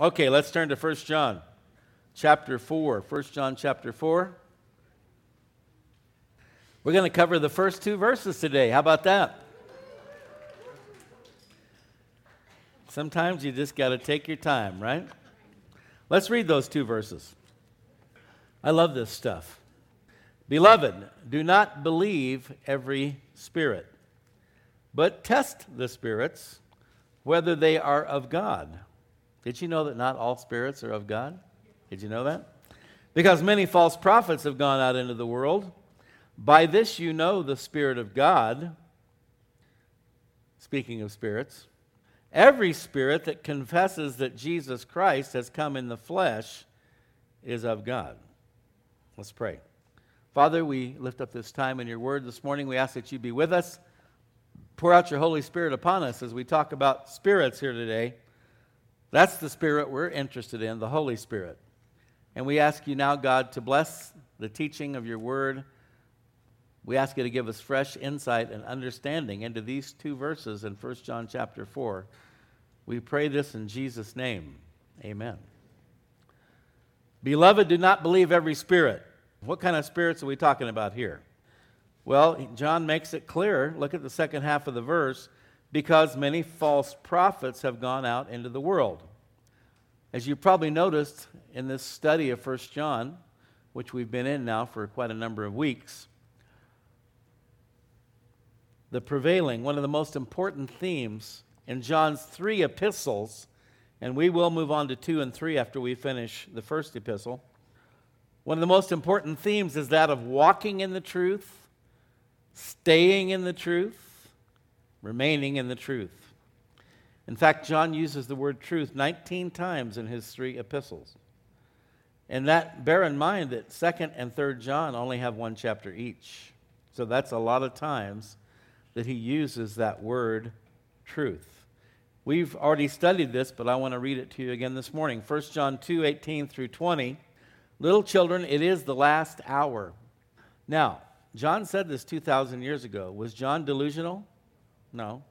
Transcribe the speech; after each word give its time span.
Okay, 0.00 0.30
let's 0.30 0.50
turn 0.50 0.70
to 0.70 0.76
1 0.76 0.94
John 0.96 1.42
chapter 2.14 2.58
4. 2.58 3.04
1 3.06 3.22
John 3.32 3.54
chapter 3.54 3.92
4. 3.92 4.34
We're 6.82 6.92
going 6.94 7.04
to 7.04 7.14
cover 7.14 7.38
the 7.38 7.50
first 7.50 7.82
two 7.82 7.98
verses 7.98 8.40
today. 8.40 8.70
How 8.70 8.78
about 8.78 9.02
that? 9.02 9.38
Sometimes 12.88 13.44
you 13.44 13.52
just 13.52 13.76
got 13.76 13.90
to 13.90 13.98
take 13.98 14.26
your 14.26 14.38
time, 14.38 14.82
right? 14.82 15.06
Let's 16.08 16.30
read 16.30 16.48
those 16.48 16.66
two 16.66 16.86
verses. 16.86 17.34
I 18.64 18.70
love 18.70 18.94
this 18.94 19.10
stuff. 19.10 19.60
Beloved, 20.48 20.94
do 21.28 21.44
not 21.44 21.82
believe 21.82 22.54
every 22.66 23.20
spirit, 23.34 23.84
but 24.94 25.24
test 25.24 25.66
the 25.76 25.88
spirits 25.88 26.60
whether 27.22 27.54
they 27.54 27.76
are 27.76 28.02
of 28.02 28.30
God. 28.30 28.78
Did 29.42 29.60
you 29.60 29.68
know 29.68 29.84
that 29.84 29.96
not 29.96 30.16
all 30.16 30.36
spirits 30.36 30.84
are 30.84 30.92
of 30.92 31.06
God? 31.06 31.38
Did 31.88 32.02
you 32.02 32.08
know 32.08 32.24
that? 32.24 32.56
Because 33.14 33.42
many 33.42 33.66
false 33.66 33.96
prophets 33.96 34.44
have 34.44 34.58
gone 34.58 34.80
out 34.80 34.96
into 34.96 35.14
the 35.14 35.26
world. 35.26 35.70
By 36.38 36.66
this 36.66 36.98
you 36.98 37.12
know 37.12 37.42
the 37.42 37.56
Spirit 37.56 37.98
of 37.98 38.14
God. 38.14 38.76
Speaking 40.58 41.02
of 41.02 41.10
spirits, 41.10 41.66
every 42.32 42.72
spirit 42.72 43.24
that 43.24 43.42
confesses 43.42 44.16
that 44.16 44.36
Jesus 44.36 44.84
Christ 44.84 45.32
has 45.32 45.50
come 45.50 45.76
in 45.76 45.88
the 45.88 45.96
flesh 45.96 46.64
is 47.42 47.64
of 47.64 47.84
God. 47.84 48.16
Let's 49.16 49.32
pray. 49.32 49.60
Father, 50.32 50.64
we 50.64 50.96
lift 50.98 51.20
up 51.20 51.32
this 51.32 51.50
time 51.50 51.80
in 51.80 51.88
your 51.88 51.98
word 51.98 52.24
this 52.24 52.44
morning. 52.44 52.68
We 52.68 52.76
ask 52.76 52.94
that 52.94 53.10
you 53.10 53.18
be 53.18 53.32
with 53.32 53.52
us. 53.52 53.80
Pour 54.76 54.92
out 54.92 55.10
your 55.10 55.18
Holy 55.18 55.42
Spirit 55.42 55.72
upon 55.72 56.02
us 56.02 56.22
as 56.22 56.32
we 56.32 56.44
talk 56.44 56.72
about 56.72 57.08
spirits 57.10 57.58
here 57.58 57.72
today. 57.72 58.14
That's 59.10 59.36
the 59.38 59.50
spirit 59.50 59.90
we're 59.90 60.08
interested 60.08 60.62
in, 60.62 60.78
the 60.78 60.88
Holy 60.88 61.16
Spirit. 61.16 61.58
And 62.34 62.46
we 62.46 62.58
ask 62.58 62.86
you 62.86 62.94
now, 62.94 63.16
God, 63.16 63.52
to 63.52 63.60
bless 63.60 64.12
the 64.38 64.48
teaching 64.48 64.94
of 64.94 65.06
your 65.06 65.18
word. 65.18 65.64
We 66.84 66.96
ask 66.96 67.16
you 67.16 67.24
to 67.24 67.30
give 67.30 67.48
us 67.48 67.60
fresh 67.60 67.96
insight 67.96 68.50
and 68.50 68.64
understanding 68.64 69.42
into 69.42 69.60
these 69.60 69.92
two 69.92 70.16
verses 70.16 70.64
in 70.64 70.74
1 70.74 70.94
John 71.02 71.28
chapter 71.28 71.66
4. 71.66 72.06
We 72.86 73.00
pray 73.00 73.28
this 73.28 73.54
in 73.54 73.68
Jesus' 73.68 74.16
name. 74.16 74.56
Amen. 75.04 75.38
Beloved, 77.22 77.68
do 77.68 77.76
not 77.76 78.02
believe 78.02 78.32
every 78.32 78.54
spirit. 78.54 79.02
What 79.40 79.60
kind 79.60 79.76
of 79.76 79.84
spirits 79.84 80.22
are 80.22 80.26
we 80.26 80.36
talking 80.36 80.68
about 80.68 80.94
here? 80.94 81.20
Well, 82.04 82.48
John 82.54 82.86
makes 82.86 83.12
it 83.12 83.26
clear. 83.26 83.74
Look 83.76 83.92
at 83.92 84.02
the 84.02 84.10
second 84.10 84.42
half 84.42 84.66
of 84.66 84.74
the 84.74 84.82
verse 84.82 85.28
because 85.72 86.16
many 86.16 86.42
false 86.42 86.96
prophets 87.02 87.62
have 87.62 87.80
gone 87.80 88.04
out 88.04 88.28
into 88.28 88.48
the 88.48 88.60
world. 88.60 89.02
As 90.12 90.26
you 90.26 90.34
probably 90.34 90.70
noticed 90.70 91.28
in 91.54 91.68
this 91.68 91.82
study 91.82 92.30
of 92.30 92.44
1 92.44 92.58
John, 92.72 93.18
which 93.72 93.92
we've 93.92 94.10
been 94.10 94.26
in 94.26 94.44
now 94.44 94.66
for 94.66 94.86
quite 94.88 95.10
a 95.10 95.14
number 95.14 95.44
of 95.44 95.54
weeks, 95.54 96.08
the 98.90 99.00
prevailing, 99.00 99.62
one 99.62 99.76
of 99.76 99.82
the 99.82 99.88
most 99.88 100.16
important 100.16 100.68
themes 100.68 101.44
in 101.68 101.80
John's 101.80 102.22
three 102.22 102.62
epistles, 102.62 103.46
and 104.00 104.16
we 104.16 104.30
will 104.30 104.50
move 104.50 104.72
on 104.72 104.88
to 104.88 104.96
two 104.96 105.20
and 105.20 105.32
three 105.32 105.56
after 105.56 105.80
we 105.80 105.94
finish 105.94 106.48
the 106.52 106.62
first 106.62 106.96
epistle. 106.96 107.44
One 108.42 108.58
of 108.58 108.60
the 108.60 108.66
most 108.66 108.90
important 108.90 109.38
themes 109.38 109.76
is 109.76 109.90
that 109.90 110.10
of 110.10 110.24
walking 110.24 110.80
in 110.80 110.92
the 110.92 111.00
truth, 111.00 111.68
staying 112.52 113.30
in 113.30 113.44
the 113.44 113.52
truth, 113.52 114.09
remaining 115.02 115.56
in 115.56 115.68
the 115.68 115.74
truth. 115.74 116.34
In 117.26 117.36
fact, 117.36 117.66
John 117.66 117.94
uses 117.94 118.26
the 118.26 118.34
word 118.34 118.60
truth 118.60 118.94
19 118.94 119.50
times 119.50 119.96
in 119.96 120.06
his 120.06 120.28
three 120.28 120.58
epistles. 120.58 121.14
And 122.28 122.48
that 122.48 122.84
bear 122.84 123.02
in 123.02 123.18
mind 123.18 123.50
that 123.50 123.70
2nd 123.70 124.12
and 124.16 124.34
3rd 124.34 124.60
John 124.60 124.94
only 124.94 125.18
have 125.18 125.34
one 125.34 125.54
chapter 125.54 125.92
each. 125.92 126.52
So 126.92 127.04
that's 127.04 127.32
a 127.32 127.38
lot 127.38 127.62
of 127.62 127.74
times 127.74 128.36
that 128.94 129.06
he 129.06 129.14
uses 129.14 129.76
that 129.76 130.02
word 130.02 130.52
truth. 131.04 131.64
We've 132.24 132.54
already 132.54 132.88
studied 132.88 133.32
this, 133.32 133.50
but 133.50 133.68
I 133.68 133.76
want 133.76 133.92
to 133.92 133.98
read 133.98 134.18
it 134.18 134.30
to 134.32 134.42
you 134.42 134.52
again 134.52 134.74
this 134.74 134.92
morning. 134.92 135.22
1 135.26 135.42
John 135.52 135.78
2 135.78 136.04
18 136.04 136.48
through 136.48 136.68
20. 136.68 137.16
Little 137.78 138.02
children, 138.02 138.44
it 138.44 138.60
is 138.60 138.82
the 138.82 138.94
last 138.94 139.40
hour. 139.46 139.92
Now, 140.68 141.00
John 141.34 141.64
said 141.64 141.88
this 141.88 142.04
2,000 142.04 142.62
years 142.62 142.84
ago. 142.84 143.10
Was 143.10 143.32
John 143.32 143.64
delusional? 143.64 144.26
No. 144.92 145.22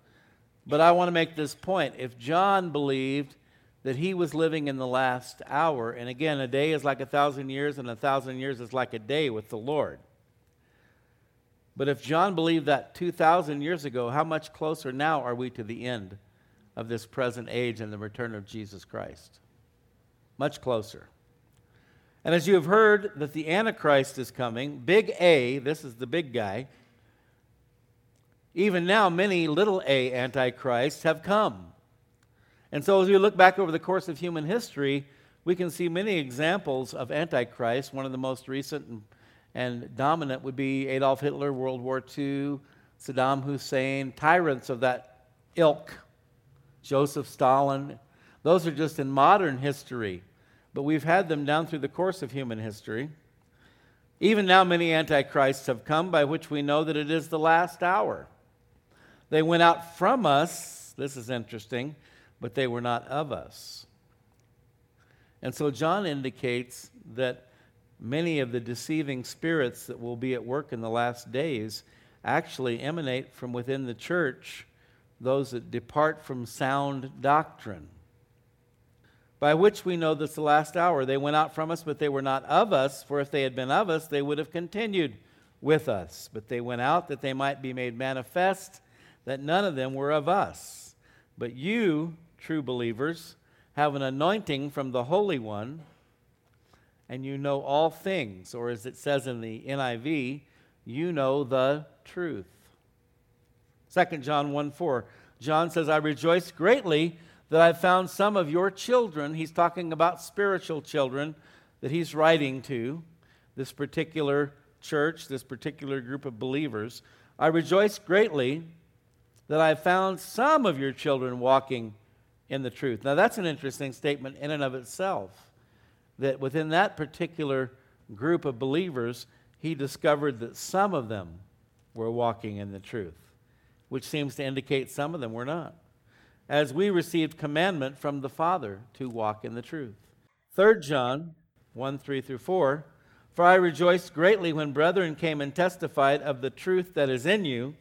But 0.66 0.82
I 0.82 0.92
want 0.92 1.08
to 1.08 1.14
make 1.14 1.36
this 1.36 1.56
point. 1.56 1.96
If 1.98 2.18
John 2.18 2.72
believed 2.72 3.36
that 3.84 3.96
he 3.96 4.14
was 4.14 4.34
living 4.34 4.68
in 4.68 4.78
the 4.78 4.88
last 4.88 5.42
hour, 5.48 5.92
and 5.92 6.10
again, 6.10 6.40
a 6.40 6.48
day 6.48 6.74
is 6.74 6.84
like 6.84 7.00
a 7.00 7.06
thousand 7.06 7.50
years, 7.50 7.78
and 7.78 7.90
a 7.90 7.96
thousand 7.96 8.38
years 8.38 8.60
is 8.60 8.74
like 8.74 8.94
a 8.94 9.00
day 9.00 9.30
with 9.30 9.50
the 9.50 9.58
Lord. 9.58 10.00
But 11.80 11.88
if 11.88 12.02
John 12.02 12.36
believed 12.36 12.66
that 12.66 12.94
2,000 12.96 13.62
years 13.62 13.86
ago, 13.86 14.10
how 14.10 14.26
much 14.26 14.52
closer 14.52 14.92
now 14.92 15.22
are 15.22 15.34
we 15.34 15.50
to 15.52 15.64
the 15.64 15.86
end 15.86 16.18
of 16.76 16.90
this 16.90 17.06
present 17.06 17.48
age 17.50 17.80
and 17.80 17.92
the 17.92 17.98
return 17.98 18.36
of 18.36 18.46
Jesus 18.46 18.84
Christ? 18.84 19.40
Much 20.38 20.60
closer. 20.60 21.08
And 22.26 22.36
as 22.36 22.50
you 22.50 22.56
have 22.56 22.66
heard 22.66 23.14
that 23.16 23.32
the 23.32 23.50
Antichrist 23.50 24.18
is 24.18 24.30
coming, 24.30 24.80
big 24.80 25.14
A, 25.22 25.60
this 25.60 25.86
is 25.86 25.96
the 25.96 26.06
big 26.06 26.34
guy, 26.34 26.68
even 28.60 28.86
now, 28.86 29.10
many 29.10 29.48
little 29.48 29.82
a 29.88 30.12
antichrists 30.12 31.04
have 31.04 31.24
come. 31.24 31.68
And 32.74 32.84
so, 32.84 33.02
as 33.02 33.08
we 33.08 33.18
look 33.18 33.38
back 33.38 33.58
over 33.58 33.72
the 33.72 33.80
course 33.80 34.10
of 34.10 34.20
human 34.20 34.44
history, 34.44 35.08
we 35.46 35.56
can 35.56 35.70
see 35.70 35.88
many 35.88 36.18
examples 36.18 36.94
of 36.94 37.10
antichrist. 37.10 37.94
One 37.94 38.06
of 38.06 38.12
the 38.12 38.18
most 38.18 38.50
recent 38.50 38.86
and, 38.88 39.02
and 39.56 39.96
dominant 39.96 40.44
would 40.44 40.58
be 40.58 40.90
Adolf 40.90 41.22
Hitler, 41.22 41.54
World 41.54 41.80
War 41.80 42.00
II, 42.00 42.60
Saddam 43.02 43.44
Hussein, 43.44 44.12
tyrants 44.12 44.70
of 44.70 44.82
that 44.82 45.22
ilk, 45.56 45.94
Joseph 46.84 47.30
Stalin. 47.30 47.98
Those 48.44 48.68
are 48.68 48.72
just 48.72 49.00
in 49.00 49.10
modern 49.10 49.60
history, 49.60 50.22
but 50.74 50.84
we've 50.84 51.06
had 51.06 51.30
them 51.30 51.46
down 51.46 51.66
through 51.66 51.80
the 51.80 51.88
course 51.88 52.22
of 52.22 52.34
human 52.34 52.60
history. 52.60 53.10
Even 54.20 54.46
now, 54.46 54.66
many 54.66 54.94
antichrists 54.94 55.68
have 55.68 55.86
come, 55.86 56.12
by 56.12 56.26
which 56.26 56.52
we 56.52 56.62
know 56.62 56.84
that 56.84 56.98
it 56.98 57.10
is 57.10 57.30
the 57.30 57.40
last 57.40 57.82
hour. 57.82 58.28
They 59.30 59.42
went 59.42 59.64
out 59.64 59.98
from 59.98 60.26
us, 60.26 60.94
this 60.98 61.16
is 61.16 61.30
interesting, 61.30 61.96
but 62.42 62.56
they 62.56 62.68
were 62.68 62.82
not 62.82 63.08
of 63.08 63.32
us. 63.32 63.86
And 65.42 65.54
so 65.54 65.72
John 65.72 66.06
indicates 66.06 66.90
that 67.16 67.48
many 68.00 68.40
of 68.40 68.52
the 68.52 68.60
deceiving 68.60 69.24
spirits 69.24 69.88
that 69.88 70.00
will 70.00 70.16
be 70.16 70.34
at 70.34 70.46
work 70.46 70.74
in 70.74 70.82
the 70.82 70.90
last 70.90 71.32
days 71.32 71.84
actually 72.24 72.80
emanate 72.80 73.34
from 73.34 73.54
within 73.54 73.86
the 73.86 73.94
church, 73.94 74.68
those 75.22 75.52
that 75.52 75.72
depart 75.72 76.24
from 76.24 76.46
sound 76.46 77.12
doctrine. 77.22 77.88
By 79.40 79.54
which 79.54 79.86
we 79.86 79.96
know 79.96 80.16
this 80.16 80.36
the 80.36 80.42
last 80.42 80.76
hour. 80.76 81.06
They 81.06 81.16
went 81.16 81.38
out 81.38 81.56
from 81.56 81.72
us, 81.72 81.84
but 81.84 82.00
they 82.00 82.10
were 82.10 82.22
not 82.22 82.44
of 82.46 82.74
us, 82.74 83.04
for 83.04 83.22
if 83.22 83.32
they 83.32 83.44
had 83.44 83.56
been 83.56 83.72
of 83.72 83.90
us, 83.90 84.08
they 84.08 84.22
would 84.22 84.38
have 84.38 84.52
continued 84.52 85.16
with 85.62 85.88
us. 85.88 86.30
But 86.34 86.50
they 86.50 86.60
went 86.60 86.82
out 86.82 87.08
that 87.08 87.22
they 87.22 87.34
might 87.34 87.62
be 87.62 87.72
made 87.72 87.98
manifest 87.98 88.82
that 89.30 89.44
none 89.44 89.64
of 89.64 89.76
them 89.76 89.94
were 89.94 90.10
of 90.10 90.28
us. 90.28 90.96
But 91.38 91.54
you, 91.54 92.16
true 92.40 92.64
believers, 92.64 93.36
have 93.74 93.94
an 93.94 94.02
anointing 94.02 94.72
from 94.72 94.90
the 94.90 95.04
Holy 95.04 95.38
One, 95.38 95.82
and 97.08 97.24
you 97.24 97.38
know 97.38 97.62
all 97.62 97.92
things, 97.92 98.56
or 98.56 98.72
as 98.72 98.88
it 98.88 98.98
says 98.98 99.28
in 99.28 99.40
the 99.40 99.64
NIV, 99.68 100.42
you 100.84 101.12
know 101.12 101.44
the 101.44 101.86
truth. 102.04 102.48
2 103.94 104.18
John 104.18 104.52
1 104.52 104.72
4. 104.72 105.06
John 105.40 105.70
says, 105.70 105.90
I 105.90 105.98
rejoice 105.98 106.50
greatly 106.50 107.20
that 107.52 107.62
I 107.62 107.74
found 107.74 108.10
some 108.10 108.36
of 108.36 108.50
your 108.50 108.72
children. 108.72 109.36
He's 109.36 109.52
talking 109.52 109.94
about 109.94 110.24
spiritual 110.24 110.82
children 110.82 111.36
that 111.82 111.92
he's 111.92 112.16
writing 112.16 112.64
to, 112.64 113.04
this 113.56 113.74
particular 113.74 114.54
church, 114.82 115.28
this 115.28 115.44
particular 115.44 116.02
group 116.02 116.26
of 116.26 116.40
believers. 116.40 117.04
I 117.38 117.46
rejoice 117.46 118.00
greatly 118.00 118.64
that 119.50 119.60
I 119.60 119.76
found 119.76 120.20
some 120.20 120.66
of 120.66 120.80
your 120.80 120.94
children 120.94 121.40
walking 121.40 121.96
in 122.48 122.62
the 122.62 122.70
truth. 122.70 123.04
Now, 123.04 123.16
that's 123.16 123.38
an 123.38 123.46
interesting 123.46 123.92
statement 123.92 124.38
in 124.40 124.52
and 124.52 124.64
of 124.64 124.76
itself. 124.76 125.52
That 126.20 126.40
within 126.40 126.70
that 126.70 126.96
particular 126.96 127.72
group 128.16 128.46
of 128.46 128.60
believers, 128.60 129.26
he 129.60 129.76
discovered 129.76 130.40
that 130.40 130.56
some 130.56 130.94
of 130.94 131.10
them 131.10 131.40
were 131.94 132.12
walking 132.12 132.58
in 132.58 132.72
the 132.72 132.80
truth, 132.80 133.18
which 133.90 134.04
seems 134.04 134.36
to 134.36 134.44
indicate 134.44 134.92
some 134.92 135.16
of 135.16 135.22
them 135.22 135.34
were 135.34 135.46
not. 135.46 135.76
As 136.48 136.74
we 136.74 136.90
received 136.90 137.38
commandment 137.38 137.98
from 137.98 138.22
the 138.22 138.30
Father 138.30 138.82
to 138.96 139.10
walk 139.10 139.44
in 139.44 139.56
the 139.56 139.62
truth. 139.62 140.08
3 140.56 140.80
John 140.80 141.34
1 141.74 141.98
3 141.98 142.22
through 142.22 142.38
4 142.38 142.86
For 143.34 143.46
I 143.46 143.56
rejoiced 143.56 144.14
greatly 144.14 144.54
when 144.54 144.74
brethren 144.74 145.16
came 145.16 145.42
and 145.42 145.54
testified 145.54 146.22
of 146.22 146.42
the 146.42 146.50
truth 146.50 146.94
that 146.94 147.10
is 147.10 147.26
in 147.26 147.46
you 147.46 147.76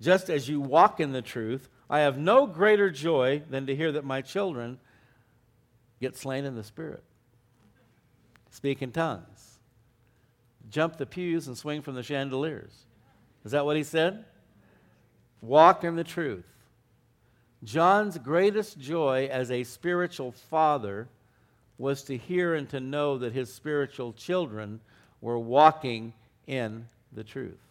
just 0.00 0.30
as 0.30 0.48
you 0.48 0.60
walk 0.60 1.00
in 1.00 1.12
the 1.12 1.22
truth, 1.22 1.68
I 1.90 2.00
have 2.00 2.18
no 2.18 2.46
greater 2.46 2.90
joy 2.90 3.42
than 3.48 3.66
to 3.66 3.74
hear 3.74 3.92
that 3.92 4.04
my 4.04 4.20
children 4.20 4.78
get 6.00 6.16
slain 6.16 6.44
in 6.44 6.54
the 6.54 6.62
Spirit, 6.62 7.02
speak 8.50 8.82
in 8.82 8.92
tongues, 8.92 9.58
jump 10.70 10.96
the 10.96 11.06
pews 11.06 11.48
and 11.48 11.56
swing 11.56 11.82
from 11.82 11.94
the 11.94 12.02
chandeliers. 12.02 12.86
Is 13.44 13.52
that 13.52 13.64
what 13.64 13.76
he 13.76 13.84
said? 13.84 14.24
Walk 15.40 15.84
in 15.84 15.96
the 15.96 16.04
truth. 16.04 16.44
John's 17.64 18.18
greatest 18.18 18.78
joy 18.78 19.28
as 19.32 19.50
a 19.50 19.64
spiritual 19.64 20.32
father 20.32 21.08
was 21.76 22.02
to 22.04 22.16
hear 22.16 22.54
and 22.54 22.68
to 22.68 22.80
know 22.80 23.18
that 23.18 23.32
his 23.32 23.52
spiritual 23.52 24.12
children 24.12 24.80
were 25.20 25.38
walking 25.38 26.12
in 26.46 26.86
the 27.12 27.24
truth. 27.24 27.67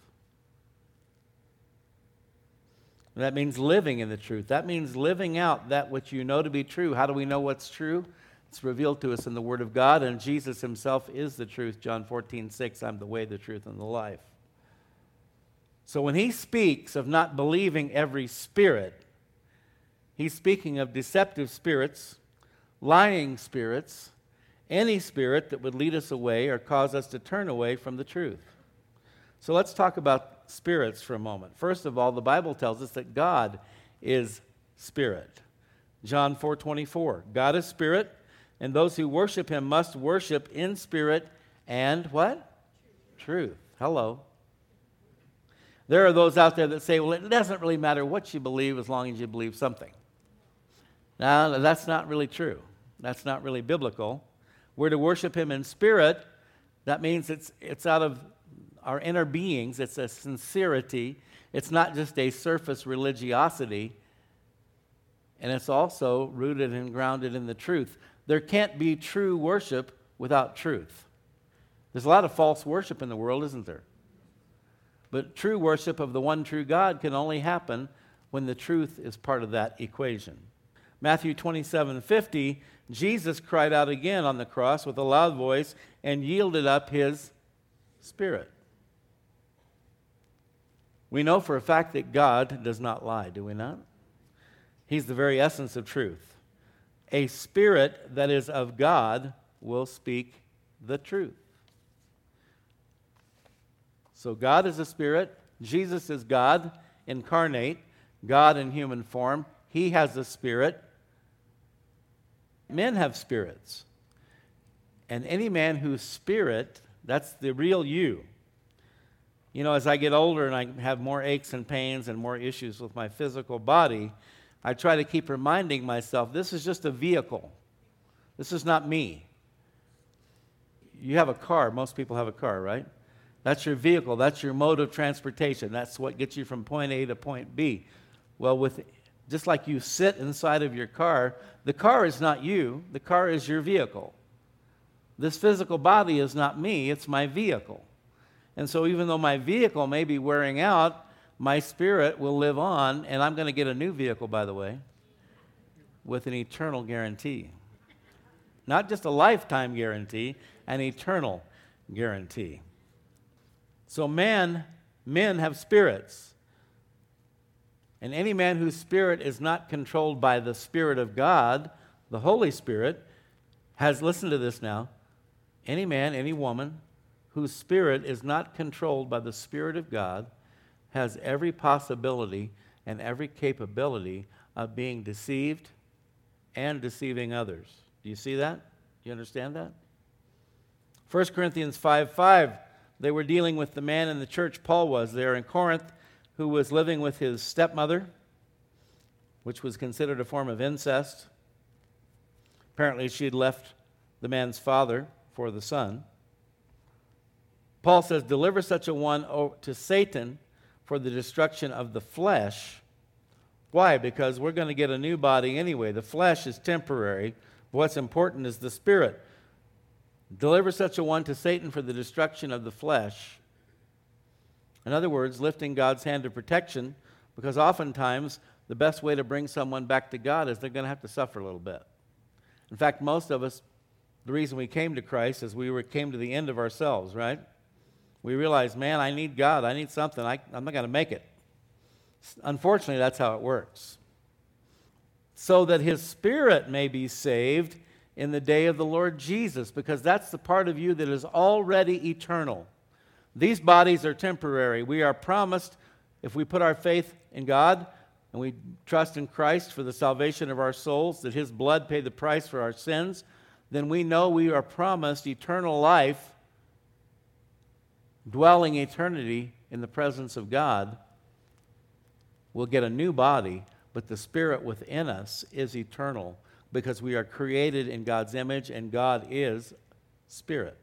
That 3.18 3.34
means 3.34 3.58
living 3.58 4.00
in 4.00 4.10
the 4.10 4.18
truth. 4.18 4.48
That 4.48 4.68
means 4.68 4.96
living 4.96 5.40
out 5.40 5.70
that 5.70 5.90
which 5.90 6.12
you 6.12 6.24
know 6.24 6.44
to 6.44 6.52
be 6.52 6.64
true. 6.64 6.94
How 6.94 7.08
do 7.08 7.14
we 7.14 7.26
know 7.26 7.40
what's 7.40 7.68
true? 7.68 8.06
It's 8.50 8.64
revealed 8.64 9.02
to 9.02 9.12
us 9.12 9.26
in 9.26 9.34
the 9.34 9.42
Word 9.42 9.60
of 9.60 9.74
God, 9.74 10.04
and 10.04 10.20
Jesus 10.20 10.62
Himself 10.62 11.10
is 11.10 11.36
the 11.36 11.46
truth. 11.48 11.80
John 11.80 12.06
14, 12.06 12.52
6, 12.52 12.84
I'm 12.84 13.00
the 13.00 13.08
way, 13.08 13.26
the 13.26 13.40
truth, 13.40 13.66
and 13.66 13.80
the 13.80 13.84
life. 13.84 14.20
So 15.86 16.02
when 16.04 16.14
He 16.14 16.30
speaks 16.30 16.96
of 16.96 17.08
not 17.08 17.36
believing 17.36 17.92
every 17.92 18.28
spirit, 18.28 18.94
He's 20.16 20.34
speaking 20.34 20.78
of 20.78 20.94
deceptive 20.94 21.50
spirits, 21.50 22.18
lying 22.82 23.38
spirits, 23.38 24.12
any 24.70 25.00
spirit 25.00 25.50
that 25.50 25.62
would 25.62 25.74
lead 25.76 25.96
us 25.96 26.12
away 26.12 26.50
or 26.50 26.60
cause 26.60 26.94
us 26.94 27.08
to 27.08 27.20
turn 27.20 27.50
away 27.50 27.78
from 27.78 27.98
the 27.98 28.04
truth. 28.04 28.40
So 29.40 29.54
let's 29.54 29.74
talk 29.74 29.98
about 29.98 30.37
spirits 30.48 31.02
for 31.02 31.14
a 31.14 31.20
moment. 31.20 31.58
First 31.58 31.86
of 31.86 31.98
all, 31.98 32.12
the 32.12 32.22
Bible 32.22 32.56
tells 32.56 32.82
us 32.82 32.92
that 32.92 33.14
God 33.14 33.60
is 34.02 34.42
spirit. 34.76 35.42
John 36.04 36.36
4:24. 36.36 37.24
God 37.34 37.56
is 37.56 37.66
spirit, 37.66 38.14
and 38.60 38.74
those 38.74 38.96
who 38.96 39.08
worship 39.08 39.50
him 39.50 39.66
must 39.66 39.96
worship 39.96 40.50
in 40.52 40.76
spirit 40.76 41.28
and 41.68 42.08
what? 42.08 42.52
Truth. 43.18 43.58
Hello. 43.80 44.22
There 45.88 46.06
are 46.06 46.14
those 46.14 46.38
out 46.38 46.56
there 46.56 46.68
that 46.68 46.82
say, 46.82 47.00
well, 47.00 47.14
it 47.14 47.30
doesn't 47.30 47.62
really 47.62 47.78
matter 47.78 48.06
what 48.06 48.34
you 48.34 48.40
believe 48.40 48.78
as 48.78 48.90
long 48.90 49.10
as 49.10 49.20
you 49.20 49.28
believe 49.28 49.56
something. 49.56 49.92
Now, 51.20 51.58
that's 51.60 51.88
not 51.88 52.08
really 52.08 52.28
true. 52.28 52.62
That's 53.00 53.26
not 53.26 53.44
really 53.44 53.62
biblical. 53.62 54.24
We're 54.76 54.90
to 54.90 54.98
worship 54.98 55.36
him 55.36 55.52
in 55.52 55.64
spirit. 55.64 56.24
That 56.86 57.02
means 57.02 57.30
it's, 57.30 57.52
it's 57.62 57.86
out 57.86 58.02
of 58.02 58.20
our 58.88 59.00
inner 59.02 59.26
beings. 59.26 59.80
It's 59.80 59.98
a 59.98 60.08
sincerity. 60.08 61.20
It's 61.54 61.70
not 61.70 61.94
just 61.94 62.18
a 62.18 62.32
surface 62.32 62.88
religiosity. 62.88 63.96
And 65.40 65.52
it's 65.52 65.70
also 65.70 66.28
rooted 66.28 66.74
and 66.74 66.94
grounded 66.94 67.36
in 67.36 67.46
the 67.46 67.54
truth. 67.54 67.98
There 68.26 68.40
can't 68.40 68.80
be 68.80 68.96
true 68.96 69.38
worship 69.38 69.92
without 70.18 70.56
truth. 70.56 71.06
There's 71.94 72.06
a 72.06 72.10
lot 72.10 72.26
of 72.26 72.32
false 72.32 72.66
worship 72.66 73.02
in 73.02 73.10
the 73.10 73.16
world, 73.16 73.44
isn't 73.44 73.66
there? 73.66 73.84
But 75.12 75.36
true 75.36 75.60
worship 75.60 76.00
of 76.00 76.14
the 76.14 76.22
one 76.22 76.44
true 76.44 76.66
God 76.66 77.02
can 77.02 77.14
only 77.14 77.42
happen 77.42 77.90
when 78.32 78.46
the 78.46 78.56
truth 78.56 79.00
is 79.00 79.16
part 79.16 79.44
of 79.44 79.52
that 79.52 79.76
equation. 79.80 80.38
Matthew 81.00 81.34
27 81.34 82.02
50, 82.02 82.62
Jesus 82.90 83.40
cried 83.40 83.74
out 83.74 83.90
again 83.90 84.26
on 84.26 84.38
the 84.38 84.46
cross 84.46 84.86
with 84.86 84.98
a 84.98 85.04
loud 85.04 85.36
voice 85.36 85.76
and 86.04 86.24
yielded 86.24 86.66
up 86.66 86.90
his 86.90 87.32
spirit. 88.02 88.50
We 91.10 91.24
know 91.24 91.40
for 91.40 91.56
a 91.56 91.62
fact 91.62 91.94
that 91.94 92.12
God 92.12 92.64
does 92.64 92.80
not 92.80 93.06
lie, 93.06 93.30
do 93.30 93.44
we 93.44 93.54
not? 93.54 93.80
He's 94.86 95.06
the 95.06 95.14
very 95.14 95.40
essence 95.40 95.76
of 95.76 95.86
truth. 95.86 96.36
A 97.12 97.28
spirit 97.28 98.16
that 98.16 98.30
is 98.30 98.50
of 98.50 98.78
God 98.78 99.34
will 99.62 99.86
speak 99.86 100.42
the 100.86 100.98
truth. 100.98 101.40
So 104.14 104.36
God 104.36 104.66
is 104.66 104.80
a 104.80 104.86
spirit, 104.86 105.38
Jesus 105.62 106.10
is 106.10 106.24
God 106.24 106.72
incarnate, 107.06 107.78
God 108.26 108.58
in 108.58 108.72
human 108.72 109.04
form. 109.04 109.46
He 109.70 109.92
has 109.92 110.18
a 110.18 110.26
spirit. 110.26 110.84
Men 112.70 112.96
have 112.96 113.16
spirits. 113.16 113.86
And 115.10 115.26
any 115.26 115.50
man 115.50 115.78
whose 115.78 116.02
spirit, 116.02 116.82
that's 117.06 117.34
the 117.34 117.54
real 117.54 117.86
you, 117.86 118.24
you 119.58 119.64
know, 119.64 119.74
as 119.74 119.88
I 119.88 119.98
get 119.98 120.14
older 120.14 120.46
and 120.46 120.56
I 120.56 120.68
have 120.84 121.00
more 121.00 121.24
aches 121.24 121.52
and 121.52 121.68
pains 121.68 122.10
and 122.10 122.20
more 122.20 122.38
issues 122.38 122.80
with 122.80 122.96
my 122.96 123.10
physical 123.10 123.58
body, 123.58 124.12
I 124.64 124.76
try 124.76 124.98
to 124.98 125.04
keep 125.04 125.30
reminding 125.30 125.84
myself 125.84 126.32
this 126.32 126.54
is 126.54 126.64
just 126.64 126.86
a 126.86 126.92
vehicle. 126.92 127.52
This 128.38 128.52
is 128.52 128.66
not 128.66 128.88
me. 128.88 129.26
You 131.02 131.18
have 131.18 131.28
a 131.28 131.34
car. 131.34 131.72
Most 131.72 131.96
people 131.96 132.16
have 132.18 132.28
a 132.28 132.32
car, 132.32 132.62
right? 132.62 132.86
That's 133.42 133.66
your 133.66 133.74
vehicle. 133.74 134.16
That's 134.16 134.44
your 134.44 134.54
mode 134.54 134.80
of 134.80 134.92
transportation. 134.92 135.72
That's 135.72 135.98
what 135.98 136.20
gets 136.20 136.38
you 136.38 136.46
from 136.46 136.64
point 136.64 136.92
A 136.92 137.08
to 137.08 137.16
point 137.16 137.56
B. 137.56 137.88
Well, 138.38 138.60
with 138.60 138.84
just 139.28 139.48
like 139.48 139.68
you 139.68 139.80
sit 139.80 140.18
inside 140.18 140.62
of 140.62 140.76
your 140.76 140.86
car, 140.86 141.36
the 141.66 141.74
car 141.74 142.06
is 142.06 142.22
not 142.22 142.44
you. 142.44 142.84
The 142.92 143.00
car 143.00 143.28
is 143.28 143.48
your 143.48 143.62
vehicle. 143.62 144.14
This 145.18 145.36
physical 145.36 145.80
body 145.80 146.20
is 146.20 146.36
not 146.36 146.62
me. 146.62 146.92
It's 146.92 147.08
my 147.08 147.26
vehicle. 147.26 147.87
And 148.58 148.68
so, 148.68 148.88
even 148.88 149.08
though 149.08 149.20
my 149.20 149.38
vehicle 149.38 149.86
may 149.86 150.04
be 150.04 150.18
wearing 150.18 150.60
out, 150.60 151.06
my 151.38 151.60
spirit 151.60 152.20
will 152.20 152.36
live 152.36 152.58
on, 152.58 153.06
and 153.06 153.22
I'm 153.22 153.36
going 153.36 153.46
to 153.46 153.52
get 153.52 153.68
a 153.68 153.74
new 153.74 153.94
vehicle, 153.94 154.28
by 154.28 154.46
the 154.46 154.54
way, 154.54 154.80
with 156.04 156.26
an 156.26 156.34
eternal 156.34 156.82
guarantee. 156.82 157.52
Not 158.66 158.90
just 158.90 159.06
a 159.06 159.12
lifetime 159.12 159.76
guarantee, 159.76 160.36
an 160.66 160.82
eternal 160.82 161.44
guarantee. 161.94 162.62
So, 163.86 164.08
man, 164.08 164.64
men 165.06 165.38
have 165.38 165.56
spirits. 165.56 166.34
And 168.02 168.12
any 168.12 168.34
man 168.34 168.58
whose 168.58 168.76
spirit 168.76 169.22
is 169.22 169.40
not 169.40 169.70
controlled 169.70 170.20
by 170.20 170.40
the 170.40 170.56
Spirit 170.56 170.98
of 170.98 171.16
God, 171.16 171.70
the 172.10 172.20
Holy 172.22 172.50
Spirit, 172.50 173.04
has, 173.76 174.02
listen 174.02 174.32
to 174.32 174.40
this 174.40 174.64
now, 174.64 174.90
any 175.68 175.86
man, 175.86 176.16
any 176.16 176.34
woman 176.34 176.82
whose 177.38 177.54
spirit 177.54 178.04
is 178.04 178.24
not 178.24 178.56
controlled 178.56 179.12
by 179.12 179.20
the 179.20 179.32
Spirit 179.32 179.78
of 179.78 179.92
God 179.92 180.26
has 180.90 181.20
every 181.22 181.52
possibility 181.52 182.50
and 182.84 183.00
every 183.00 183.28
capability 183.28 184.28
of 184.56 184.76
being 184.76 185.04
deceived 185.04 185.70
and 186.56 186.82
deceiving 186.82 187.34
others. 187.34 187.68
Do 188.02 188.10
you 188.10 188.16
see 188.16 188.38
that? 188.38 188.62
You 189.04 189.12
understand 189.12 189.56
that? 189.56 189.72
1 191.12 191.26
Corinthians 191.26 191.78
5 191.78 192.12
5, 192.14 192.54
they 193.00 193.12
were 193.12 193.24
dealing 193.24 193.56
with 193.56 193.76
the 193.76 193.82
man 193.82 194.08
in 194.08 194.20
the 194.20 194.26
church, 194.26 194.64
Paul 194.64 194.88
was 194.88 195.14
there 195.14 195.36
in 195.36 195.44
Corinth, 195.44 195.94
who 196.38 196.48
was 196.48 196.72
living 196.72 197.02
with 197.02 197.20
his 197.20 197.44
stepmother, 197.44 198.10
which 199.44 199.62
was 199.62 199.78
considered 199.78 200.20
a 200.20 200.26
form 200.26 200.50
of 200.50 200.60
incest. 200.60 201.28
Apparently, 202.74 203.08
she 203.08 203.26
had 203.26 203.36
left 203.36 203.76
the 204.22 204.28
man's 204.28 204.58
father 204.58 205.08
for 205.34 205.52
the 205.52 205.62
son. 205.62 206.04
Paul 207.82 208.02
says, 208.02 208.24
Deliver 208.24 208.62
such 208.62 208.88
a 208.88 208.94
one 208.94 209.26
to 209.62 209.74
Satan 209.74 210.40
for 210.86 211.00
the 211.00 211.10
destruction 211.10 211.72
of 211.72 211.94
the 211.94 212.02
flesh. 212.02 212.82
Why? 213.72 213.98
Because 213.98 214.40
we're 214.40 214.54
going 214.54 214.70
to 214.70 214.74
get 214.74 214.90
a 214.90 214.98
new 214.98 215.18
body 215.18 215.58
anyway. 215.58 215.92
The 215.92 216.02
flesh 216.02 216.48
is 216.48 216.58
temporary. 216.58 217.36
What's 217.72 217.98
important 217.98 218.48
is 218.48 218.58
the 218.58 218.72
spirit. 218.72 219.22
Deliver 220.36 220.72
such 220.72 220.98
a 220.98 221.04
one 221.04 221.24
to 221.26 221.36
Satan 221.36 221.72
for 221.72 221.82
the 221.82 221.94
destruction 221.94 222.52
of 222.52 222.64
the 222.64 222.72
flesh. 222.72 223.38
In 224.86 224.94
other 224.94 225.10
words, 225.10 225.42
lifting 225.42 225.74
God's 225.74 226.06
hand 226.06 226.26
of 226.26 226.34
protection, 226.34 226.96
because 227.36 227.58
oftentimes 227.58 228.40
the 228.68 228.76
best 228.76 229.04
way 229.04 229.16
to 229.16 229.24
bring 229.24 229.48
someone 229.48 229.86
back 229.86 230.12
to 230.12 230.18
God 230.18 230.50
is 230.50 230.60
they're 230.60 230.70
going 230.70 230.86
to 230.86 230.90
have 230.90 231.02
to 231.02 231.08
suffer 231.08 231.40
a 231.40 231.44
little 231.44 231.60
bit. 231.60 231.82
In 232.72 232.78
fact, 232.78 233.02
most 233.02 233.32
of 233.32 233.44
us, 233.44 233.62
the 234.26 234.34
reason 234.34 234.58
we 234.58 234.68
came 234.68 234.96
to 234.96 235.02
Christ 235.02 235.44
is 235.44 235.56
we 235.56 235.70
were, 235.70 235.84
came 235.84 236.12
to 236.12 236.18
the 236.18 236.34
end 236.34 236.50
of 236.50 236.58
ourselves, 236.58 237.16
right? 237.16 237.40
We 238.24 238.36
realize, 238.36 238.76
man, 238.76 239.00
I 239.00 239.12
need 239.12 239.38
God. 239.38 239.64
I 239.64 239.74
need 239.74 239.92
something. 239.92 240.24
I, 240.24 240.40
I'm 240.54 240.64
not 240.66 240.74
going 240.74 240.84
to 240.84 240.92
make 240.92 241.12
it. 241.12 241.24
Unfortunately, 242.44 242.98
that's 242.98 243.18
how 243.18 243.36
it 243.36 243.42
works. 243.42 243.98
So 245.36 245.66
that 245.66 245.82
his 245.82 246.02
spirit 246.02 246.70
may 246.70 246.88
be 246.88 247.08
saved 247.08 247.76
in 248.16 248.32
the 248.32 248.42
day 248.42 248.66
of 248.66 248.78
the 248.78 248.86
Lord 248.86 249.20
Jesus, 249.20 249.70
because 249.70 250.02
that's 250.02 250.32
the 250.32 250.40
part 250.40 250.68
of 250.68 250.80
you 250.80 250.96
that 250.96 251.08
is 251.08 251.24
already 251.24 252.10
eternal. 252.10 252.66
These 253.36 253.60
bodies 253.60 254.04
are 254.04 254.16
temporary. 254.16 254.82
We 254.82 255.04
are 255.04 255.14
promised, 255.14 255.78
if 256.24 256.34
we 256.34 256.44
put 256.44 256.64
our 256.64 256.74
faith 256.74 257.14
in 257.32 257.46
God 257.46 257.86
and 258.34 258.42
we 258.42 258.56
trust 258.88 259.18
in 259.18 259.28
Christ 259.28 259.72
for 259.72 259.84
the 259.84 259.94
salvation 259.94 260.50
of 260.50 260.60
our 260.60 260.74
souls, 260.74 261.22
that 261.22 261.36
his 261.36 261.52
blood 261.52 261.88
paid 261.88 262.04
the 262.04 262.12
price 262.12 262.48
for 262.48 262.60
our 262.60 262.74
sins, 262.74 263.24
then 263.70 263.88
we 263.88 264.04
know 264.04 264.30
we 264.30 264.50
are 264.50 264.64
promised 264.64 265.28
eternal 265.28 265.80
life 265.80 266.32
dwelling 268.30 268.76
eternity 268.76 269.54
in 269.72 269.82
the 269.82 269.88
presence 269.88 270.38
of 270.38 270.50
God, 270.50 270.98
we'll 272.54 272.66
get 272.66 272.84
a 272.84 272.90
new 272.90 273.14
body, 273.14 273.64
but 273.94 274.08
the 274.08 274.18
spirit 274.18 274.64
within 274.64 275.10
us 275.10 275.46
is 275.52 275.76
eternal. 275.76 276.38
because 276.74 277.02
we 277.02 277.16
are 277.16 277.24
created 277.24 277.88
in 277.88 278.04
God's 278.04 278.36
image 278.36 278.70
and 278.70 278.92
God 278.92 279.28
is 279.30 279.74
spirit. 280.28 280.78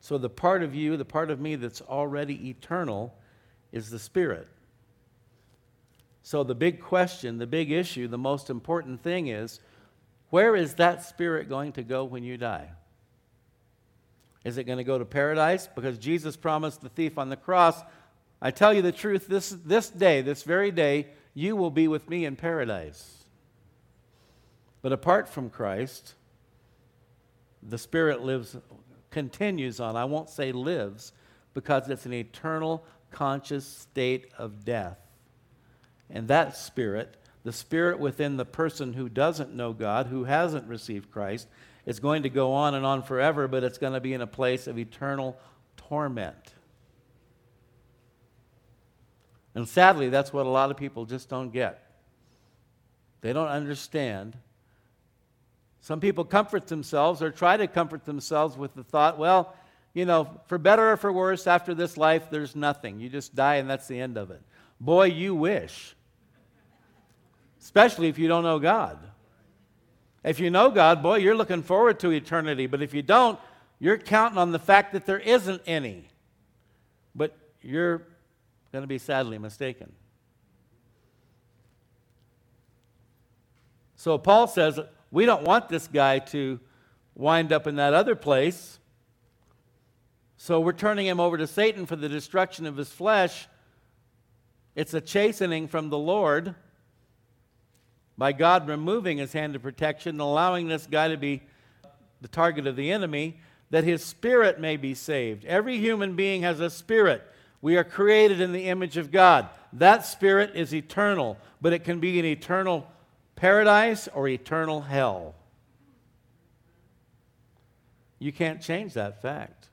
So 0.00 0.16
the 0.16 0.30
part 0.30 0.62
of 0.62 0.74
you, 0.74 0.96
the 0.96 1.04
part 1.04 1.30
of 1.30 1.40
me 1.40 1.56
that's 1.56 1.82
already 1.82 2.48
eternal, 2.48 3.14
is 3.72 3.90
the 3.90 3.98
spirit. 3.98 4.48
So 6.22 6.42
the 6.42 6.54
big 6.54 6.80
question, 6.80 7.38
the 7.38 7.46
big 7.46 7.70
issue, 7.70 8.08
the 8.08 8.18
most 8.18 8.50
important 8.50 9.02
thing 9.02 9.28
is 9.28 9.60
where 10.30 10.56
is 10.56 10.74
that 10.74 11.04
spirit 11.04 11.48
going 11.48 11.72
to 11.72 11.82
go 11.82 12.04
when 12.04 12.22
you 12.22 12.36
die? 12.36 12.70
Is 14.44 14.56
it 14.56 14.64
going 14.64 14.78
to 14.78 14.84
go 14.84 14.98
to 14.98 15.04
paradise? 15.04 15.66
Because 15.66 15.98
Jesus 15.98 16.36
promised 16.36 16.80
the 16.80 16.88
thief 16.88 17.18
on 17.18 17.28
the 17.28 17.36
cross, 17.36 17.80
I 18.40 18.50
tell 18.50 18.72
you 18.72 18.82
the 18.82 18.92
truth, 18.92 19.26
this, 19.28 19.50
this 19.50 19.90
day, 19.90 20.22
this 20.22 20.42
very 20.42 20.70
day, 20.70 21.08
you 21.34 21.56
will 21.56 21.70
be 21.70 21.88
with 21.88 22.08
me 22.08 22.24
in 22.24 22.36
paradise. 22.36 23.24
But 24.82 24.92
apart 24.92 25.28
from 25.28 25.50
Christ, 25.50 26.14
the 27.62 27.78
Spirit 27.78 28.22
lives, 28.22 28.56
continues 29.10 29.78
on. 29.78 29.94
I 29.94 30.06
won't 30.06 30.30
say 30.30 30.52
lives, 30.52 31.12
because 31.52 31.88
it's 31.90 32.06
an 32.06 32.14
eternal 32.14 32.84
conscious 33.10 33.66
state 33.66 34.32
of 34.38 34.64
death. 34.64 34.98
And 36.08 36.28
that 36.28 36.56
Spirit, 36.56 37.16
the 37.44 37.52
Spirit 37.52 37.98
within 37.98 38.36
the 38.36 38.46
person 38.46 38.94
who 38.94 39.08
doesn't 39.08 39.54
know 39.54 39.72
God, 39.72 40.06
who 40.06 40.24
hasn't 40.24 40.66
received 40.66 41.10
Christ, 41.10 41.46
is 41.86 42.00
going 42.00 42.22
to 42.24 42.28
go 42.28 42.52
on 42.52 42.74
and 42.74 42.84
on 42.84 43.02
forever, 43.02 43.48
but 43.48 43.64
it's 43.64 43.78
going 43.78 43.92
to 43.92 44.00
be 44.00 44.12
in 44.12 44.20
a 44.20 44.26
place 44.26 44.66
of 44.66 44.78
eternal 44.78 45.38
torment. 45.76 46.54
And 49.54 49.68
sadly, 49.68 50.08
that's 50.08 50.32
what 50.32 50.46
a 50.46 50.48
lot 50.48 50.70
of 50.70 50.76
people 50.76 51.04
just 51.06 51.28
don't 51.28 51.50
get. 51.50 51.82
They 53.20 53.32
don't 53.32 53.48
understand. 53.48 54.36
Some 55.80 56.00
people 56.00 56.24
comfort 56.24 56.66
themselves 56.66 57.22
or 57.22 57.30
try 57.30 57.56
to 57.56 57.66
comfort 57.66 58.04
themselves 58.04 58.56
with 58.56 58.74
the 58.74 58.84
thought, 58.84 59.18
well, 59.18 59.54
you 59.92 60.04
know, 60.04 60.28
for 60.46 60.56
better 60.56 60.92
or 60.92 60.96
for 60.96 61.12
worse, 61.12 61.46
after 61.46 61.74
this 61.74 61.96
life, 61.96 62.30
there's 62.30 62.54
nothing. 62.54 63.00
You 63.00 63.08
just 63.08 63.34
die 63.34 63.56
and 63.56 63.68
that's 63.68 63.88
the 63.88 64.00
end 64.00 64.16
of 64.16 64.30
it. 64.30 64.40
Boy, 64.80 65.06
you 65.06 65.34
wish. 65.34 65.96
Especially 67.60 68.08
if 68.08 68.18
you 68.18 68.28
don't 68.28 68.44
know 68.44 68.58
God. 68.58 68.98
If 70.22 70.38
you 70.38 70.50
know 70.50 70.70
God, 70.70 71.02
boy, 71.02 71.16
you're 71.16 71.34
looking 71.34 71.62
forward 71.62 71.98
to 72.00 72.10
eternity. 72.10 72.66
But 72.66 72.82
if 72.82 72.92
you 72.92 73.02
don't, 73.02 73.38
you're 73.78 73.98
counting 73.98 74.38
on 74.38 74.52
the 74.52 74.58
fact 74.58 74.92
that 74.92 75.06
there 75.06 75.18
isn't 75.18 75.62
any. 75.66 76.08
But 77.14 77.36
you're 77.62 77.98
going 78.72 78.82
to 78.82 78.88
be 78.88 78.98
sadly 78.98 79.38
mistaken. 79.38 79.92
So 83.96 84.18
Paul 84.18 84.46
says, 84.46 84.78
we 85.10 85.26
don't 85.26 85.42
want 85.42 85.68
this 85.68 85.86
guy 85.86 86.20
to 86.20 86.60
wind 87.14 87.52
up 87.52 87.66
in 87.66 87.76
that 87.76 87.94
other 87.94 88.14
place. 88.14 88.78
So 90.36 90.60
we're 90.60 90.72
turning 90.72 91.06
him 91.06 91.20
over 91.20 91.36
to 91.36 91.46
Satan 91.46 91.84
for 91.84 91.96
the 91.96 92.08
destruction 92.08 92.64
of 92.64 92.76
his 92.76 92.90
flesh. 92.90 93.46
It's 94.74 94.94
a 94.94 95.00
chastening 95.00 95.68
from 95.68 95.90
the 95.90 95.98
Lord 95.98 96.54
by 98.20 98.32
God 98.32 98.68
removing 98.68 99.16
his 99.16 99.32
hand 99.32 99.56
of 99.56 99.62
protection 99.62 100.10
and 100.10 100.20
allowing 100.20 100.68
this 100.68 100.86
guy 100.86 101.08
to 101.08 101.16
be 101.16 101.40
the 102.20 102.28
target 102.28 102.66
of 102.66 102.76
the 102.76 102.92
enemy, 102.92 103.40
that 103.70 103.82
his 103.82 104.04
spirit 104.04 104.60
may 104.60 104.76
be 104.76 104.92
saved. 104.92 105.42
Every 105.46 105.78
human 105.78 106.16
being 106.16 106.42
has 106.42 106.60
a 106.60 106.68
spirit. 106.68 107.26
We 107.62 107.78
are 107.78 107.82
created 107.82 108.42
in 108.42 108.52
the 108.52 108.68
image 108.68 108.98
of 108.98 109.10
God. 109.10 109.48
That 109.72 110.04
spirit 110.04 110.52
is 110.54 110.74
eternal, 110.74 111.38
but 111.62 111.72
it 111.72 111.82
can 111.82 111.98
be 111.98 112.18
an 112.18 112.26
eternal 112.26 112.86
paradise 113.36 114.06
or 114.08 114.28
eternal 114.28 114.82
hell. 114.82 115.34
You 118.18 118.32
can't 118.32 118.60
change 118.60 118.92
that 118.92 119.22
fact. 119.22 119.70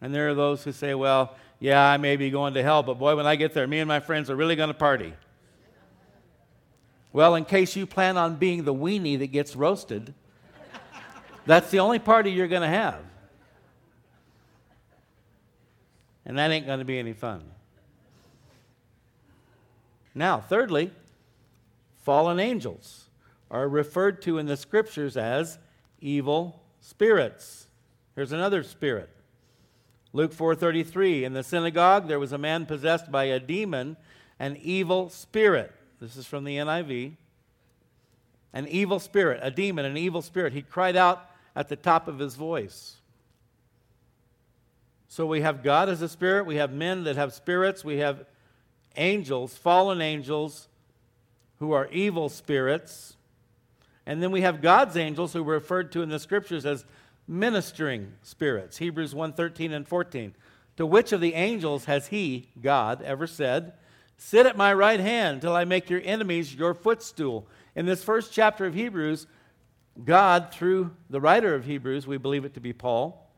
And 0.00 0.14
there 0.14 0.28
are 0.28 0.34
those 0.34 0.62
who 0.62 0.70
say, 0.70 0.94
well, 0.94 1.34
yeah, 1.58 1.84
I 1.84 1.96
may 1.96 2.14
be 2.14 2.30
going 2.30 2.54
to 2.54 2.62
hell, 2.62 2.84
but 2.84 3.00
boy, 3.00 3.16
when 3.16 3.26
I 3.26 3.34
get 3.34 3.52
there, 3.52 3.66
me 3.66 3.80
and 3.80 3.88
my 3.88 3.98
friends 3.98 4.30
are 4.30 4.36
really 4.36 4.54
going 4.54 4.68
to 4.68 4.74
party. 4.74 5.12
Well, 7.12 7.34
in 7.34 7.44
case 7.44 7.74
you 7.74 7.86
plan 7.86 8.16
on 8.16 8.36
being 8.36 8.64
the 8.64 8.74
weenie 8.74 9.18
that 9.18 9.28
gets 9.28 9.56
roasted, 9.56 10.14
that's 11.46 11.70
the 11.70 11.80
only 11.80 11.98
party 11.98 12.30
you're 12.30 12.48
going 12.48 12.62
to 12.62 12.68
have. 12.68 13.00
And 16.26 16.38
that 16.38 16.50
ain't 16.50 16.66
going 16.66 16.80
to 16.80 16.84
be 16.84 16.98
any 16.98 17.14
fun. 17.14 17.42
Now, 20.14 20.40
thirdly, 20.40 20.90
fallen 22.02 22.38
angels 22.38 23.06
are 23.50 23.68
referred 23.68 24.20
to 24.22 24.36
in 24.36 24.46
the 24.46 24.56
scriptures 24.56 25.16
as 25.16 25.58
evil 26.00 26.60
spirits. 26.80 27.68
Here's 28.14 28.32
another 28.32 28.62
spirit. 28.62 29.08
Luke 30.12 30.34
4:33 30.34 31.22
In 31.22 31.32
the 31.32 31.42
synagogue 31.42 32.08
there 32.08 32.18
was 32.18 32.32
a 32.32 32.38
man 32.38 32.66
possessed 32.66 33.10
by 33.10 33.24
a 33.24 33.38
demon, 33.38 33.96
an 34.38 34.58
evil 34.60 35.08
spirit. 35.08 35.72
This 36.00 36.16
is 36.16 36.26
from 36.26 36.44
the 36.44 36.56
NIV. 36.56 37.12
An 38.52 38.66
evil 38.68 38.98
spirit, 38.98 39.40
a 39.42 39.50
demon, 39.50 39.84
an 39.84 39.96
evil 39.96 40.22
spirit. 40.22 40.52
He 40.52 40.62
cried 40.62 40.96
out 40.96 41.30
at 41.54 41.68
the 41.68 41.76
top 41.76 42.08
of 42.08 42.18
his 42.18 42.34
voice. 42.34 42.96
So 45.08 45.26
we 45.26 45.40
have 45.40 45.62
God 45.62 45.88
as 45.88 46.02
a 46.02 46.08
spirit, 46.08 46.46
we 46.46 46.56
have 46.56 46.72
men 46.72 47.04
that 47.04 47.16
have 47.16 47.32
spirits, 47.32 47.84
we 47.84 47.98
have 47.98 48.24
angels, 48.96 49.56
fallen 49.56 50.00
angels 50.00 50.68
who 51.58 51.72
are 51.72 51.88
evil 51.90 52.28
spirits. 52.28 53.16
And 54.06 54.22
then 54.22 54.30
we 54.30 54.42
have 54.42 54.62
God's 54.62 54.96
angels 54.96 55.32
who 55.32 55.40
are 55.40 55.54
referred 55.54 55.92
to 55.92 56.02
in 56.02 56.08
the 56.08 56.18
scriptures 56.18 56.64
as 56.64 56.84
ministering 57.26 58.12
spirits. 58.22 58.78
Hebrews 58.78 59.14
1:13 59.14 59.72
and 59.72 59.86
14. 59.86 60.34
To 60.76 60.86
which 60.86 61.12
of 61.12 61.20
the 61.20 61.34
angels 61.34 61.86
has 61.86 62.08
he, 62.08 62.48
God, 62.62 63.02
ever 63.02 63.26
said, 63.26 63.72
Sit 64.18 64.46
at 64.46 64.56
my 64.56 64.74
right 64.74 65.00
hand 65.00 65.40
till 65.40 65.54
I 65.54 65.64
make 65.64 65.88
your 65.88 66.02
enemies 66.04 66.54
your 66.54 66.74
footstool. 66.74 67.46
In 67.76 67.86
this 67.86 68.02
first 68.02 68.32
chapter 68.32 68.66
of 68.66 68.74
Hebrews, 68.74 69.28
God, 70.04 70.52
through 70.52 70.90
the 71.08 71.20
writer 71.20 71.54
of 71.54 71.64
Hebrews, 71.64 72.06
we 72.06 72.18
believe 72.18 72.44
it 72.44 72.54
to 72.54 72.60
be 72.60 72.72
Paul, 72.72 73.30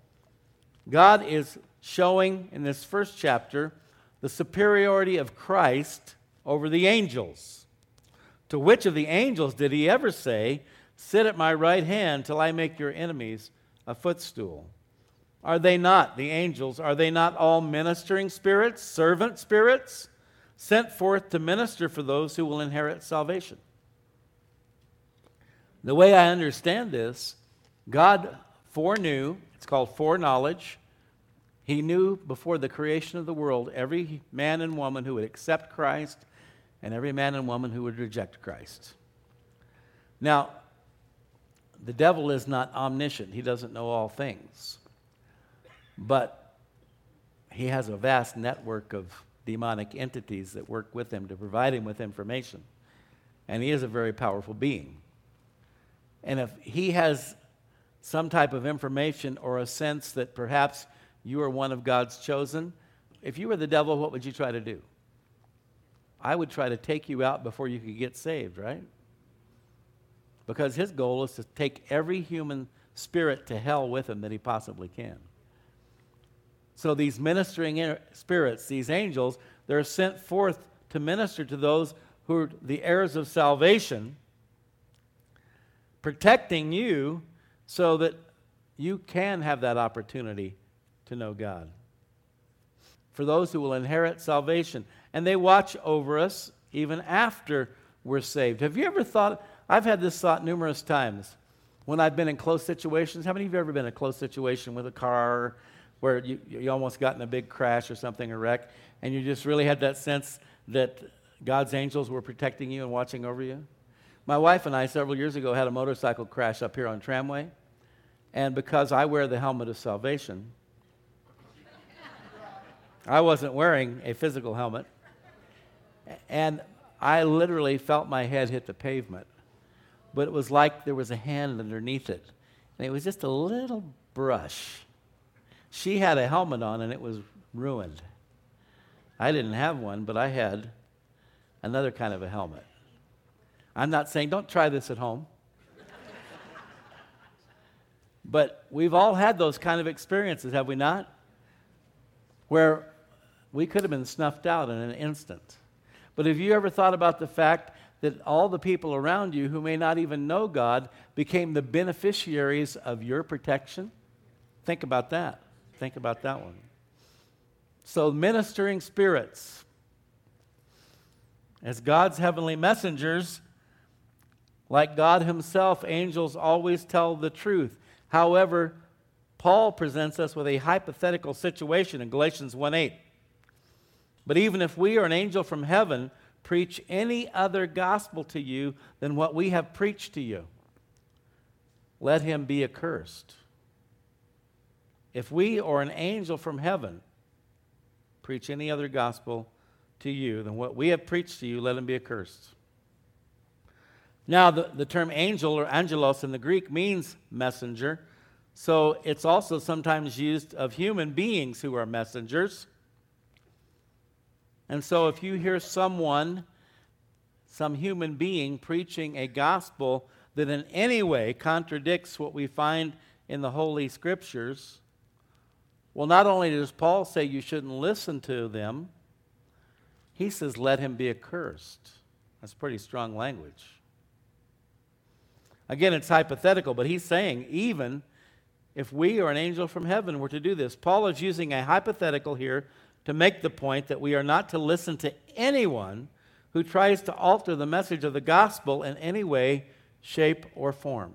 God 0.89 1.25
is 1.25 1.59
showing 1.81 2.49
in 2.53 2.63
this 2.63 2.83
first 2.83 3.17
chapter 3.17 3.73
the 4.23 4.29
superiority 4.29 5.19
of 5.19 5.37
Christ 5.37 6.17
over 6.45 6.69
the 6.69 6.87
angels. 6.87 7.67
To 8.49 8.59
which 8.59 8.87
of 8.87 8.95
the 8.95 9.07
angels 9.07 9.55
did 9.55 9.73
he 9.73 9.89
ever 9.89 10.11
say, 10.11 10.63
Sit 10.97 11.25
at 11.27 11.37
my 11.37 11.55
right 11.55 11.85
hand 11.85 12.25
till 12.25 12.41
I 12.41 12.53
make 12.53 12.79
your 12.79 12.93
enemies 12.93 13.51
a 13.87 13.95
footstool? 13.95 14.67
Are 15.43 15.59
they 15.59 15.79
not, 15.79 16.19
the 16.19 16.31
angels, 16.31 16.79
are 16.79 16.95
they 16.95 17.11
not 17.11 17.37
all 17.37 17.63
ministering 17.63 18.29
spirits, 18.29 18.83
servant 18.83 19.39
spirits? 19.39 20.10
Sent 20.63 20.93
forth 20.93 21.31
to 21.31 21.39
minister 21.39 21.89
for 21.89 22.03
those 22.03 22.37
who 22.37 22.45
will 22.45 22.61
inherit 22.61 23.03
salvation. 23.03 23.57
The 25.83 25.95
way 25.95 26.15
I 26.15 26.29
understand 26.29 26.91
this, 26.91 27.35
God 27.89 28.37
foreknew, 28.73 29.39
it's 29.55 29.65
called 29.65 29.97
foreknowledge. 29.97 30.79
He 31.65 31.81
knew 31.81 32.17
before 32.17 32.59
the 32.59 32.69
creation 32.69 33.19
of 33.19 33.25
the 33.25 33.33
world 33.33 33.71
every 33.75 34.21
man 34.31 34.61
and 34.61 34.77
woman 34.77 35.07
who 35.07 35.15
would 35.15 35.25
accept 35.25 35.75
Christ 35.75 36.19
and 36.83 36.93
every 36.93 37.13
man 37.13 37.35
and 37.35 37.49
woman 37.49 37.71
who 37.71 37.85
would 37.85 37.99
reject 37.99 38.43
Christ. 38.43 38.93
Now, 40.21 40.51
the 41.83 41.95
devil 41.95 42.31
is 42.31 42.47
not 42.47 42.71
omniscient, 42.75 43.33
he 43.33 43.41
doesn't 43.41 43.73
know 43.73 43.87
all 43.87 44.11
things. 44.11 44.77
But 45.97 46.55
he 47.51 47.69
has 47.69 47.89
a 47.89 47.97
vast 47.97 48.37
network 48.37 48.93
of 48.93 49.07
demonic 49.51 49.95
entities 49.95 50.53
that 50.53 50.69
work 50.69 50.89
with 50.93 51.13
him 51.13 51.29
to 51.29 51.37
provide 51.37 51.75
him 51.75 51.85
with 51.85 52.01
information. 52.01 52.63
And 53.49 53.63
he 53.63 53.71
is 53.71 53.83
a 53.83 53.89
very 53.89 54.13
powerful 54.13 54.55
being. 54.55 54.97
And 56.23 56.39
if 56.39 56.51
he 56.61 56.93
has 56.93 57.35
some 58.01 58.29
type 58.29 58.53
of 58.53 58.67
information 58.67 59.39
or 59.39 59.59
a 59.59 59.67
sense 59.67 60.13
that 60.13 60.35
perhaps 60.35 60.87
you 61.25 61.43
are 61.43 61.51
one 61.51 61.73
of 61.73 61.83
God's 61.83 62.19
chosen, 62.19 62.73
if 63.23 63.39
you 63.39 63.49
were 63.49 63.57
the 63.57 63.67
devil, 63.67 63.99
what 63.99 64.13
would 64.13 64.25
you 64.25 64.33
try 64.33 64.53
to 64.53 64.61
do? 64.61 64.81
I 66.21 66.37
would 66.37 66.51
try 66.51 66.69
to 66.69 66.77
take 66.77 67.09
you 67.09 67.25
out 67.25 67.43
before 67.43 67.67
you 67.67 67.79
could 67.79 67.99
get 67.99 68.17
saved, 68.17 68.57
right? 68.59 68.83
Because 70.47 70.77
his 70.77 70.93
goal 70.93 71.25
is 71.25 71.33
to 71.33 71.45
take 71.55 71.85
every 71.91 72.21
human 72.21 72.69
spirit 72.95 73.47
to 73.47 73.59
hell 73.59 73.89
with 73.89 74.09
him 74.09 74.21
that 74.21 74.31
he 74.31 74.39
possibly 74.39 74.89
can. 74.89 75.19
So 76.81 76.95
these 76.95 77.21
ministering 77.21 77.95
spirits, 78.13 78.67
these 78.67 78.89
angels, 78.89 79.37
they're 79.67 79.85
sent 79.85 80.19
forth 80.19 80.59
to 80.89 80.99
minister 80.99 81.45
to 81.45 81.57
those 81.59 81.93
who 82.27 82.37
are 82.37 82.51
the 82.63 82.83
heirs 82.83 83.17
of 83.17 83.29
salvation, 83.29 84.17
protecting 86.01 86.73
you 86.73 87.21
so 87.67 87.99
that 87.99 88.15
you 88.79 88.97
can 88.97 89.43
have 89.43 89.61
that 89.61 89.77
opportunity 89.77 90.57
to 91.05 91.17
know 91.17 91.35
God. 91.35 91.69
For 93.13 93.27
those 93.27 93.53
who 93.53 93.61
will 93.61 93.75
inherit 93.75 94.19
salvation. 94.19 94.87
And 95.13 95.27
they 95.27 95.37
watch 95.37 95.77
over 95.85 96.19
us 96.19 96.51
even 96.73 97.03
after 97.03 97.69
we're 98.05 98.23
saved. 98.23 98.63
Have 98.63 98.79
you 98.79 98.87
ever 98.87 99.05
thought? 99.05 99.47
I've 99.69 99.85
had 99.85 100.01
this 100.01 100.19
thought 100.19 100.47
numerous 100.47 100.81
times 100.81 101.37
when 101.85 102.01
I've 102.01 102.17
been 102.17 102.29
in 102.29 102.39
close 102.39 102.65
situations. 102.65 103.27
How 103.27 103.35
many 103.35 103.45
of 103.45 103.53
you 103.53 103.59
have 103.59 103.67
ever 103.67 103.73
been 103.75 103.85
in 103.85 103.91
a 103.91 103.93
close 103.93 104.17
situation 104.17 104.75
with 104.75 104.87
a 104.87 104.91
car 104.91 105.57
where 106.01 106.19
you, 106.19 106.41
you 106.49 106.71
almost 106.71 106.99
got 106.99 107.15
in 107.15 107.23
a 107.23 107.27
big 107.27 107.49
crash 107.49 107.91
or 107.91 107.95
something, 107.95 108.33
a 108.33 108.37
wreck, 108.37 108.71
and 109.03 109.15
you 109.15 109.23
just 109.23 109.45
really 109.45 109.65
had 109.65 109.81
that 109.81 109.97
sense 109.97 110.39
that 110.69 110.99
God's 111.45 111.75
angels 111.75 112.11
were 112.11 112.23
protecting 112.23 112.71
you 112.71 112.83
and 112.83 112.91
watching 112.91 113.25
over 113.25 113.43
you? 113.43 113.67
My 114.27 114.39
wife 114.39 114.67
and 114.67 114.77
I, 114.77 114.87
several 114.87 115.17
years 115.17 115.37
ago, 115.37 115.55
had 115.55 115.67
a 115.67 115.71
motorcycle 115.71 116.25
crash 116.25 116.63
up 116.63 116.77
here 116.77 116.87
on 116.87 117.01
Tramway. 117.01 117.49
And 118.33 118.55
because 118.55 118.93
I 118.93 119.07
wear 119.07 119.27
the 119.27 119.41
helmet 119.41 119.69
of 119.69 119.77
salvation, 119.77 120.53
I 123.07 123.23
wasn't 123.23 123.55
wearing 123.55 124.01
a 124.05 124.13
physical 124.13 124.55
helmet. 124.55 124.87
And 126.29 126.61
I 127.01 127.25
literally 127.25 127.79
felt 127.79 128.09
my 128.09 128.25
head 128.25 128.51
hit 128.51 128.67
the 128.67 128.75
pavement. 128.75 129.27
But 130.15 130.29
it 130.29 130.33
was 130.33 130.51
like 130.51 130.85
there 130.85 130.95
was 130.95 131.11
a 131.11 131.17
hand 131.17 131.61
underneath 131.61 132.11
it. 132.11 132.25
And 132.79 132.87
it 132.87 132.91
was 132.91 133.05
just 133.05 133.23
a 133.23 133.29
little 133.29 133.85
brush. 134.15 134.83
She 135.71 135.99
had 135.99 136.19
a 136.19 136.27
helmet 136.27 136.63
on 136.63 136.81
and 136.81 136.93
it 136.93 137.01
was 137.01 137.19
ruined. 137.55 138.03
I 139.19 139.33
didn't 139.33 139.53
have 139.53 139.79
one, 139.79 140.05
but 140.05 140.17
I 140.17 140.29
had 140.29 140.71
another 141.63 141.91
kind 141.91 142.13
of 142.13 142.23
a 142.23 142.29
helmet. 142.29 142.65
I'm 143.77 143.91
not 143.91 144.09
saying 144.09 144.31
don't 144.31 144.49
try 144.49 144.69
this 144.69 144.91
at 144.91 144.99
home. 144.99 145.27
but 148.25 148.67
we've 148.71 148.95
all 148.95 149.15
had 149.15 149.39
those 149.39 149.59
kind 149.59 149.81
of 149.81 149.87
experiences, 149.87 150.53
have 150.53 150.67
we 150.67 150.75
not? 150.75 151.13
Where 152.49 152.93
we 153.53 153.67
could 153.67 153.83
have 153.83 153.91
been 153.91 154.05
snuffed 154.05 154.47
out 154.47 154.71
in 154.71 154.77
an 154.77 154.95
instant. 154.95 155.57
But 156.17 156.27
have 156.27 156.39
you 156.39 156.53
ever 156.53 156.71
thought 156.71 156.95
about 156.95 157.19
the 157.19 157.27
fact 157.27 157.77
that 158.01 158.21
all 158.23 158.49
the 158.49 158.59
people 158.59 158.95
around 158.95 159.35
you 159.35 159.49
who 159.49 159.61
may 159.61 159.77
not 159.77 159.99
even 159.99 160.27
know 160.27 160.49
God 160.49 160.89
became 161.15 161.53
the 161.53 161.63
beneficiaries 161.63 162.77
of 162.77 163.03
your 163.03 163.23
protection? 163.23 163.91
Think 164.65 164.83
about 164.83 165.11
that. 165.11 165.43
Think 165.81 165.97
about 165.97 166.21
that 166.23 166.45
one. 166.45 166.53
So, 167.85 168.13
ministering 168.13 168.83
spirits, 168.83 169.65
as 171.63 171.81
God's 171.81 172.19
heavenly 172.19 172.55
messengers, 172.55 173.41
like 174.69 174.95
God 174.95 175.23
Himself, 175.23 175.83
angels 175.87 176.37
always 176.37 176.85
tell 176.85 177.17
the 177.17 177.31
truth. 177.31 177.79
However, 178.09 178.75
Paul 179.39 179.73
presents 179.73 180.19
us 180.19 180.37
with 180.37 180.47
a 180.47 180.59
hypothetical 180.59 181.33
situation 181.33 182.03
in 182.03 182.11
Galatians 182.11 182.55
1 182.55 182.75
8. 182.75 182.93
But 184.27 184.37
even 184.37 184.61
if 184.61 184.77
we 184.77 184.99
or 184.99 185.07
an 185.07 185.13
angel 185.13 185.43
from 185.43 185.63
heaven 185.63 186.11
preach 186.43 186.83
any 186.91 187.33
other 187.33 187.67
gospel 187.67 188.23
to 188.25 188.41
you 188.41 188.75
than 189.01 189.17
what 189.17 189.35
we 189.35 189.49
have 189.49 189.73
preached 189.73 190.13
to 190.13 190.21
you, 190.21 190.47
let 192.01 192.21
him 192.21 192.45
be 192.45 192.63
accursed. 192.63 193.37
If 195.13 195.33
we 195.33 195.61
or 195.61 195.83
an 195.83 195.91
angel 195.91 196.37
from 196.37 196.59
heaven 196.59 197.01
preach 198.23 198.51
any 198.51 198.71
other 198.71 198.89
gospel 198.89 199.51
to 200.01 200.11
you 200.11 200.43
than 200.43 200.57
what 200.57 200.77
we 200.77 200.89
have 200.89 201.07
preached 201.07 201.41
to 201.41 201.47
you, 201.47 201.61
let 201.61 201.77
him 201.77 201.87
be 201.87 201.95
accursed. 201.95 202.51
Now, 204.27 204.51
the, 204.51 204.71
the 204.73 204.85
term 204.85 205.11
angel 205.11 205.55
or 205.55 205.67
angelos 205.67 206.23
in 206.23 206.31
the 206.31 206.39
Greek 206.39 206.71
means 206.71 207.17
messenger, 207.31 208.01
so 208.55 209.01
it's 209.05 209.25
also 209.25 209.59
sometimes 209.59 210.19
used 210.19 210.55
of 210.55 210.75
human 210.75 211.11
beings 211.11 211.61
who 211.61 211.75
are 211.75 211.87
messengers. 211.87 212.67
And 214.69 214.85
so, 214.85 215.09
if 215.09 215.23
you 215.23 215.35
hear 215.35 215.59
someone, 215.59 216.45
some 217.47 217.75
human 217.75 218.15
being, 218.15 218.59
preaching 218.59 219.17
a 219.17 219.27
gospel 219.27 220.09
that 220.37 220.49
in 220.49 220.65
any 220.71 221.03
way 221.03 221.33
contradicts 221.33 222.19
what 222.19 222.33
we 222.33 222.47
find 222.47 222.93
in 223.29 223.41
the 223.41 223.51
Holy 223.51 223.89
Scriptures, 223.89 224.80
well, 225.95 226.07
not 226.07 226.27
only 226.27 226.51
does 226.51 226.71
Paul 226.71 227.05
say 227.05 227.25
you 227.25 227.41
shouldn't 227.41 227.73
listen 227.73 228.21
to 228.23 228.49
them, 228.49 228.89
he 230.13 230.31
says, 230.31 230.57
let 230.57 230.81
him 230.81 230.95
be 230.95 231.11
accursed. 231.11 231.91
That's 232.41 232.55
pretty 232.55 232.79
strong 232.79 233.17
language. 233.17 233.81
Again, 235.69 235.93
it's 235.93 236.09
hypothetical, 236.09 236.75
but 236.75 236.87
he's 236.87 237.05
saying, 237.05 237.47
even 237.49 238.03
if 238.75 238.93
we 238.93 239.21
or 239.21 239.31
an 239.31 239.37
angel 239.37 239.67
from 239.67 239.85
heaven 239.85 240.19
were 240.19 240.29
to 240.29 240.41
do 240.41 240.55
this, 240.55 240.77
Paul 240.77 241.07
is 241.07 241.21
using 241.21 241.53
a 241.53 241.65
hypothetical 241.65 242.35
here 242.35 242.67
to 243.05 243.15
make 243.15 243.43
the 243.43 243.51
point 243.51 243.87
that 243.87 244.01
we 244.01 244.15
are 244.15 244.23
not 244.23 244.49
to 244.51 244.59
listen 244.59 244.97
to 244.99 245.13
anyone 245.37 246.09
who 246.53 246.63
tries 246.63 247.03
to 247.03 247.15
alter 247.15 247.57
the 247.57 247.67
message 247.67 248.05
of 248.05 248.13
the 248.13 248.21
gospel 248.21 248.83
in 248.83 248.97
any 248.99 249.25
way, 249.25 249.65
shape, 250.01 250.47
or 250.55 250.73
form. 250.73 251.15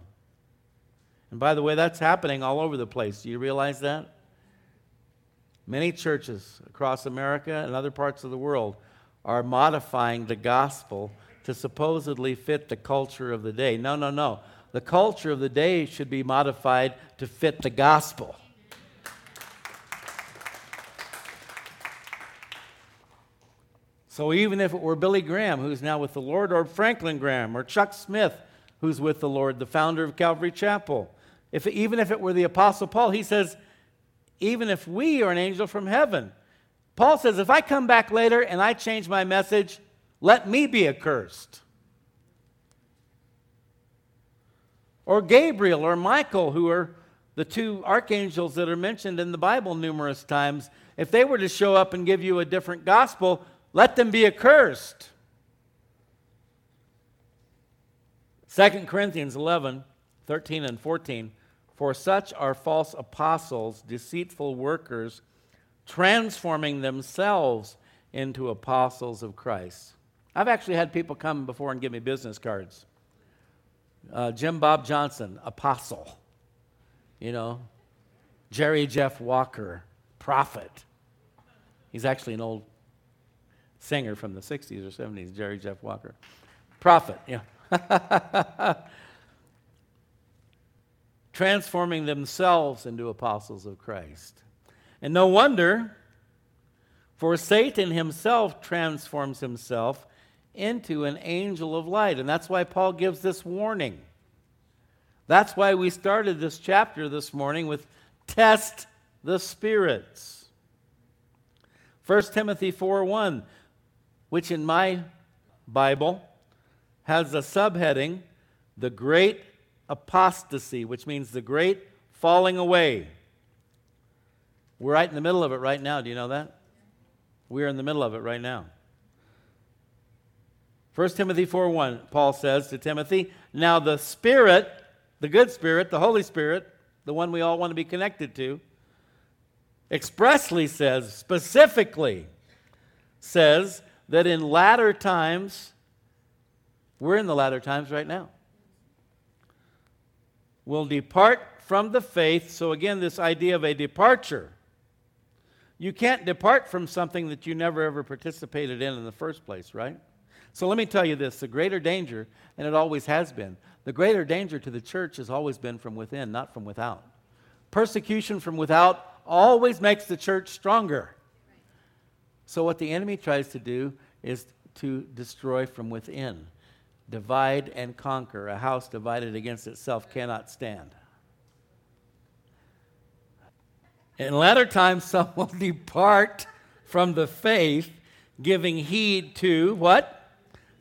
And 1.32 1.40
by 1.40 1.54
the 1.54 1.62
way, 1.62 1.76
that's 1.76 2.00
happening 2.00 2.42
all 2.42 2.60
over 2.60 2.78
the 2.78 2.88
place. 2.88 3.22
Do 3.22 3.30
you 3.30 3.40
realize 3.40 3.82
that? 3.82 4.14
Many 5.67 5.91
churches 5.91 6.60
across 6.67 7.06
America 7.06 7.51
and 7.51 7.73
other 7.73 7.91
parts 7.91 8.23
of 8.23 8.32
the 8.32 8.38
world 8.38 8.75
are 9.23 9.41
modifying 9.41 10.28
the 10.28 10.36
gospel 10.36 11.12
to 11.43 11.54
supposedly 11.54 12.36
fit 12.36 12.69
the 12.69 12.75
culture 12.75 13.32
of 13.32 13.41
the 13.41 13.51
day. 13.51 13.78
No, 13.78 13.95
no, 13.95 14.12
no. 14.12 14.41
The 14.71 14.82
culture 14.82 15.32
of 15.32 15.39
the 15.39 15.49
day 15.49 15.86
should 15.86 16.10
be 16.10 16.21
modified 16.21 16.93
to 17.17 17.28
fit 17.28 17.62
the 17.62 17.69
gospel. 17.69 18.36
So 24.08 24.32
even 24.32 24.62
if 24.62 24.73
it 24.73 24.80
were 24.80 24.95
Billy 24.95 25.21
Graham, 25.21 25.60
who's 25.60 25.82
now 25.82 25.97
with 25.97 26.13
the 26.13 26.21
Lord, 26.21 26.54
or 26.54 26.63
Franklin 26.63 27.17
Graham, 27.17 27.58
or 27.58 27.63
Chuck 27.63 27.93
Smith, 27.93 28.34
who's 28.82 29.01
with 29.01 29.19
the 29.19 29.28
Lord, 29.28 29.60
the 29.60 29.65
founder 29.65 30.04
of 30.04 30.15
Calvary 30.15 30.51
Chapel, 30.51 31.13
if, 31.51 31.67
even 31.67 31.99
if 31.99 32.12
it 32.12 32.21
were 32.21 32.34
the 32.34 32.43
Apostle 32.43 32.88
Paul, 32.88 33.10
he 33.10 33.23
says, 33.23 33.58
even 34.39 34.69
if 34.69 34.88
we 34.88 35.21
are 35.24 35.32
an 35.32 35.38
angel 35.38 35.67
from 35.67 35.88
heaven, 35.88 36.32
Paul 36.95 37.17
says, 37.17 37.39
if 37.39 37.50
I 37.50 37.62
come 37.62 37.88
back 37.88 38.12
later 38.12 38.41
and 38.41 38.62
I 38.62 38.74
change 38.74 39.10
my 39.10 39.24
message, 39.24 39.80
let 40.21 40.50
me 40.50 40.67
be 40.67 40.88
accursed. 40.88 41.62
Or 45.06 45.21
Gabriel 45.21 45.86
or 45.86 45.95
Michael, 45.95 46.52
who 46.52 46.69
are 46.69 46.95
the 47.36 47.45
two 47.45 47.84
archangels 47.86 48.56
that 48.56 48.69
are 48.69 48.78
mentioned 48.78 49.19
in 49.19 49.32
the 49.32 49.38
Bible 49.38 49.76
numerous 49.76 50.24
times, 50.24 50.69
if 50.98 51.12
they 51.12 51.26
were 51.26 51.38
to 51.38 51.50
show 51.50 51.76
up 51.76 51.93
and 51.93 52.06
give 52.06 52.24
you 52.24 52.39
a 52.39 52.45
different 52.45 52.86
gospel, 52.86 53.45
let 53.74 53.95
them 53.95 54.10
be 54.10 54.26
accursed. 54.26 55.10
2 58.56 58.69
Corinthians 58.86 59.36
11, 59.36 59.84
13 60.28 60.63
and 60.63 60.80
14. 60.80 61.32
For 61.76 61.94
such 61.94 62.34
are 62.34 62.54
false 62.54 62.96
apostles, 62.98 63.82
deceitful 63.82 64.56
workers, 64.56 65.22
transforming 65.86 66.82
themselves 66.82 67.78
into 68.14 68.50
apostles 68.50 69.22
of 69.22 69.36
Christ. 69.36 69.94
I've 70.36 70.48
actually 70.48 70.76
had 70.76 70.94
people 70.94 71.16
come 71.16 71.46
before 71.46 71.72
and 71.72 71.82
give 71.82 71.92
me 71.92 72.00
business 72.00 72.38
cards. 72.38 72.86
Uh, 74.12 74.32
Jim 74.32 74.60
Bob 74.60 74.86
Johnson, 74.86 75.40
apostle. 75.44 76.18
You 77.20 77.32
know, 77.32 77.62
Jerry 78.52 78.88
Jeff 78.88 79.20
Walker, 79.20 79.84
prophet. 80.20 80.86
He's 81.92 82.06
actually 82.06 82.36
an 82.36 82.42
old 82.42 82.64
singer 83.80 84.16
from 84.16 84.34
the 84.34 84.42
60s 84.42 84.86
or 84.86 85.04
70s, 85.04 85.36
Jerry 85.36 85.58
Jeff 85.58 85.82
Walker. 85.82 86.16
Prophet, 86.80 87.20
yeah. 87.28 87.42
Transforming 91.36 92.06
themselves 92.06 92.86
into 92.86 93.10
apostles 93.10 93.65
of 93.65 93.78
Christ. 93.78 94.41
And 95.02 95.13
no 95.13 95.28
wonder, 95.28 95.95
for 97.17 97.38
Satan 97.38 97.91
himself 97.91 98.62
transforms 98.62 99.41
himself 99.41 100.08
into 100.54 101.04
an 101.04 101.19
angel 101.21 101.76
of 101.76 101.88
light. 101.88 102.17
And 102.17 102.28
that's 102.28 102.50
why 102.50 102.63
Paul 102.63 102.93
gives 102.93 103.19
this 103.19 103.45
warning. 103.45 104.00
That's 105.28 105.58
why 105.58 105.76
we 105.76 105.89
started 105.89 106.39
this 106.39 106.58
chapter 106.58 107.10
this 107.10 107.34
morning 107.34 107.67
with 107.67 107.86
test 108.28 108.88
the 109.24 109.38
spirits. 109.38 110.45
1 112.08 112.24
Timothy 112.32 112.71
4 112.71 113.04
1 113.04 113.43
which 114.30 114.52
in 114.52 114.65
my 114.65 115.00
Bible 115.67 116.21
has 117.04 117.34
a 117.34 117.39
subheading, 117.39 118.19
The 118.78 118.89
Great 118.89 119.41
Apostasy, 119.89 120.86
which 120.86 121.06
means 121.06 121.32
the 121.32 121.41
great 121.41 121.88
falling 122.12 122.58
away. 122.58 123.08
We're 124.80 124.93
right 124.93 125.08
in 125.08 125.15
the 125.15 125.21
middle 125.21 125.43
of 125.43 125.52
it 125.52 125.58
right 125.58 125.82
now. 125.82 126.02
Do 126.02 126.10
you 126.10 126.15
know 126.15 126.30
that? 126.30 126.60
We're 127.50 127.67
in 127.67 127.78
the 127.78 127.84
middle 127.84 128.04
of 128.04 128.13
it 128.13 128.19
right 128.19 128.41
now. 128.41 128.65
1 130.95 131.10
Timothy 131.10 131.45
4 131.45 131.69
1, 131.69 132.02
Paul 132.10 132.34
says 132.34 132.67
to 132.69 132.78
Timothy, 132.78 133.32
Now 133.54 133.80
the 133.80 133.98
Spirit, 133.98 134.71
the 135.19 135.30
good 135.30 135.52
Spirit, 135.52 135.91
the 135.91 136.00
Holy 136.00 136.24
Spirit, 136.24 136.67
the 137.04 137.13
one 137.13 137.32
we 137.32 137.41
all 137.41 137.58
want 137.58 137.71
to 137.71 137.76
be 137.76 137.84
connected 137.84 138.34
to, 138.36 138.60
expressly 139.91 140.67
says, 140.67 141.13
specifically 141.13 142.28
says, 143.19 143.82
that 144.10 144.28
in 144.28 144.41
latter 144.41 144.93
times 144.93 145.74
We're 147.00 147.17
in 147.17 147.26
the 147.26 147.36
latter 147.36 147.60
times 147.60 147.91
right 147.91 148.08
now. 148.08 148.30
Will 150.65 150.86
depart 150.86 151.39
from 151.60 151.91
the 151.91 152.01
faith. 152.01 152.51
So, 152.51 152.71
again, 152.71 152.99
this 152.99 153.19
idea 153.19 153.56
of 153.56 153.63
a 153.63 153.73
departure. 153.73 154.51
You 155.78 155.91
can't 155.91 156.25
depart 156.25 156.67
from 156.67 156.88
something 156.88 157.30
that 157.30 157.45
you 157.45 157.54
never 157.54 157.84
ever 157.84 158.04
participated 158.04 158.82
in 158.82 158.93
in 158.93 159.04
the 159.04 159.12
first 159.12 159.45
place, 159.45 159.73
right? 159.73 159.97
So, 160.54 160.67
let 160.67 160.78
me 160.78 160.86
tell 160.86 161.06
you 161.06 161.15
this 161.15 161.39
the 161.39 161.47
greater 161.47 161.80
danger, 161.80 162.28
and 162.58 162.67
it 162.67 162.73
always 162.73 163.06
has 163.08 163.32
been, 163.32 163.58
the 163.84 163.93
greater 163.93 164.23
danger 164.23 164.58
to 164.60 164.71
the 164.71 164.82
church 164.82 165.17
has 165.17 165.30
always 165.30 165.58
been 165.58 165.78
from 165.78 165.95
within, 165.95 166.32
not 166.32 166.54
from 166.54 166.65
without. 166.65 167.04
Persecution 167.71 168.39
from 168.39 168.58
without 168.58 169.19
always 169.25 169.82
makes 169.82 170.06
the 170.06 170.17
church 170.17 170.49
stronger. 170.49 171.15
So, 172.45 172.63
what 172.63 172.78
the 172.78 172.91
enemy 172.91 173.17
tries 173.17 173.49
to 173.49 173.60
do 173.60 173.93
is 174.23 174.45
to 174.75 175.01
destroy 175.13 175.65
from 175.65 175.89
within. 175.89 176.47
Divide 177.10 177.70
and 177.70 177.96
conquer. 177.96 178.48
A 178.48 178.58
house 178.58 178.88
divided 178.88 179.36
against 179.36 179.68
itself 179.68 180.12
cannot 180.12 180.50
stand. 180.50 180.96
In 184.18 184.34
latter 184.34 184.65
times, 184.65 185.04
some 185.06 185.30
will 185.36 185.46
depart 185.46 186.48
from 186.86 187.13
the 187.13 187.28
faith, 187.28 187.91
giving 188.41 188.78
heed 188.78 189.36
to 189.38 189.76
what? 189.76 190.32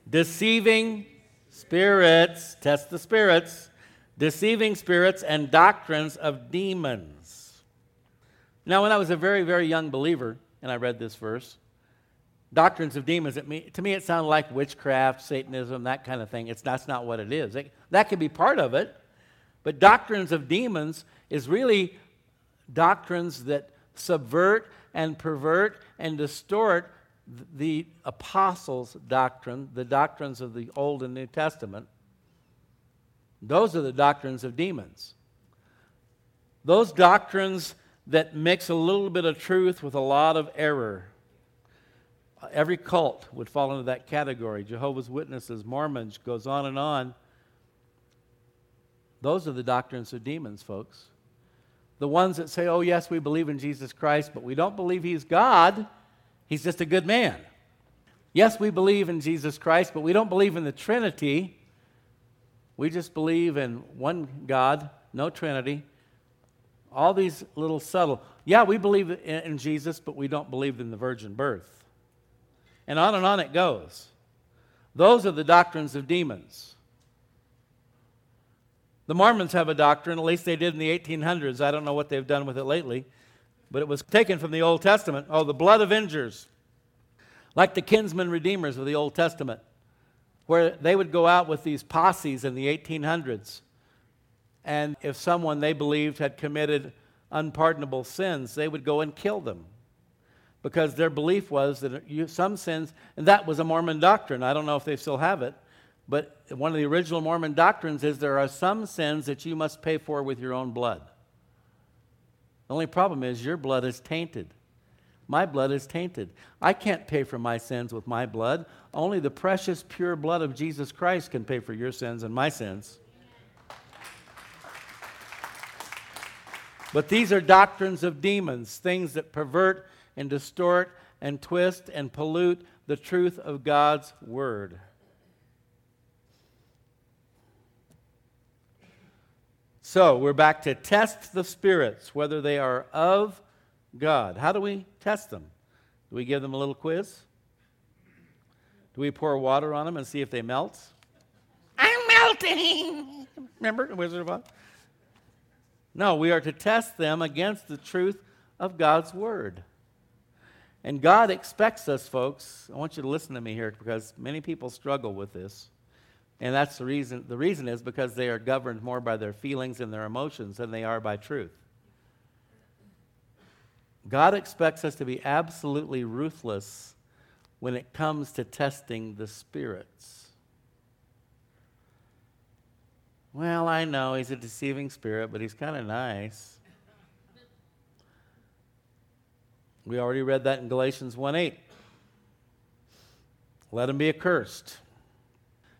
Deceiving 0.09 1.07
spirits. 1.51 2.57
Test 2.61 2.91
the 2.91 2.99
spirits. 2.99 3.71
Deceiving 4.17 4.77
spirits 4.77 5.23
and 5.23 5.51
doctrines 5.51 6.17
of 6.17 6.51
demons. 6.51 7.63
Now, 8.67 8.83
when 8.83 8.93
I 8.93 8.97
was 8.97 9.11
a 9.11 9.17
very, 9.17 9.43
very 9.43 9.67
young 9.67 9.91
believer, 9.91 10.39
and 10.63 10.71
I 10.71 10.77
read 10.77 10.99
this 10.99 11.17
verse, 11.17 11.59
doctrines 12.55 12.97
of 12.97 13.05
demons, 13.05 13.35
to 13.35 13.83
me, 13.83 13.93
it 13.93 14.05
sounded 14.05 14.29
like 14.29 14.51
witchcraft, 14.51 15.21
Satanism, 15.21 15.85
that 15.85 16.05
kind 16.05 16.23
of 16.23 16.31
thing. 16.31 16.49
It's, 16.49 16.62
that's 16.62 16.88
not 16.88 17.05
what 17.05 17.21
it 17.21 17.33
is. 17.33 17.57
It, 17.57 17.73
that 17.90 18.09
could 18.09 18.19
be 18.19 18.29
part 18.29 18.59
of 18.59 18.75
it. 18.75 18.97
But 19.64 19.79
doctrines 19.79 20.31
of 20.33 20.49
demons 20.49 21.05
is 21.31 21.49
really 21.49 21.97
doctrines 22.73 23.45
that 23.45 23.71
subvert 23.95 24.69
and 24.93 25.19
pervert 25.19 25.79
and 25.99 26.17
distort 26.17 26.93
the 27.57 27.87
apostles' 28.05 28.97
doctrine, 29.09 29.71
the 29.75 29.85
doctrines 29.85 30.40
of 30.40 30.55
the 30.55 30.71
Old 30.77 31.03
and 31.03 31.14
New 31.14 31.27
Testament. 31.27 31.88
Those 33.43 33.75
are 33.75 33.81
the 33.81 33.93
doctrines 33.93 34.45
of 34.45 34.57
demons. 34.57 35.14
Those 36.64 36.93
doctrines 36.93 37.75
that 38.07 38.37
mix 38.37 38.69
a 38.69 38.75
little 38.75 39.11
bit 39.11 39.25
of 39.25 39.38
truth 39.38 39.83
with 39.83 39.95
a 39.95 40.01
lot 40.01 40.37
of 40.37 40.51
error. 40.55 41.07
Every 42.53 42.77
cult 42.77 43.27
would 43.33 43.49
fall 43.49 43.73
into 43.73 43.85
that 43.85 44.07
category. 44.07 44.65
Jehovah's 44.65 45.09
Witnesses, 45.09 45.65
Mormons, 45.65 46.19
goes 46.19 46.47
on 46.47 46.67
and 46.67 46.79
on. 46.79 47.15
Those 49.21 49.49
are 49.49 49.53
the 49.53 49.63
doctrines 49.63 50.13
of 50.13 50.23
demons, 50.25 50.63
folks. 50.63 51.05
The 51.99 52.09
ones 52.09 52.37
that 52.37 52.51
say, 52.51 52.67
oh, 52.67 52.81
yes, 52.81 53.09
we 53.09 53.19
believe 53.19 53.49
in 53.49 53.59
Jesus 53.59 53.93
Christ, 53.93 54.33
but 54.35 54.43
we 54.43 54.55
don't 54.55 54.77
believe 54.77 55.03
he's 55.03 55.25
God, 55.25 55.87
he's 56.47 56.63
just 56.63 56.81
a 56.81 56.85
good 56.85 57.07
man. 57.07 57.37
Yes, 58.33 58.59
we 58.59 58.71
believe 58.71 59.09
in 59.09 59.21
Jesus 59.21 59.59
Christ, 59.59 59.93
but 59.95 60.01
we 60.01 60.13
don't 60.13 60.29
believe 60.29 60.57
in 60.57 60.65
the 60.65 60.73
Trinity. 60.73 61.57
We 62.77 62.91
just 62.91 63.15
believe 63.15 63.57
in 63.57 63.77
one 63.97 64.27
God, 64.47 64.91
no 65.13 65.31
Trinity. 65.31 65.85
All 66.93 67.15
these 67.15 67.45
little 67.55 67.79
subtle. 67.79 68.21
Yeah, 68.45 68.65
we 68.65 68.77
believe 68.77 69.11
in 69.11 69.57
Jesus, 69.57 70.01
but 70.01 70.17
we 70.17 70.27
don't 70.27 70.51
believe 70.51 70.81
in 70.81 70.91
the 70.91 70.97
virgin 70.97 71.35
birth. 71.35 71.84
And 72.87 72.99
on 72.99 73.14
and 73.14 73.25
on 73.25 73.40
it 73.40 73.53
goes. 73.53 74.09
Those 74.94 75.27
are 75.27 75.33
the 75.33 75.44
doctrines 75.44 75.94
of 75.94 76.07
demons. 76.07 76.75
The 79.07 79.14
Mormons 79.14 79.53
have 79.53 79.68
a 79.68 79.75
doctrine, 79.75 80.18
at 80.18 80.25
least 80.25 80.44
they 80.44 80.57
did 80.57 80.75
in 80.75 80.81
the 80.81 80.99
1800s. 80.99 81.61
I 81.61 81.70
don't 81.70 81.85
know 81.85 81.92
what 81.92 82.09
they've 82.09 82.27
done 82.27 82.47
with 82.47 82.57
it 82.57 82.64
lately, 82.64 83.05
but 83.70 83.83
it 83.83 83.88
was 83.88 84.03
taken 84.03 84.38
from 84.38 84.51
the 84.51 84.62
Old 84.62 84.83
Testament. 84.83 85.27
Oh, 85.29 85.44
the 85.44 85.53
blood 85.53 85.81
avengers, 85.81 86.49
like 87.55 87.75
the 87.75 87.83
kinsman 87.83 88.31
redeemers 88.31 88.79
of 88.79 88.87
the 88.87 88.94
Old 88.94 89.14
Testament, 89.14 89.61
where 90.47 90.70
they 90.70 90.97
would 90.97 91.12
go 91.12 91.27
out 91.27 91.49
with 91.49 91.64
these 91.64 91.83
posses 91.83 92.44
in 92.44 92.55
the 92.55 92.66
1800s. 92.66 93.61
And 94.64 94.97
if 95.03 95.16
someone 95.16 95.61
they 95.61 95.75
believed 95.75 96.18
had 96.18 96.38
committed 96.38 96.92
unpardonable 97.31 98.05
sins, 98.05 98.55
they 98.55 98.68
would 98.68 98.85
go 98.85 99.03
and 99.03 99.14
kill 99.14 99.40
them 99.40 99.66
because 100.64 100.94
their 100.94 101.11
belief 101.11 101.50
was 101.50 101.81
that 101.81 102.03
some 102.31 102.57
sins, 102.57 102.94
and 103.18 103.27
that 103.27 103.46
was 103.46 103.59
a 103.59 103.64
Mormon 103.64 104.00
doctrine. 104.00 104.42
I 104.42 104.55
don't 104.55 104.64
know 104.64 104.77
if 104.77 104.85
they 104.85 104.96
still 104.96 105.18
have 105.18 105.42
it, 105.42 105.53
but 106.09 106.40
one 106.48 106.72
of 106.72 106.79
the 106.79 106.87
original 106.87 107.20
Mormon 107.20 107.53
doctrines 107.53 108.03
is 108.03 108.18
there 108.18 108.38
are 108.38 108.48
some 108.48 108.87
sins 108.87 109.27
that 109.27 109.44
you 109.44 109.55
must 109.55 109.83
pay 109.83 109.98
for 109.98 110.22
with 110.22 110.40
your 110.40 110.55
own 110.55 110.70
blood. 110.70 111.03
The 112.66 112.72
only 112.72 112.87
problem 112.87 113.22
is 113.22 113.44
your 113.44 113.59
blood 113.59 113.85
is 113.85 114.00
tainted. 114.00 114.55
My 115.29 115.44
blood 115.44 115.70
is 115.70 115.87
tainted. 115.87 116.31
I 116.62 116.72
can't 116.72 117.07
pay 117.07 117.24
for 117.24 117.38
my 117.38 117.59
sins 117.59 117.92
with 117.92 118.07
my 118.07 118.24
blood. 118.24 118.64
Only 118.94 119.20
the 119.20 119.31
precious, 119.31 119.85
pure 119.87 120.16
blood 120.16 120.40
of 120.40 120.55
Jesus 120.55 120.92
Christ 120.92 121.31
can 121.31 121.44
pay 121.44 121.61
for 121.61 121.74
your 121.74 121.92
sins 121.92 122.22
and 122.22 122.35
my 122.35 122.48
sins. 122.48 122.98
But 126.94 127.11
these 127.11 127.35
are 127.35 127.42
doctrines 127.42 128.03
of 128.03 128.22
demons, 128.22 128.79
things 128.79 129.12
that 129.12 129.31
pervert 129.31 129.88
and 130.16 130.31
distort 130.31 130.96
and 131.20 131.40
twist 131.40 131.90
and 131.92 132.12
pollute 132.12 132.61
the 132.87 132.96
truth 132.96 133.38
of 133.38 133.64
God's 133.64 134.12
Word. 134.20 134.79
So 139.83 140.18
we're 140.18 140.33
back 140.33 140.62
to 140.62 140.74
test 140.74 141.33
the 141.33 141.44
spirits, 141.44 142.14
whether 142.14 142.40
they 142.40 142.59
are 142.59 142.87
of 142.92 143.40
God. 143.96 144.37
How 144.37 144.50
do 144.50 144.61
we 144.61 144.87
test 144.98 145.31
them? 145.31 145.44
Do 146.11 146.16
we 146.16 146.24
give 146.24 146.42
them 146.42 146.53
a 146.53 146.57
little 146.57 146.74
quiz? 146.74 147.20
Do 148.94 149.00
we 149.00 149.11
pour 149.11 149.38
water 149.38 149.74
on 149.74 149.87
them 149.87 149.96
and 149.96 150.07
see 150.07 150.20
if 150.20 150.31
they 150.31 150.42
melt? 150.42 150.81
I'm 151.79 152.07
melting. 152.09 153.27
Remember 153.61 153.87
the 153.87 153.94
Wizard 153.94 154.22
of 154.22 154.31
Oz? 154.31 154.42
No, 155.94 156.16
we 156.16 156.33
are 156.33 156.40
to 156.40 156.53
test 156.53 156.96
them 156.96 157.22
against 157.22 157.68
the 157.68 157.77
truth 157.77 158.22
of 158.59 158.77
God's 158.77 159.14
Word. 159.14 159.62
And 160.85 161.01
God 161.01 161.31
expects 161.31 161.88
us, 161.88 162.07
folks. 162.07 162.68
I 162.73 162.77
want 162.77 162.99
you 162.99 163.03
to 163.03 163.09
listen 163.09 163.35
to 163.35 163.40
me 163.40 163.55
here 163.55 163.75
because 163.77 164.12
many 164.18 164.42
people 164.42 164.68
struggle 164.68 165.14
with 165.14 165.33
this. 165.33 165.70
And 166.40 166.55
that's 166.55 166.77
the 166.77 166.85
reason. 166.85 167.25
The 167.27 167.38
reason 167.38 167.68
is 167.68 167.81
because 167.81 168.14
they 168.14 168.29
are 168.29 168.38
governed 168.38 168.83
more 168.83 169.01
by 169.01 169.16
their 169.16 169.33
feelings 169.33 169.81
and 169.81 169.92
their 169.92 170.05
emotions 170.05 170.59
than 170.59 170.70
they 170.70 170.85
are 170.85 171.01
by 171.01 171.16
truth. 171.16 171.57
God 174.07 174.35
expects 174.35 174.85
us 174.85 174.94
to 174.97 175.07
be 175.07 175.25
absolutely 175.25 176.05
ruthless 176.05 176.94
when 177.61 177.75
it 177.75 177.94
comes 177.94 178.33
to 178.33 178.44
testing 178.44 179.14
the 179.14 179.27
spirits. 179.27 180.27
Well, 183.33 183.66
I 183.66 183.87
know 183.87 184.14
he's 184.14 184.31
a 184.31 184.37
deceiving 184.37 184.90
spirit, 184.90 185.33
but 185.33 185.40
he's 185.40 185.55
kind 185.55 185.77
of 185.77 185.87
nice. 185.87 186.54
We 189.85 189.99
already 189.99 190.23
read 190.23 190.44
that 190.44 190.61
in 190.61 190.68
Galatians 190.68 191.16
1 191.16 191.35
8. 191.35 191.59
Let 193.73 193.88
him 193.88 193.99
be 193.99 194.09
accursed. 194.09 194.79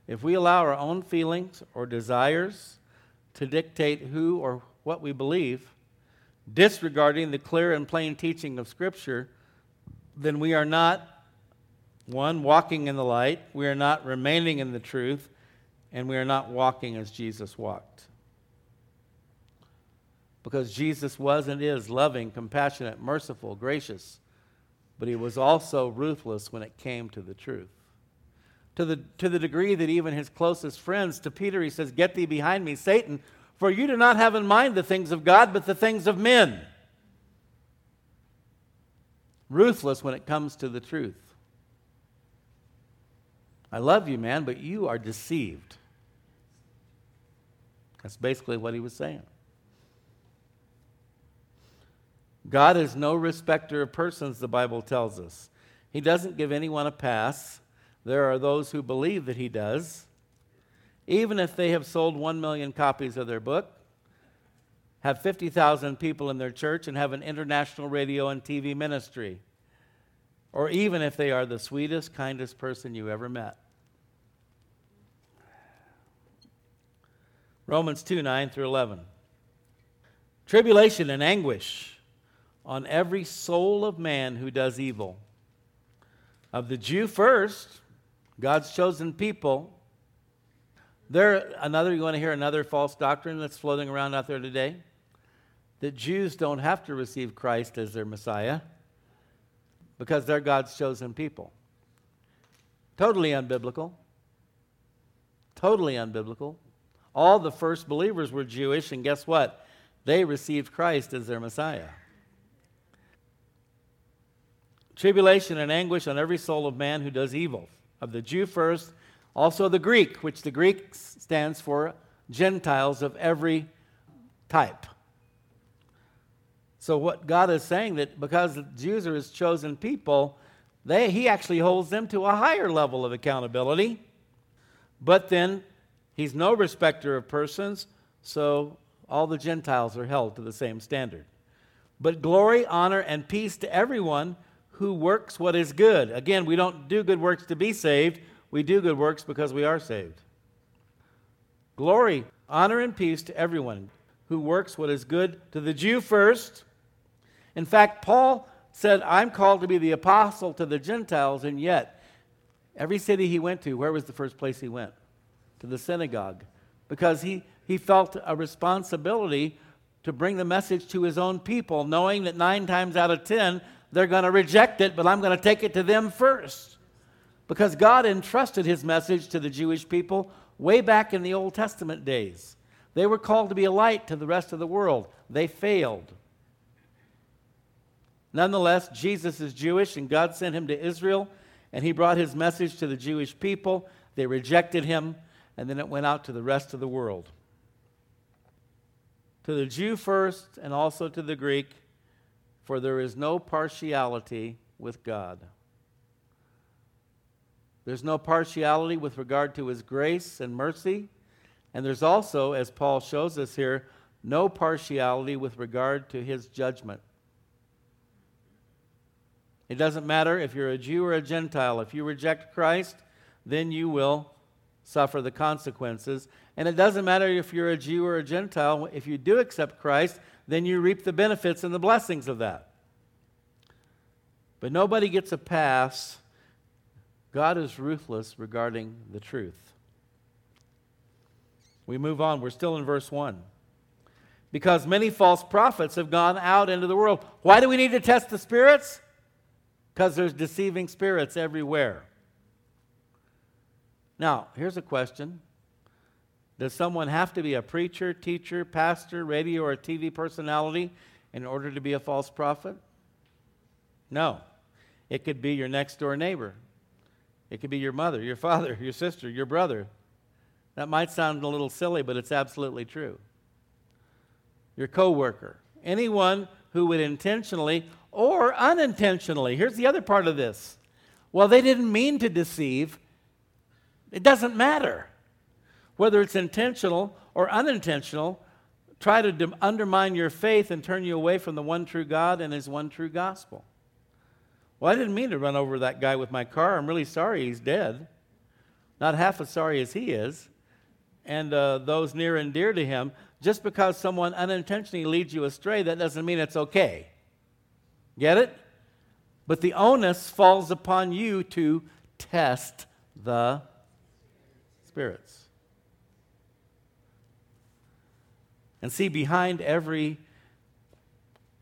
If 0.07 0.23
we 0.23 0.35
allow 0.35 0.63
our 0.63 0.75
own 0.75 1.03
feelings 1.03 1.63
or 1.73 1.87
desires 1.87 2.79
to 3.35 3.47
dictate 3.47 4.03
who 4.03 4.39
or 4.39 4.63
what 4.83 5.01
we 5.01 5.13
believe, 5.13 5.75
disregarding 6.53 7.31
the 7.31 7.39
clear 7.39 7.73
and 7.73 7.89
plain 7.89 8.15
teaching 8.15 8.59
of 8.59 8.69
Scripture, 8.69 9.29
then 10.17 10.39
we 10.41 10.53
are 10.53 10.67
not, 10.67 11.25
one, 12.07 12.43
walking 12.43 12.87
in 12.87 12.97
the 12.97 13.05
light, 13.05 13.41
we 13.55 13.67
are 13.67 13.75
not 13.75 14.05
remaining 14.05 14.59
in 14.59 14.73
the 14.73 14.79
truth, 14.79 15.29
and 15.93 16.09
we 16.09 16.17
are 16.17 16.25
not 16.25 16.51
walking 16.51 16.97
as 16.97 17.11
Jesus 17.11 17.57
walked. 17.57 18.05
Because 20.45 20.73
Jesus 20.73 21.19
was 21.19 21.49
and 21.49 21.61
is 21.61 21.91
loving, 21.91 22.31
compassionate, 22.31 23.03
merciful, 23.03 23.57
gracious, 23.57 24.21
but 25.01 25.09
he 25.09 25.17
was 25.17 25.37
also 25.37 25.89
ruthless 25.89 26.53
when 26.53 26.63
it 26.63 26.77
came 26.77 27.11
to 27.11 27.21
the 27.21 27.35
truth 27.35 27.75
to 28.77 28.85
the, 28.85 29.01
to 29.19 29.29
the 29.29 29.39
degree 29.39 29.75
that 29.75 29.89
even 29.89 30.15
his 30.15 30.29
closest 30.29 30.81
friends, 30.81 31.21
to 31.21 31.31
Peter, 31.31 31.63
he 31.63 31.71
says, 31.71 31.93
Get 31.93 32.15
thee 32.15 32.27
behind 32.27 32.65
me, 32.65 32.75
Satan, 32.75 33.21
for 33.57 33.71
you 33.71 33.87
do 33.87 33.97
not 33.97 34.17
have 34.17 34.35
in 34.35 34.47
mind 34.47 34.75
the 34.75 34.83
things 34.83 35.13
of 35.13 35.25
God, 35.25 35.53
but 35.53 35.67
the 35.67 35.75
things 35.75 36.07
of 36.07 36.19
men. 36.19 36.61
Ruthless 39.49 40.03
when 40.03 40.15
it 40.15 40.27
comes 40.27 40.57
to 40.57 40.69
the 40.69 40.81
truth. 40.81 41.21
I 43.71 43.79
love 43.79 44.09
you, 44.09 44.19
man, 44.19 44.45
but 44.45 44.59
you 44.59 44.89
are 44.89 44.99
deceived. 44.99 45.77
That's 48.03 48.17
basically 48.17 48.57
what 48.57 48.75
he 48.75 48.81
was 48.81 48.93
saying. 48.93 49.23
God 52.49 52.77
is 52.77 52.95
no 52.95 53.15
respecter 53.15 53.83
of 53.83 53.93
persons, 53.93 54.39
the 54.39 54.49
Bible 54.49 54.83
tells 54.83 55.19
us. 55.19 55.49
He 55.91 56.01
doesn't 56.01 56.37
give 56.37 56.53
anyone 56.53 56.87
a 56.87 56.93
pass. 56.93 57.61
There 58.05 58.31
are 58.31 58.39
those 58.39 58.71
who 58.71 58.83
believe 58.83 59.27
that 59.27 59.37
he 59.37 59.49
does. 59.49 60.07
even 61.07 61.39
if 61.39 61.55
they 61.55 61.71
have 61.71 61.85
sold 61.85 62.17
1 62.17 62.41
million 62.41 62.73
copies 62.73 63.19
of 63.19 63.27
their 63.27 63.41
book, 63.41 63.79
have 65.01 65.21
50,000 65.21 65.99
people 65.99 66.31
in 66.31 66.39
their 66.39 66.51
church, 66.51 66.89
and 66.89 66.97
have 66.97 67.13
an 67.13 67.23
international 67.23 67.91
radio 67.91 68.29
and 68.29 68.43
TV 68.43 68.75
ministry, 68.75 69.39
or 70.51 70.71
even 70.71 71.03
if 71.03 71.15
they 71.15 71.31
are 71.31 71.45
the 71.45 71.59
sweetest, 71.59 72.15
kindest 72.15 72.57
person 72.57 72.95
you 72.95 73.11
ever 73.11 73.29
met. 73.29 73.59
Romans 77.67 78.03
2 78.03 78.23
9 78.23 78.49
through 78.49 78.67
11. 78.67 79.01
Tribulation 80.47 81.11
and 81.11 81.23
anguish 81.23 81.94
on 82.65 82.87
every 82.87 83.25
soul 83.25 83.85
of 83.85 83.99
man 83.99 84.37
who 84.37 84.51
does 84.51 84.81
evil. 84.81 85.19
Of 86.53 86.69
the 86.69 86.77
Jew 86.77 87.07
first, 87.07 87.69
God's 88.41 88.73
chosen 88.73 89.13
people. 89.13 89.79
There, 91.11 91.53
another, 91.61 91.95
you 91.95 92.03
want 92.03 92.15
to 92.15 92.21
hear 92.21 92.33
another 92.33 92.65
false 92.65 92.95
doctrine 92.95 93.39
that's 93.39 93.59
floating 93.59 93.89
around 93.89 94.15
out 94.15 94.27
there 94.27 94.39
today? 94.39 94.77
That 95.81 95.95
Jews 95.95 96.37
don't 96.37 96.61
have 96.61 96.85
to 96.87 96.95
receive 96.95 97.35
Christ 97.35 97.77
as 97.77 97.93
their 97.93 98.05
Messiah 98.05 98.61
because 99.99 100.25
they're 100.25 100.41
God's 100.41 100.77
chosen 100.77 101.13
people. 101.13 101.53
Totally 102.97 103.31
unbiblical. 103.31 103.93
Totally 105.55 105.95
unbiblical. 105.95 106.57
All 107.15 107.39
the 107.39 107.53
first 107.53 107.89
believers 107.89 108.33
were 108.33 108.45
Jewish, 108.45 108.93
and 108.93 109.05
guess 109.05 109.27
what? 109.27 109.67
They 110.05 110.25
received 110.25 110.73
Christ 110.73 111.13
as 111.13 111.27
their 111.27 111.41
Messiah. 111.41 111.89
Tribulation 114.97 115.59
and 115.59 115.73
anguish 115.73 116.07
on 116.07 116.19
every 116.19 116.39
soul 116.39 116.67
of 116.67 116.77
man 116.77 117.03
who 117.03 117.11
does 117.11 117.35
evil, 117.35 117.69
of 118.01 118.13
the 118.13 118.23
Jew 118.23 118.47
first, 118.47 118.93
also 119.35 119.69
the 119.69 119.79
Greek, 119.79 120.23
which 120.23 120.43
the 120.43 120.51
Greek 120.51 120.95
stands 120.95 121.61
for 121.61 121.95
Gentiles 122.31 123.03
of 123.03 123.17
every 123.17 123.67
type. 124.49 124.87
So 126.79 126.99
what 126.99 127.27
God 127.27 127.51
is 127.51 127.63
saying 127.63 127.97
that 127.97 128.21
because 128.21 128.59
Jews 128.77 129.07
are 129.07 129.15
his 129.15 129.31
chosen 129.31 129.77
people, 129.77 130.39
they, 130.85 131.11
he 131.11 131.29
actually 131.29 131.59
holds 131.59 131.91
them 131.91 132.07
to 132.09 132.27
a 132.27 132.37
higher 132.37 132.71
level 132.71 133.05
of 133.05 133.13
accountability. 133.13 134.01
But 135.01 135.29
then 135.29 135.65
he's 136.15 136.35
no 136.35 136.55
respecter 136.55 137.17
of 137.17 137.27
persons, 137.27 137.87
so 138.23 138.77
all 139.09 139.27
the 139.27 139.39
Gentiles 139.39 139.97
are 139.97 140.07
held 140.07 140.37
to 140.37 140.43
the 140.43 140.53
same 140.53 140.79
standard. 140.79 141.25
But 142.01 142.23
glory, 142.23 142.67
honor, 142.67 143.01
and 143.01 143.27
peace 143.27 143.57
to 143.59 143.75
everyone 143.75 144.37
who 144.75 144.93
works 144.93 145.39
what 145.39 145.55
is 145.55 145.73
good. 145.73 146.11
Again, 146.11 146.45
we 146.45 146.57
don't 146.57 146.89
do 146.89 147.03
good 147.03 147.21
works 147.21 147.47
to 147.47 147.57
be 147.57 147.73
saved, 147.73 148.21
we 148.51 148.63
do 148.63 148.81
good 148.81 148.99
works 148.99 149.25
because 149.25 149.53
we 149.53 149.65
are 149.65 149.79
saved. 149.79 150.21
Glory, 151.77 152.25
honor, 152.49 152.81
and 152.81 152.97
peace 152.97 153.23
to 153.25 153.37
everyone 153.37 153.91
who 154.29 154.39
works 154.39 154.79
what 154.79 154.91
is 154.91 155.05
good 155.05 155.41
to 155.53 155.61
the 155.61 155.75
Jew 155.75 156.01
first. 156.01 156.65
In 157.57 157.65
fact, 157.65 158.05
Paul 158.05 158.49
said, 158.73 159.03
I'm 159.03 159.31
called 159.31 159.61
to 159.61 159.69
be 159.69 159.79
the 159.79 159.93
apostle 159.93 160.53
to 160.55 160.67
the 160.67 160.79
Gentiles, 160.79 161.45
and 161.45 161.61
yet, 161.61 162.03
every 162.77 162.99
city 162.99 163.29
he 163.29 163.39
went 163.39 163.63
to, 163.63 163.75
where 163.75 163.93
was 163.93 164.05
the 164.05 164.13
first 164.13 164.37
place 164.37 164.61
he 164.61 164.69
went? 164.69 164.93
To 165.61 165.67
the 165.67 165.79
synagogue. 165.79 166.45
Because 166.89 167.23
he, 167.23 167.43
he 167.67 167.79
felt 167.79 168.17
a 168.25 168.35
responsibility 168.35 169.59
to 170.03 170.13
bring 170.13 170.37
the 170.37 170.45
message 170.45 170.89
to 170.89 171.03
his 171.03 171.17
own 171.19 171.39
people, 171.39 171.85
knowing 171.85 172.25
that 172.25 172.37
nine 172.37 172.67
times 172.67 172.97
out 172.97 173.11
of 173.11 173.25
ten, 173.25 173.61
they're 173.95 174.07
going 174.07 174.25
to 174.25 174.31
reject 174.31 174.81
it, 174.81 174.97
but 174.97 175.07
I'm 175.07 175.21
going 175.21 175.37
to 175.37 175.43
take 175.43 175.63
it 175.63 175.75
to 175.75 175.83
them 175.83 176.11
first. 176.11 176.77
Because 177.47 177.77
God 177.77 178.07
entrusted 178.07 178.67
his 178.67 178.83
message 178.83 179.29
to 179.29 179.41
the 179.41 179.51
Jewish 179.51 179.89
people 179.89 180.31
way 180.59 180.81
back 180.81 181.15
in 181.15 181.23
the 181.23 181.35
Old 181.35 181.55
Testament 181.55 182.05
days. 182.05 182.57
They 182.95 183.07
were 183.07 183.19
called 183.19 183.51
to 183.51 183.55
be 183.55 183.65
a 183.65 183.73
light 183.73 184.09
to 184.09 184.17
the 184.17 184.27
rest 184.27 184.53
of 184.53 184.59
the 184.59 184.67
world. 184.67 185.09
They 185.31 185.47
failed. 185.47 186.13
Nonetheless, 188.33 188.89
Jesus 188.89 189.41
is 189.41 189.53
Jewish, 189.53 189.97
and 189.97 190.09
God 190.09 190.35
sent 190.35 190.57
him 190.57 190.67
to 190.67 190.87
Israel, 190.87 191.29
and 191.73 191.85
he 191.85 191.93
brought 191.93 192.17
his 192.17 192.35
message 192.35 192.79
to 192.79 192.87
the 192.87 192.97
Jewish 192.97 193.39
people. 193.39 193.89
They 194.17 194.27
rejected 194.27 194.85
him, 194.85 195.17
and 195.57 195.71
then 195.71 195.79
it 195.79 195.89
went 195.89 196.07
out 196.07 196.25
to 196.25 196.33
the 196.33 196.43
rest 196.43 196.75
of 196.75 196.81
the 196.81 196.89
world. 196.89 197.31
To 199.45 199.55
the 199.55 199.67
Jew 199.67 199.97
first, 199.97 200.59
and 200.61 200.73
also 200.73 201.09
to 201.09 201.23
the 201.23 201.37
Greek, 201.37 201.69
for 202.65 202.81
there 202.81 203.01
is 203.01 203.17
no 203.17 203.39
partiality 203.39 204.59
with 204.79 205.03
God. 205.03 205.39
There's 207.85 208.03
no 208.03 208.17
partiality 208.17 208.97
with 208.97 209.19
regard 209.19 209.55
to 209.57 209.67
his 209.67 209.83
grace 209.83 210.41
and 210.41 210.55
mercy. 210.55 211.09
And 211.75 211.85
there's 211.85 212.03
also, 212.03 212.53
as 212.53 212.71
Paul 212.71 213.01
shows 213.01 213.39
us 213.39 213.57
here, 213.57 213.89
no 214.23 214.49
partiality 214.49 215.37
with 215.37 215.59
regard 215.59 216.09
to 216.11 216.25
his 216.25 216.49
judgment. 216.49 217.01
It 219.69 219.75
doesn't 219.75 220.07
matter 220.07 220.39
if 220.39 220.55
you're 220.55 220.71
a 220.71 220.79
Jew 220.79 221.05
or 221.05 221.13
a 221.13 221.23
Gentile. 221.23 221.81
If 221.81 221.93
you 221.93 222.05
reject 222.05 222.55
Christ, 222.55 222.97
then 223.45 223.71
you 223.73 223.89
will 223.89 224.31
suffer 224.83 225.21
the 225.21 225.31
consequences. 225.31 226.29
And 226.57 226.69
it 226.69 226.77
doesn't 226.77 227.05
matter 227.05 227.27
if 227.27 227.53
you're 227.53 227.71
a 227.71 227.77
Jew 227.77 228.07
or 228.07 228.17
a 228.17 228.23
Gentile. 228.23 228.89
If 228.93 229.07
you 229.07 229.19
do 229.19 229.39
accept 229.39 229.81
Christ, 229.81 230.21
then 230.47 230.67
you 230.67 230.81
reap 230.81 231.05
the 231.05 231.13
benefits 231.13 231.65
and 231.65 231.75
the 231.75 231.79
blessings 231.79 232.29
of 232.29 232.39
that. 232.39 232.69
But 234.61 234.73
nobody 234.73 235.09
gets 235.09 235.33
a 235.33 235.39
pass. 235.39 236.19
God 237.33 237.59
is 237.59 237.79
ruthless 237.79 238.39
regarding 238.39 238.97
the 239.13 239.21
truth. 239.21 239.73
We 241.87 241.99
move 241.99 242.21
on. 242.21 242.41
We're 242.41 242.51
still 242.51 242.77
in 242.77 242.85
verse 242.85 243.11
1. 243.11 243.43
Because 244.53 244.87
many 244.87 245.11
false 245.11 245.43
prophets 245.43 245.97
have 245.97 246.11
gone 246.11 246.39
out 246.39 246.71
into 246.71 246.87
the 246.87 246.97
world. 246.97 247.25
Why 247.43 247.61
do 247.61 247.69
we 247.69 247.77
need 247.77 247.91
to 247.91 248.01
test 248.01 248.31
the 248.31 248.39
spirits? 248.39 249.01
Because 249.93 250.17
there's 250.17 250.33
deceiving 250.33 250.89
spirits 250.89 251.37
everywhere. 251.37 252.05
Now, 254.19 254.49
here's 254.57 254.77
a 254.77 254.83
question 254.83 255.41
does 256.59 256.73
someone 256.73 257.09
have 257.09 257.33
to 257.35 257.43
be 257.43 257.55
a 257.55 257.63
preacher, 257.63 258.13
teacher, 258.13 258.65
pastor, 258.65 259.25
radio, 259.25 259.63
or 259.63 259.77
TV 259.77 260.13
personality 260.13 260.93
in 261.33 261.45
order 261.45 261.71
to 261.71 261.81
be 261.81 261.95
a 261.95 262.01
false 262.01 262.31
prophet? 262.31 262.77
No. 264.11 264.39
It 265.11 265.25
could 265.25 265.43
be 265.43 265.55
your 265.55 265.69
next 265.69 265.99
door 265.99 266.17
neighbor. 266.17 266.55
It 267.51 267.61
could 267.61 267.71
be 267.71 267.79
your 267.79 267.93
mother, 267.93 268.23
your 268.23 268.37
father, 268.49 268.79
your 268.81 268.93
sister, 268.93 269.29
your 269.29 269.47
brother. 269.47 269.89
That 270.77 270.89
might 270.89 271.11
sound 271.11 271.43
a 271.43 271.49
little 271.49 271.71
silly, 271.71 272.03
but 272.03 272.17
it's 272.17 272.33
absolutely 272.33 272.85
true. 272.85 273.19
Your 274.77 274.89
coworker. 274.89 275.59
Anyone 275.85 276.49
who 276.71 276.87
would 276.87 277.01
intentionally 277.01 277.85
or 278.11 278.55
unintentionally. 278.55 279.57
Here's 279.57 279.77
the 279.77 279.87
other 279.87 280.03
part 280.03 280.29
of 280.29 280.37
this. 280.37 280.79
Well, 281.33 281.49
they 281.49 281.63
didn't 281.63 281.91
mean 281.91 282.21
to 282.21 282.29
deceive. 282.29 282.99
It 284.13 284.23
doesn't 284.23 284.57
matter 284.57 285.09
whether 285.97 286.21
it's 286.21 286.37
intentional 286.37 287.17
or 287.35 287.51
unintentional, 287.51 288.41
try 289.01 289.23
to 289.23 289.53
undermine 289.61 290.15
your 290.15 290.31
faith 290.31 290.71
and 290.71 290.83
turn 290.83 291.05
you 291.05 291.17
away 291.17 291.39
from 291.39 291.55
the 291.55 291.63
one 291.63 291.85
true 291.85 292.05
God 292.05 292.41
and 292.41 292.53
his 292.53 292.69
one 292.69 292.89
true 292.89 293.09
gospel. 293.09 293.65
Well, 294.81 294.93
I 294.93 294.97
didn't 294.97 295.15
mean 295.15 295.31
to 295.31 295.39
run 295.39 295.57
over 295.57 295.79
that 295.79 296.01
guy 296.01 296.17
with 296.17 296.31
my 296.31 296.45
car. 296.45 296.77
I'm 296.77 296.87
really 296.87 297.05
sorry 297.05 297.45
he's 297.45 297.61
dead. 297.61 298.09
Not 299.01 299.15
half 299.15 299.41
as 299.41 299.51
sorry 299.51 299.81
as 299.81 299.93
he 299.93 300.13
is. 300.13 300.49
And 301.25 301.55
uh, 301.55 301.79
those 301.79 302.15
near 302.15 302.37
and 302.37 302.53
dear 302.53 302.73
to 302.73 302.85
him. 302.85 303.13
Just 303.41 303.63
because 303.63 303.97
someone 303.97 304.35
unintentionally 304.35 305.05
leads 305.05 305.33
you 305.33 305.45
astray, 305.45 305.83
that 305.83 305.99
doesn't 305.99 306.25
mean 306.25 306.39
it's 306.39 306.57
okay. 306.57 307.07
Get 308.19 308.39
it? 308.39 308.57
But 309.47 309.61
the 309.61 309.75
onus 309.75 310.31
falls 310.31 310.71
upon 310.71 311.13
you 311.13 311.43
to 311.45 311.83
test 312.19 312.87
the 313.23 313.63
spirits. 314.85 315.44
And 318.85 318.93
see, 318.93 319.09
behind 319.09 319.63
every 319.63 320.19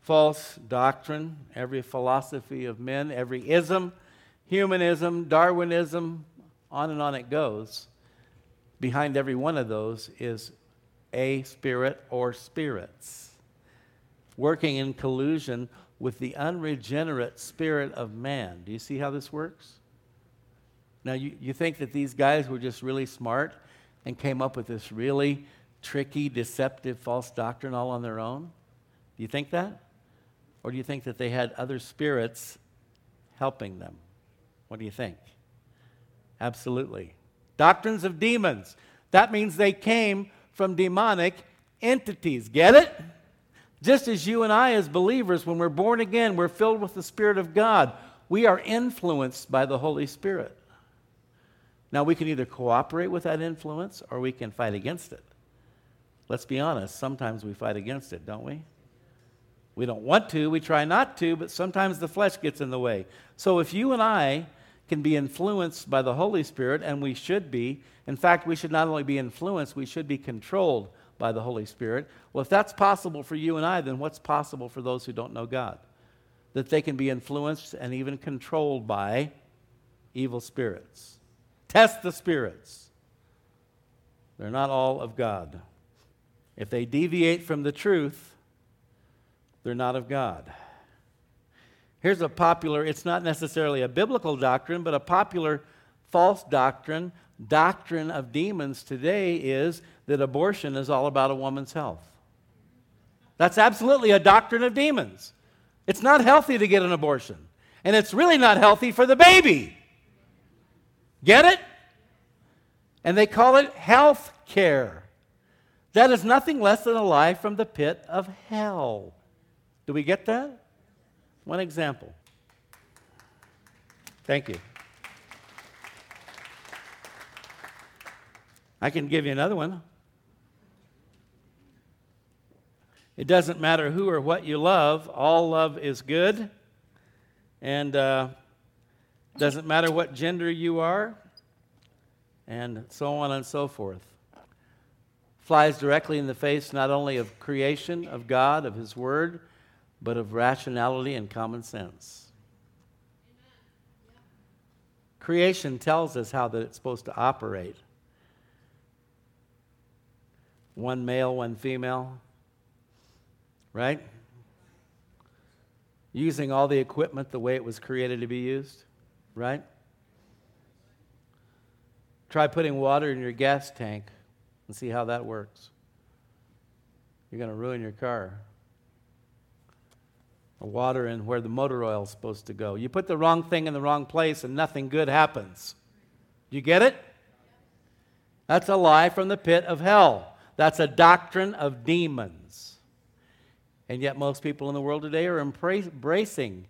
false 0.01 0.59
doctrine, 0.67 1.37
every 1.55 1.81
philosophy 1.81 2.65
of 2.65 2.81
men, 2.81 3.13
every 3.13 3.49
ism, 3.49 3.93
humanism, 4.47 5.29
Darwinism, 5.29 6.25
on 6.69 6.89
and 6.89 7.01
on 7.01 7.15
it 7.15 7.29
goes, 7.29 7.87
behind 8.81 9.15
every 9.15 9.35
one 9.35 9.57
of 9.57 9.69
those 9.69 10.09
is 10.19 10.51
a 11.13 11.43
spirit 11.43 12.03
or 12.09 12.33
spirits 12.33 13.31
working 14.35 14.75
in 14.75 14.93
collusion 14.93 15.69
with 15.99 16.19
the 16.19 16.35
unregenerate 16.35 17.39
spirit 17.39 17.93
of 17.93 18.13
man. 18.13 18.63
Do 18.65 18.73
you 18.73 18.79
see 18.79 18.97
how 18.97 19.11
this 19.11 19.31
works? 19.31 19.75
Now, 21.05 21.13
you, 21.13 21.37
you 21.39 21.53
think 21.53 21.77
that 21.77 21.93
these 21.93 22.13
guys 22.13 22.49
were 22.49 22.59
just 22.59 22.83
really 22.83 23.05
smart 23.05 23.53
and 24.03 24.19
came 24.19 24.41
up 24.41 24.57
with 24.57 24.67
this 24.67 24.91
really 24.91 25.45
tricky, 25.83 26.29
deceptive, 26.29 26.97
false 26.97 27.29
doctrine 27.29 27.73
all 27.73 27.91
on 27.91 28.01
their 28.01 28.19
own? 28.19 28.51
Do 29.17 29.21
you 29.21 29.27
think 29.27 29.51
that? 29.51 29.83
Or 30.63 30.71
do 30.71 30.77
you 30.77 30.83
think 30.83 31.03
that 31.03 31.17
they 31.17 31.29
had 31.29 31.51
other 31.53 31.77
spirits 31.77 32.57
helping 33.35 33.79
them? 33.79 33.97
What 34.69 34.79
do 34.79 34.85
you 34.85 34.91
think? 34.91 35.17
Absolutely. 36.41 37.13
Doctrines 37.57 38.03
of 38.03 38.19
demons. 38.19 38.75
That 39.11 39.31
means 39.31 39.57
they 39.57 39.73
came 39.73 40.31
from 40.53 40.75
demonic 40.75 41.35
entities. 41.81 42.49
Get 42.49 42.73
it? 42.75 42.91
Just 43.83 44.07
as 44.07 44.25
you 44.25 44.43
and 44.43 44.53
I, 44.53 44.73
as 44.73 44.87
believers, 44.87 45.45
when 45.45 45.57
we're 45.57 45.69
born 45.69 45.99
again, 45.99 46.35
we're 46.35 46.47
filled 46.47 46.79
with 46.81 46.95
the 46.95 47.03
Spirit 47.03 47.37
of 47.37 47.53
God. 47.53 47.93
We 48.29 48.45
are 48.45 48.59
influenced 48.59 49.51
by 49.51 49.65
the 49.65 49.77
Holy 49.77 50.07
Spirit. 50.07 50.57
Now, 51.91 52.03
we 52.03 52.15
can 52.15 52.27
either 52.27 52.45
cooperate 52.45 53.07
with 53.07 53.23
that 53.23 53.41
influence 53.41 54.01
or 54.09 54.19
we 54.19 54.31
can 54.31 54.51
fight 54.51 54.73
against 54.73 55.11
it. 55.11 55.23
Let's 56.33 56.45
be 56.45 56.59
honest, 56.59 56.95
sometimes 56.95 57.45
we 57.45 57.53
fight 57.53 57.77
against 57.77 58.11
it, 58.11 58.25
don't 58.25 58.41
we? 58.41 58.63
We 59.75 59.85
don't 59.85 60.01
want 60.01 60.29
to, 60.29 60.49
we 60.49 60.59
try 60.59 60.83
not 60.83 61.15
to, 61.17 61.35
but 61.35 61.51
sometimes 61.51 61.99
the 61.99 62.07
flesh 62.07 62.41
gets 62.41 62.59
in 62.59 62.71
the 62.71 62.79
way. 62.79 63.05
So 63.37 63.59
if 63.59 63.71
you 63.71 63.91
and 63.93 64.01
I 64.01 64.47
can 64.89 65.03
be 65.03 65.15
influenced 65.15 65.91
by 65.91 66.01
the 66.01 66.15
Holy 66.15 66.41
Spirit, 66.41 66.81
and 66.83 67.03
we 67.03 67.13
should 67.13 67.51
be, 67.51 67.81
in 68.07 68.15
fact, 68.15 68.47
we 68.47 68.55
should 68.55 68.71
not 68.71 68.87
only 68.87 69.03
be 69.03 69.19
influenced, 69.19 69.75
we 69.75 69.85
should 69.85 70.07
be 70.07 70.17
controlled 70.17 70.89
by 71.19 71.31
the 71.31 71.41
Holy 71.43 71.67
Spirit. 71.67 72.09
Well, 72.33 72.41
if 72.41 72.49
that's 72.49 72.73
possible 72.73 73.21
for 73.21 73.35
you 73.35 73.57
and 73.57 73.63
I, 73.63 73.81
then 73.81 73.99
what's 73.99 74.17
possible 74.17 74.69
for 74.69 74.81
those 74.81 75.05
who 75.05 75.13
don't 75.13 75.33
know 75.33 75.45
God? 75.45 75.77
That 76.53 76.69
they 76.69 76.81
can 76.81 76.95
be 76.95 77.11
influenced 77.11 77.75
and 77.75 77.93
even 77.93 78.17
controlled 78.17 78.87
by 78.87 79.33
evil 80.15 80.41
spirits. 80.41 81.19
Test 81.67 82.01
the 82.01 82.11
spirits. 82.11 82.89
They're 84.39 84.49
not 84.49 84.71
all 84.71 84.99
of 84.99 85.15
God. 85.15 85.61
If 86.55 86.69
they 86.69 86.85
deviate 86.85 87.43
from 87.43 87.63
the 87.63 87.71
truth, 87.71 88.35
they're 89.63 89.73
not 89.73 89.95
of 89.95 90.07
God. 90.07 90.51
Here's 91.99 92.21
a 92.21 92.29
popular, 92.29 92.85
it's 92.85 93.05
not 93.05 93.23
necessarily 93.23 93.81
a 93.81 93.87
biblical 93.87 94.35
doctrine, 94.35 94.83
but 94.83 94.93
a 94.93 94.99
popular 94.99 95.63
false 96.11 96.43
doctrine, 96.43 97.13
doctrine 97.47 98.11
of 98.11 98.31
demons 98.31 98.83
today 98.83 99.37
is 99.37 99.81
that 100.05 100.21
abortion 100.21 100.75
is 100.75 100.89
all 100.89 101.07
about 101.07 101.31
a 101.31 101.35
woman's 101.35 101.73
health. 101.73 102.05
That's 103.37 103.57
absolutely 103.57 104.11
a 104.11 104.19
doctrine 104.19 104.63
of 104.63 104.73
demons. 104.73 105.33
It's 105.87 106.01
not 106.01 106.23
healthy 106.23 106.57
to 106.57 106.67
get 106.67 106.83
an 106.83 106.91
abortion, 106.91 107.37
and 107.83 107.95
it's 107.95 108.13
really 108.13 108.37
not 108.37 108.57
healthy 108.57 108.91
for 108.91 109.05
the 109.05 109.15
baby. 109.15 109.75
Get 111.23 111.45
it? 111.45 111.59
And 113.03 113.17
they 113.17 113.27
call 113.27 113.55
it 113.55 113.73
health 113.73 114.31
care. 114.45 115.02
That 115.93 116.11
is 116.11 116.23
nothing 116.23 116.59
less 116.59 116.83
than 116.83 116.95
a 116.95 117.03
lie 117.03 117.35
from 117.35 117.55
the 117.55 117.65
pit 117.65 118.03
of 118.09 118.27
hell. 118.49 119.13
Do 119.85 119.93
we 119.93 120.03
get 120.03 120.25
that? 120.25 120.65
One 121.43 121.59
example. 121.59 122.13
Thank 124.23 124.49
you. 124.49 124.55
I 128.81 128.89
can 128.89 129.07
give 129.07 129.25
you 129.25 129.31
another 129.31 129.55
one. 129.55 129.81
It 133.15 133.27
doesn't 133.27 133.59
matter 133.59 133.91
who 133.91 134.09
or 134.09 134.19
what 134.19 134.43
you 134.43 134.57
love, 134.57 135.07
all 135.07 135.49
love 135.49 135.77
is 135.77 136.01
good. 136.01 136.49
And 137.61 137.95
uh, 137.95 138.29
doesn't 139.37 139.67
matter 139.67 139.91
what 139.91 140.13
gender 140.13 140.49
you 140.49 140.79
are, 140.79 141.15
and 142.47 142.85
so 142.89 143.13
on 143.15 143.31
and 143.31 143.45
so 143.45 143.67
forth. 143.67 144.12
Flies 145.43 145.77
directly 145.77 146.17
in 146.17 146.27
the 146.27 146.33
face 146.33 146.71
not 146.71 146.89
only 146.89 147.17
of 147.17 147.37
creation, 147.37 148.07
of 148.07 148.27
God, 148.27 148.65
of 148.65 148.75
His 148.75 148.95
Word, 148.95 149.41
but 150.01 150.15
of 150.15 150.33
rationality 150.33 151.15
and 151.15 151.29
common 151.29 151.63
sense. 151.63 152.31
Creation 155.19 155.79
tells 155.79 156.15
us 156.15 156.31
how 156.31 156.47
that 156.47 156.59
it's 156.59 156.77
supposed 156.77 157.05
to 157.05 157.15
operate. 157.15 157.75
One 160.75 161.05
male, 161.05 161.35
one 161.35 161.55
female, 161.55 162.19
right? 163.73 164.01
Using 166.13 166.53
all 166.53 166.69
the 166.69 166.77
equipment 166.77 167.31
the 167.31 167.39
way 167.39 167.55
it 167.55 167.63
was 167.65 167.79
created 167.79 168.21
to 168.21 168.27
be 168.27 168.39
used, 168.39 168.83
right? 169.35 169.63
Try 172.29 172.47
putting 172.47 172.79
water 172.79 173.11
in 173.11 173.19
your 173.19 173.33
gas 173.33 173.71
tank 173.71 174.05
and 174.73 174.77
see 174.79 174.89
how 174.89 175.05
that 175.05 175.23
works. 175.23 175.69
You're 177.29 177.37
going 177.37 177.51
to 177.51 177.55
ruin 177.55 177.79
your 177.79 177.91
car 177.91 178.39
The 180.59 180.65
water 180.65 181.05
in 181.05 181.27
where 181.27 181.41
the 181.41 181.49
motor 181.49 181.83
oil 181.83 182.01
is 182.01 182.09
supposed 182.09 182.47
to 182.47 182.53
go. 182.53 182.73
You 182.73 182.89
put 182.89 183.05
the 183.05 183.15
wrong 183.15 183.43
thing 183.43 183.67
in 183.67 183.75
the 183.75 183.81
wrong 183.81 184.07
place 184.07 184.43
and 184.43 184.55
nothing 184.55 184.89
good 184.89 185.09
happens. 185.09 185.75
Do 186.49 186.55
you 186.55 186.63
get 186.63 186.81
it? 186.81 186.95
That's 188.47 188.67
a 188.67 188.75
lie 188.75 189.09
from 189.09 189.27
the 189.27 189.37
pit 189.37 189.63
of 189.65 189.79
hell. 189.79 190.37
That's 190.55 190.79
a 190.79 190.87
doctrine 190.87 191.53
of 191.53 191.83
demons. 191.83 192.77
And 193.87 194.01
yet, 194.01 194.17
most 194.17 194.41
people 194.41 194.69
in 194.69 194.73
the 194.73 194.81
world 194.81 195.03
today 195.03 195.27
are 195.27 195.39
embracing, 195.39 196.65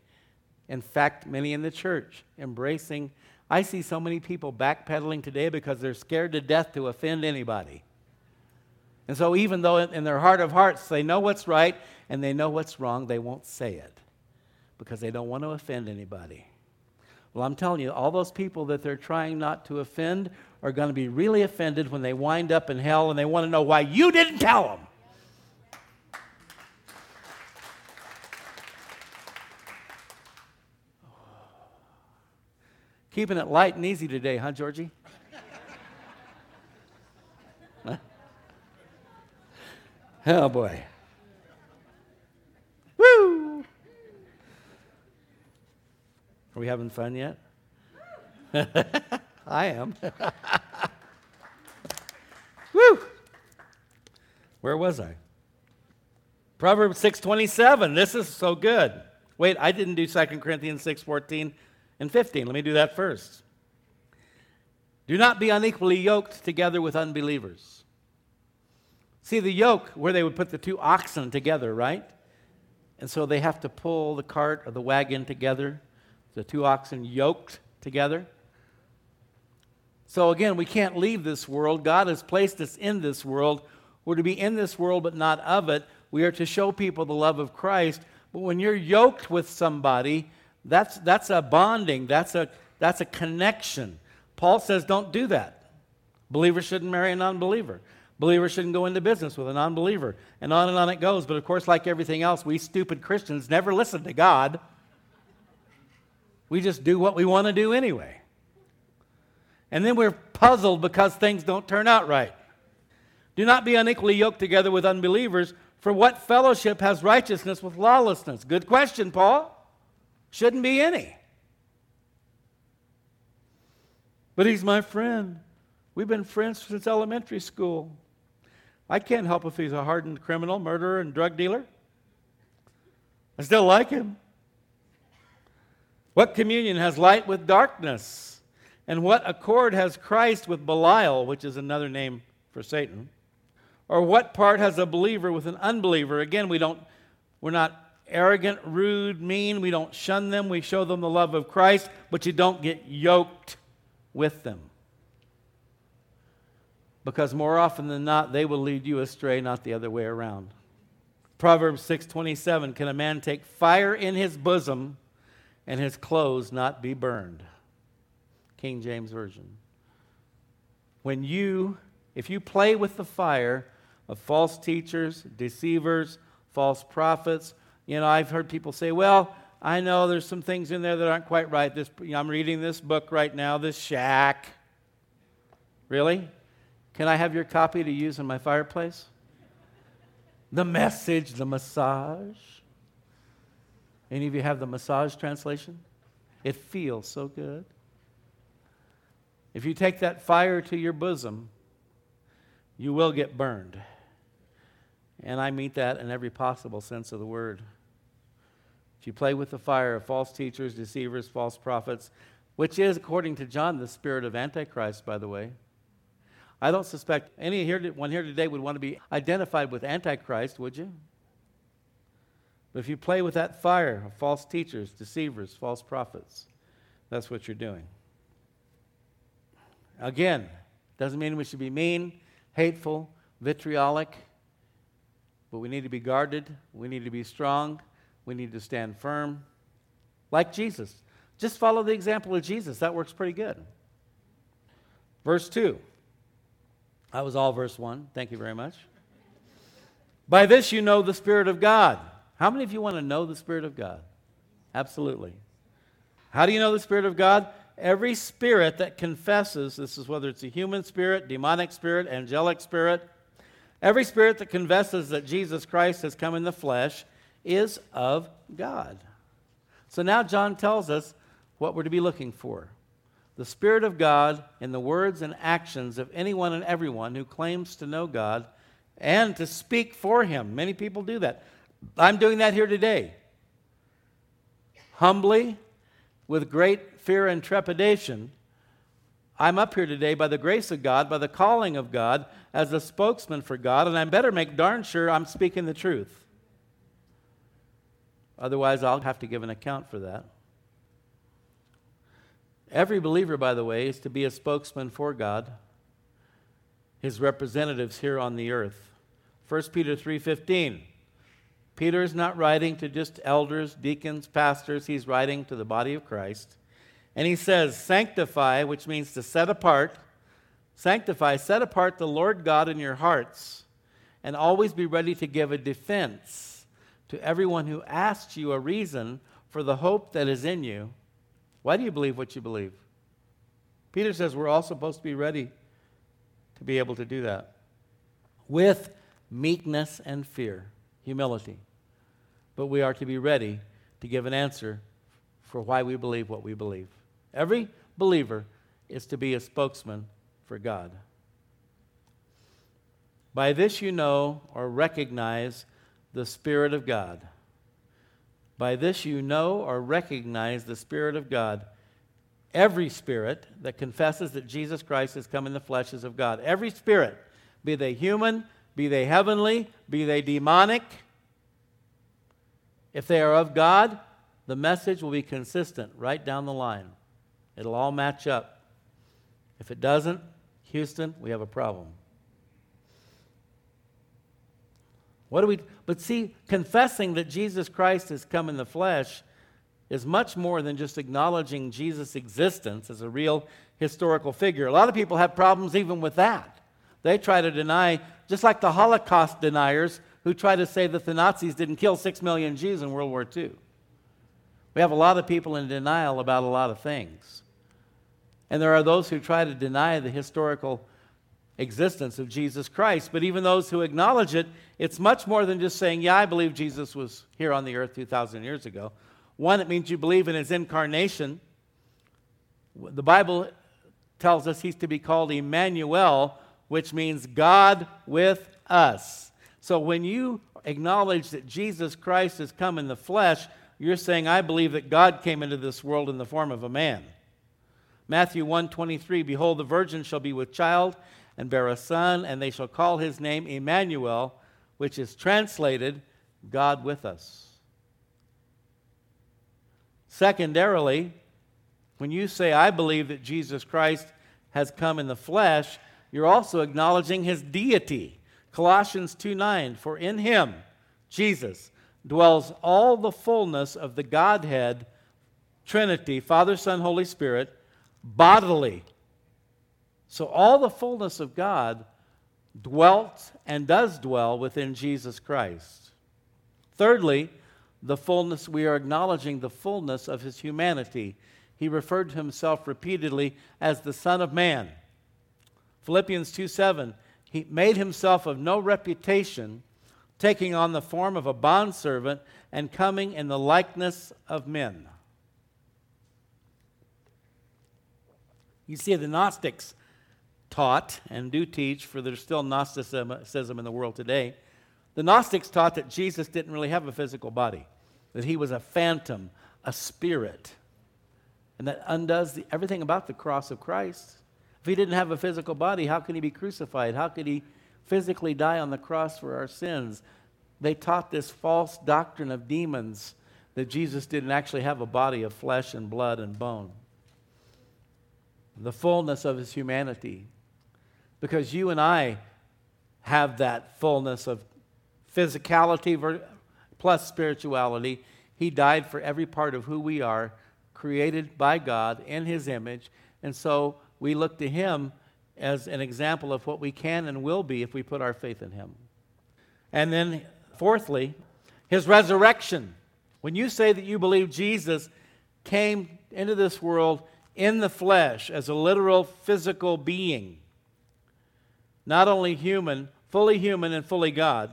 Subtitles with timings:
[0.67, 3.11] in fact, many in the church, embracing.
[3.49, 7.83] I see so many people backpedaling today because they're scared to death to offend anybody.
[9.07, 11.75] And so, even though in their heart of hearts they know what's right
[12.09, 13.99] and they know what's wrong, they won't say it
[14.77, 16.45] because they don't want to offend anybody.
[17.33, 20.29] Well, I'm telling you, all those people that they're trying not to offend
[20.61, 23.45] are going to be really offended when they wind up in hell and they want
[23.45, 24.79] to know why you didn't tell them.
[33.11, 34.91] Keeping it light and easy today, huh, Georgie?
[40.25, 40.81] Oh boy.
[42.97, 43.65] Woo!
[46.55, 47.37] Are we having fun yet?
[49.47, 49.95] I am.
[52.73, 52.99] Woo!
[54.61, 55.15] Where was I?
[56.57, 57.95] Proverbs 6:27.
[57.95, 58.93] This is so good.
[59.37, 61.51] Wait, I didn't do 2 Corinthians 6:14
[61.99, 62.45] and 15.
[62.45, 63.43] Let me do that first.
[65.05, 67.82] Do not be unequally yoked together with unbelievers.
[69.23, 72.03] See, the yoke, where they would put the two oxen together, right?
[72.99, 75.81] And so they have to pull the cart or the wagon together,
[76.35, 78.27] the two oxen yoked together.
[80.05, 81.83] So again, we can't leave this world.
[81.83, 83.61] God has placed us in this world.
[84.05, 85.85] We're to be in this world, but not of it.
[86.11, 88.01] We are to show people the love of Christ.
[88.33, 90.29] But when you're yoked with somebody,
[90.65, 93.99] that's, that's a bonding, that's a, that's a connection.
[94.35, 95.71] Paul says, don't do that.
[96.29, 97.79] Believers shouldn't marry a non believer.
[98.19, 100.15] Believers shouldn't go into business with a non believer.
[100.39, 101.25] And on and on it goes.
[101.25, 104.59] But of course, like everything else, we stupid Christians never listen to God.
[106.49, 108.21] We just do what we want to do anyway.
[109.71, 112.33] And then we're puzzled because things don't turn out right.
[113.35, 118.43] Do not be unequally yoked together with unbelievers, for what fellowship has righteousness with lawlessness?
[118.43, 119.49] Good question, Paul.
[120.29, 121.17] Shouldn't be any.
[124.35, 125.39] But he's my friend.
[125.95, 127.97] We've been friends since elementary school.
[128.89, 131.63] I can't help if he's a hardened criminal, murderer, and drug dealer.
[133.37, 134.17] I still like him.
[136.13, 138.41] What communion has light with darkness?
[138.87, 142.21] And what accord has Christ with Belial, which is another name
[142.51, 143.09] for Satan?
[143.87, 146.19] Or what part has a believer with an unbeliever?
[146.19, 146.79] Again, we don't,
[147.41, 149.61] we're not arrogant, rude, mean.
[149.61, 150.49] We don't shun them.
[150.49, 153.57] We show them the love of Christ, but you don't get yoked
[154.13, 154.59] with them.
[157.03, 160.53] Because more often than not, they will lead you astray, not the other way around.
[161.37, 164.97] Proverbs 6:27 Can a man take fire in his bosom
[165.67, 167.43] and his clothes not be burned?
[168.57, 169.57] King James Version.
[171.01, 171.77] When you
[172.15, 173.67] if you play with the fire
[174.07, 176.19] of false teachers, deceivers,
[176.51, 177.53] false prophets,
[177.85, 181.07] you know, I've heard people say, well, I know there's some things in there that
[181.07, 181.73] aren't quite right.
[181.73, 184.47] This, you know, I'm reading this book right now, this shack.
[185.89, 186.29] Really?
[186.93, 189.05] Can I have your copy to use in my fireplace?
[190.51, 192.37] The message, the massage.
[194.11, 195.79] Any of you have the massage translation?
[196.43, 197.65] It feels so good.
[199.53, 201.49] If you take that fire to your bosom,
[202.77, 203.79] you will get burned.
[205.23, 207.61] And I mean that in every possible sense of the word.
[208.99, 212.11] If you play with the fire of false teachers, deceivers, false prophets,
[212.55, 215.51] which is, according to John, the spirit of Antichrist, by the way.
[216.63, 220.59] I don't suspect any here, one here today would want to be identified with Antichrist,
[220.59, 220.93] would you?
[222.71, 226.45] But if you play with that fire of false teachers, deceivers, false prophets,
[227.09, 227.83] that's what you're doing.
[229.99, 230.47] Again,
[230.97, 232.13] doesn't mean we should be mean,
[232.53, 233.09] hateful,
[233.41, 234.15] vitriolic.
[235.51, 236.49] But we need to be guarded.
[236.71, 237.81] We need to be strong.
[238.23, 239.43] We need to stand firm.
[240.31, 240.95] Like Jesus.
[241.37, 242.79] Just follow the example of Jesus.
[242.79, 243.57] That works pretty good.
[245.25, 245.77] Verse 2.
[247.13, 248.09] That was all verse 1.
[248.13, 248.75] Thank you very much.
[250.27, 251.99] By this you know the Spirit of God.
[252.35, 254.01] How many of you want to know the Spirit of God?
[254.75, 255.33] Absolutely.
[256.31, 257.47] How do you know the Spirit of God?
[257.77, 263.09] Every spirit that confesses, this is whether it's a human spirit, demonic spirit, angelic spirit,
[263.83, 267.03] Every spirit that confesses that Jesus Christ has come in the flesh
[267.43, 268.97] is of God.
[269.89, 271.13] So now John tells us
[271.57, 272.69] what we're to be looking for
[273.35, 277.75] the Spirit of God in the words and actions of anyone and everyone who claims
[277.77, 278.45] to know God
[278.97, 280.55] and to speak for Him.
[280.55, 281.43] Many people do that.
[281.97, 283.13] I'm doing that here today.
[284.95, 285.57] Humbly,
[286.27, 288.31] with great fear and trepidation,
[289.39, 292.71] I'm up here today by the grace of God, by the calling of God, as
[292.71, 296.23] a spokesman for God, and I better make darn sure I'm speaking the truth.
[298.37, 300.25] Otherwise, I'll have to give an account for that.
[302.73, 305.51] Every believer, by the way, is to be a spokesman for God,
[306.99, 308.89] his representatives here on the earth.
[309.47, 310.81] 1 Peter 3:15.
[311.75, 316.03] Peter is not writing to just elders, deacons, pastors, he's writing to the body of
[316.03, 316.55] Christ.
[317.15, 319.95] And he says, Sanctify, which means to set apart,
[320.73, 323.65] sanctify, set apart the Lord God in your hearts,
[324.23, 326.65] and always be ready to give a defense
[327.09, 329.19] to everyone who asks you a reason
[329.49, 330.91] for the hope that is in you.
[331.63, 332.73] Why do you believe what you believe?
[333.91, 335.49] Peter says we're all supposed to be ready
[336.57, 337.53] to be able to do that
[338.47, 338.91] with
[339.31, 340.65] meekness and fear,
[341.03, 341.57] humility.
[342.55, 343.59] But we are to be ready
[344.01, 344.81] to give an answer
[345.41, 346.87] for why we believe what we believe.
[347.33, 348.45] Every believer
[348.89, 350.05] is to be a spokesman
[350.45, 350.91] for God.
[353.33, 355.65] By this you know or recognize
[356.13, 357.21] the Spirit of God.
[358.57, 361.65] By this you know or recognize the Spirit of God.
[362.53, 366.39] Every spirit that confesses that Jesus Christ has come in the flesh is of God.
[366.41, 367.17] Every spirit,
[367.63, 368.43] be they human,
[368.75, 370.83] be they heavenly, be they demonic,
[372.93, 373.99] if they are of God,
[374.45, 376.91] the message will be consistent right down the line.
[377.57, 378.61] It'll all match up.
[379.59, 380.21] If it doesn't,
[380.63, 381.87] Houston, we have a problem.
[385.33, 385.57] What do we
[385.87, 389.23] but see confessing that Jesus Christ has come in the flesh
[389.89, 394.67] is much more than just acknowledging Jesus' existence as a real historical figure.
[394.67, 396.59] A lot of people have problems even with that.
[397.01, 401.15] They try to deny, just like the Holocaust deniers who try to say that the
[401.15, 403.53] Nazis didn't kill six million Jews in World War II.
[404.75, 407.41] We have a lot of people in denial about a lot of things.
[408.51, 410.85] And there are those who try to deny the historical
[411.57, 413.09] existence of Jesus Christ.
[413.11, 414.47] But even those who acknowledge it,
[414.79, 417.93] it's much more than just saying, Yeah, I believe Jesus was here on the earth
[417.93, 418.91] 2,000 years ago.
[419.37, 421.39] One, it means you believe in his incarnation.
[422.75, 423.49] The Bible
[424.19, 429.31] tells us he's to be called Emmanuel, which means God with us.
[429.59, 433.45] So when you acknowledge that Jesus Christ has come in the flesh,
[433.79, 436.69] you're saying, I believe that God came into this world in the form of a
[436.69, 437.03] man.
[438.07, 440.95] Matthew 1:23 Behold the virgin shall be with child
[441.37, 444.35] and bear a son, and they shall call his name Emmanuel,
[444.77, 446.01] which is translated
[446.49, 447.47] God with us.
[450.07, 451.13] Secondarily,
[451.97, 454.07] when you say, I believe that Jesus Christ
[454.51, 455.79] has come in the flesh,
[456.11, 458.19] you're also acknowledging his deity.
[458.51, 460.53] Colossians 2 9, for in him,
[461.09, 461.71] Jesus,
[462.05, 464.85] dwells all the fullness of the Godhead,
[465.65, 467.51] Trinity, Father, Son, Holy Spirit,
[468.03, 468.83] bodily.
[470.13, 471.85] So all the fullness of God
[472.61, 475.89] dwelt and does dwell within Jesus Christ.
[476.77, 477.31] Thirdly,
[477.81, 481.15] the fullness, we are acknowledging the fullness of his humanity.
[481.57, 484.69] He referred to himself repeatedly as the Son of Man.
[485.81, 486.93] Philippians 2 7,
[487.31, 489.63] he made himself of no reputation,
[490.19, 494.87] taking on the form of a bondservant and coming in the likeness of men.
[498.67, 499.73] You see, the Gnostics
[500.53, 504.35] taught and do teach, for there's still Gnosticism in the world today.
[504.93, 507.65] The Gnostics taught that Jesus didn't really have a physical body,
[508.13, 509.31] that he was a phantom,
[509.65, 510.53] a spirit,
[511.57, 514.17] and that undoes the, everything about the cross of Christ.
[514.61, 516.93] If he didn't have a physical body, how can he be crucified?
[516.93, 517.41] How could he
[517.85, 520.03] physically die on the cross for our sins?
[520.61, 523.15] They taught this false doctrine of demons
[523.55, 526.71] that Jesus didn't actually have a body of flesh and blood and bone.
[528.55, 530.27] The fullness of his humanity.
[531.23, 532.17] Because you and I
[533.03, 534.41] have that fullness of
[535.15, 536.19] physicality
[536.77, 538.03] plus spirituality.
[538.35, 540.33] He died for every part of who we are,
[540.73, 542.91] created by God in his image.
[543.23, 544.91] And so we look to him
[545.37, 548.41] as an example of what we can and will be if we put our faith
[548.41, 548.75] in him.
[549.71, 550.23] And then,
[550.57, 551.13] fourthly,
[551.69, 552.75] his resurrection.
[553.21, 554.89] When you say that you believe Jesus
[555.45, 557.01] came into this world
[557.33, 560.39] in the flesh as a literal physical being,
[561.85, 564.51] not only human, fully human and fully God,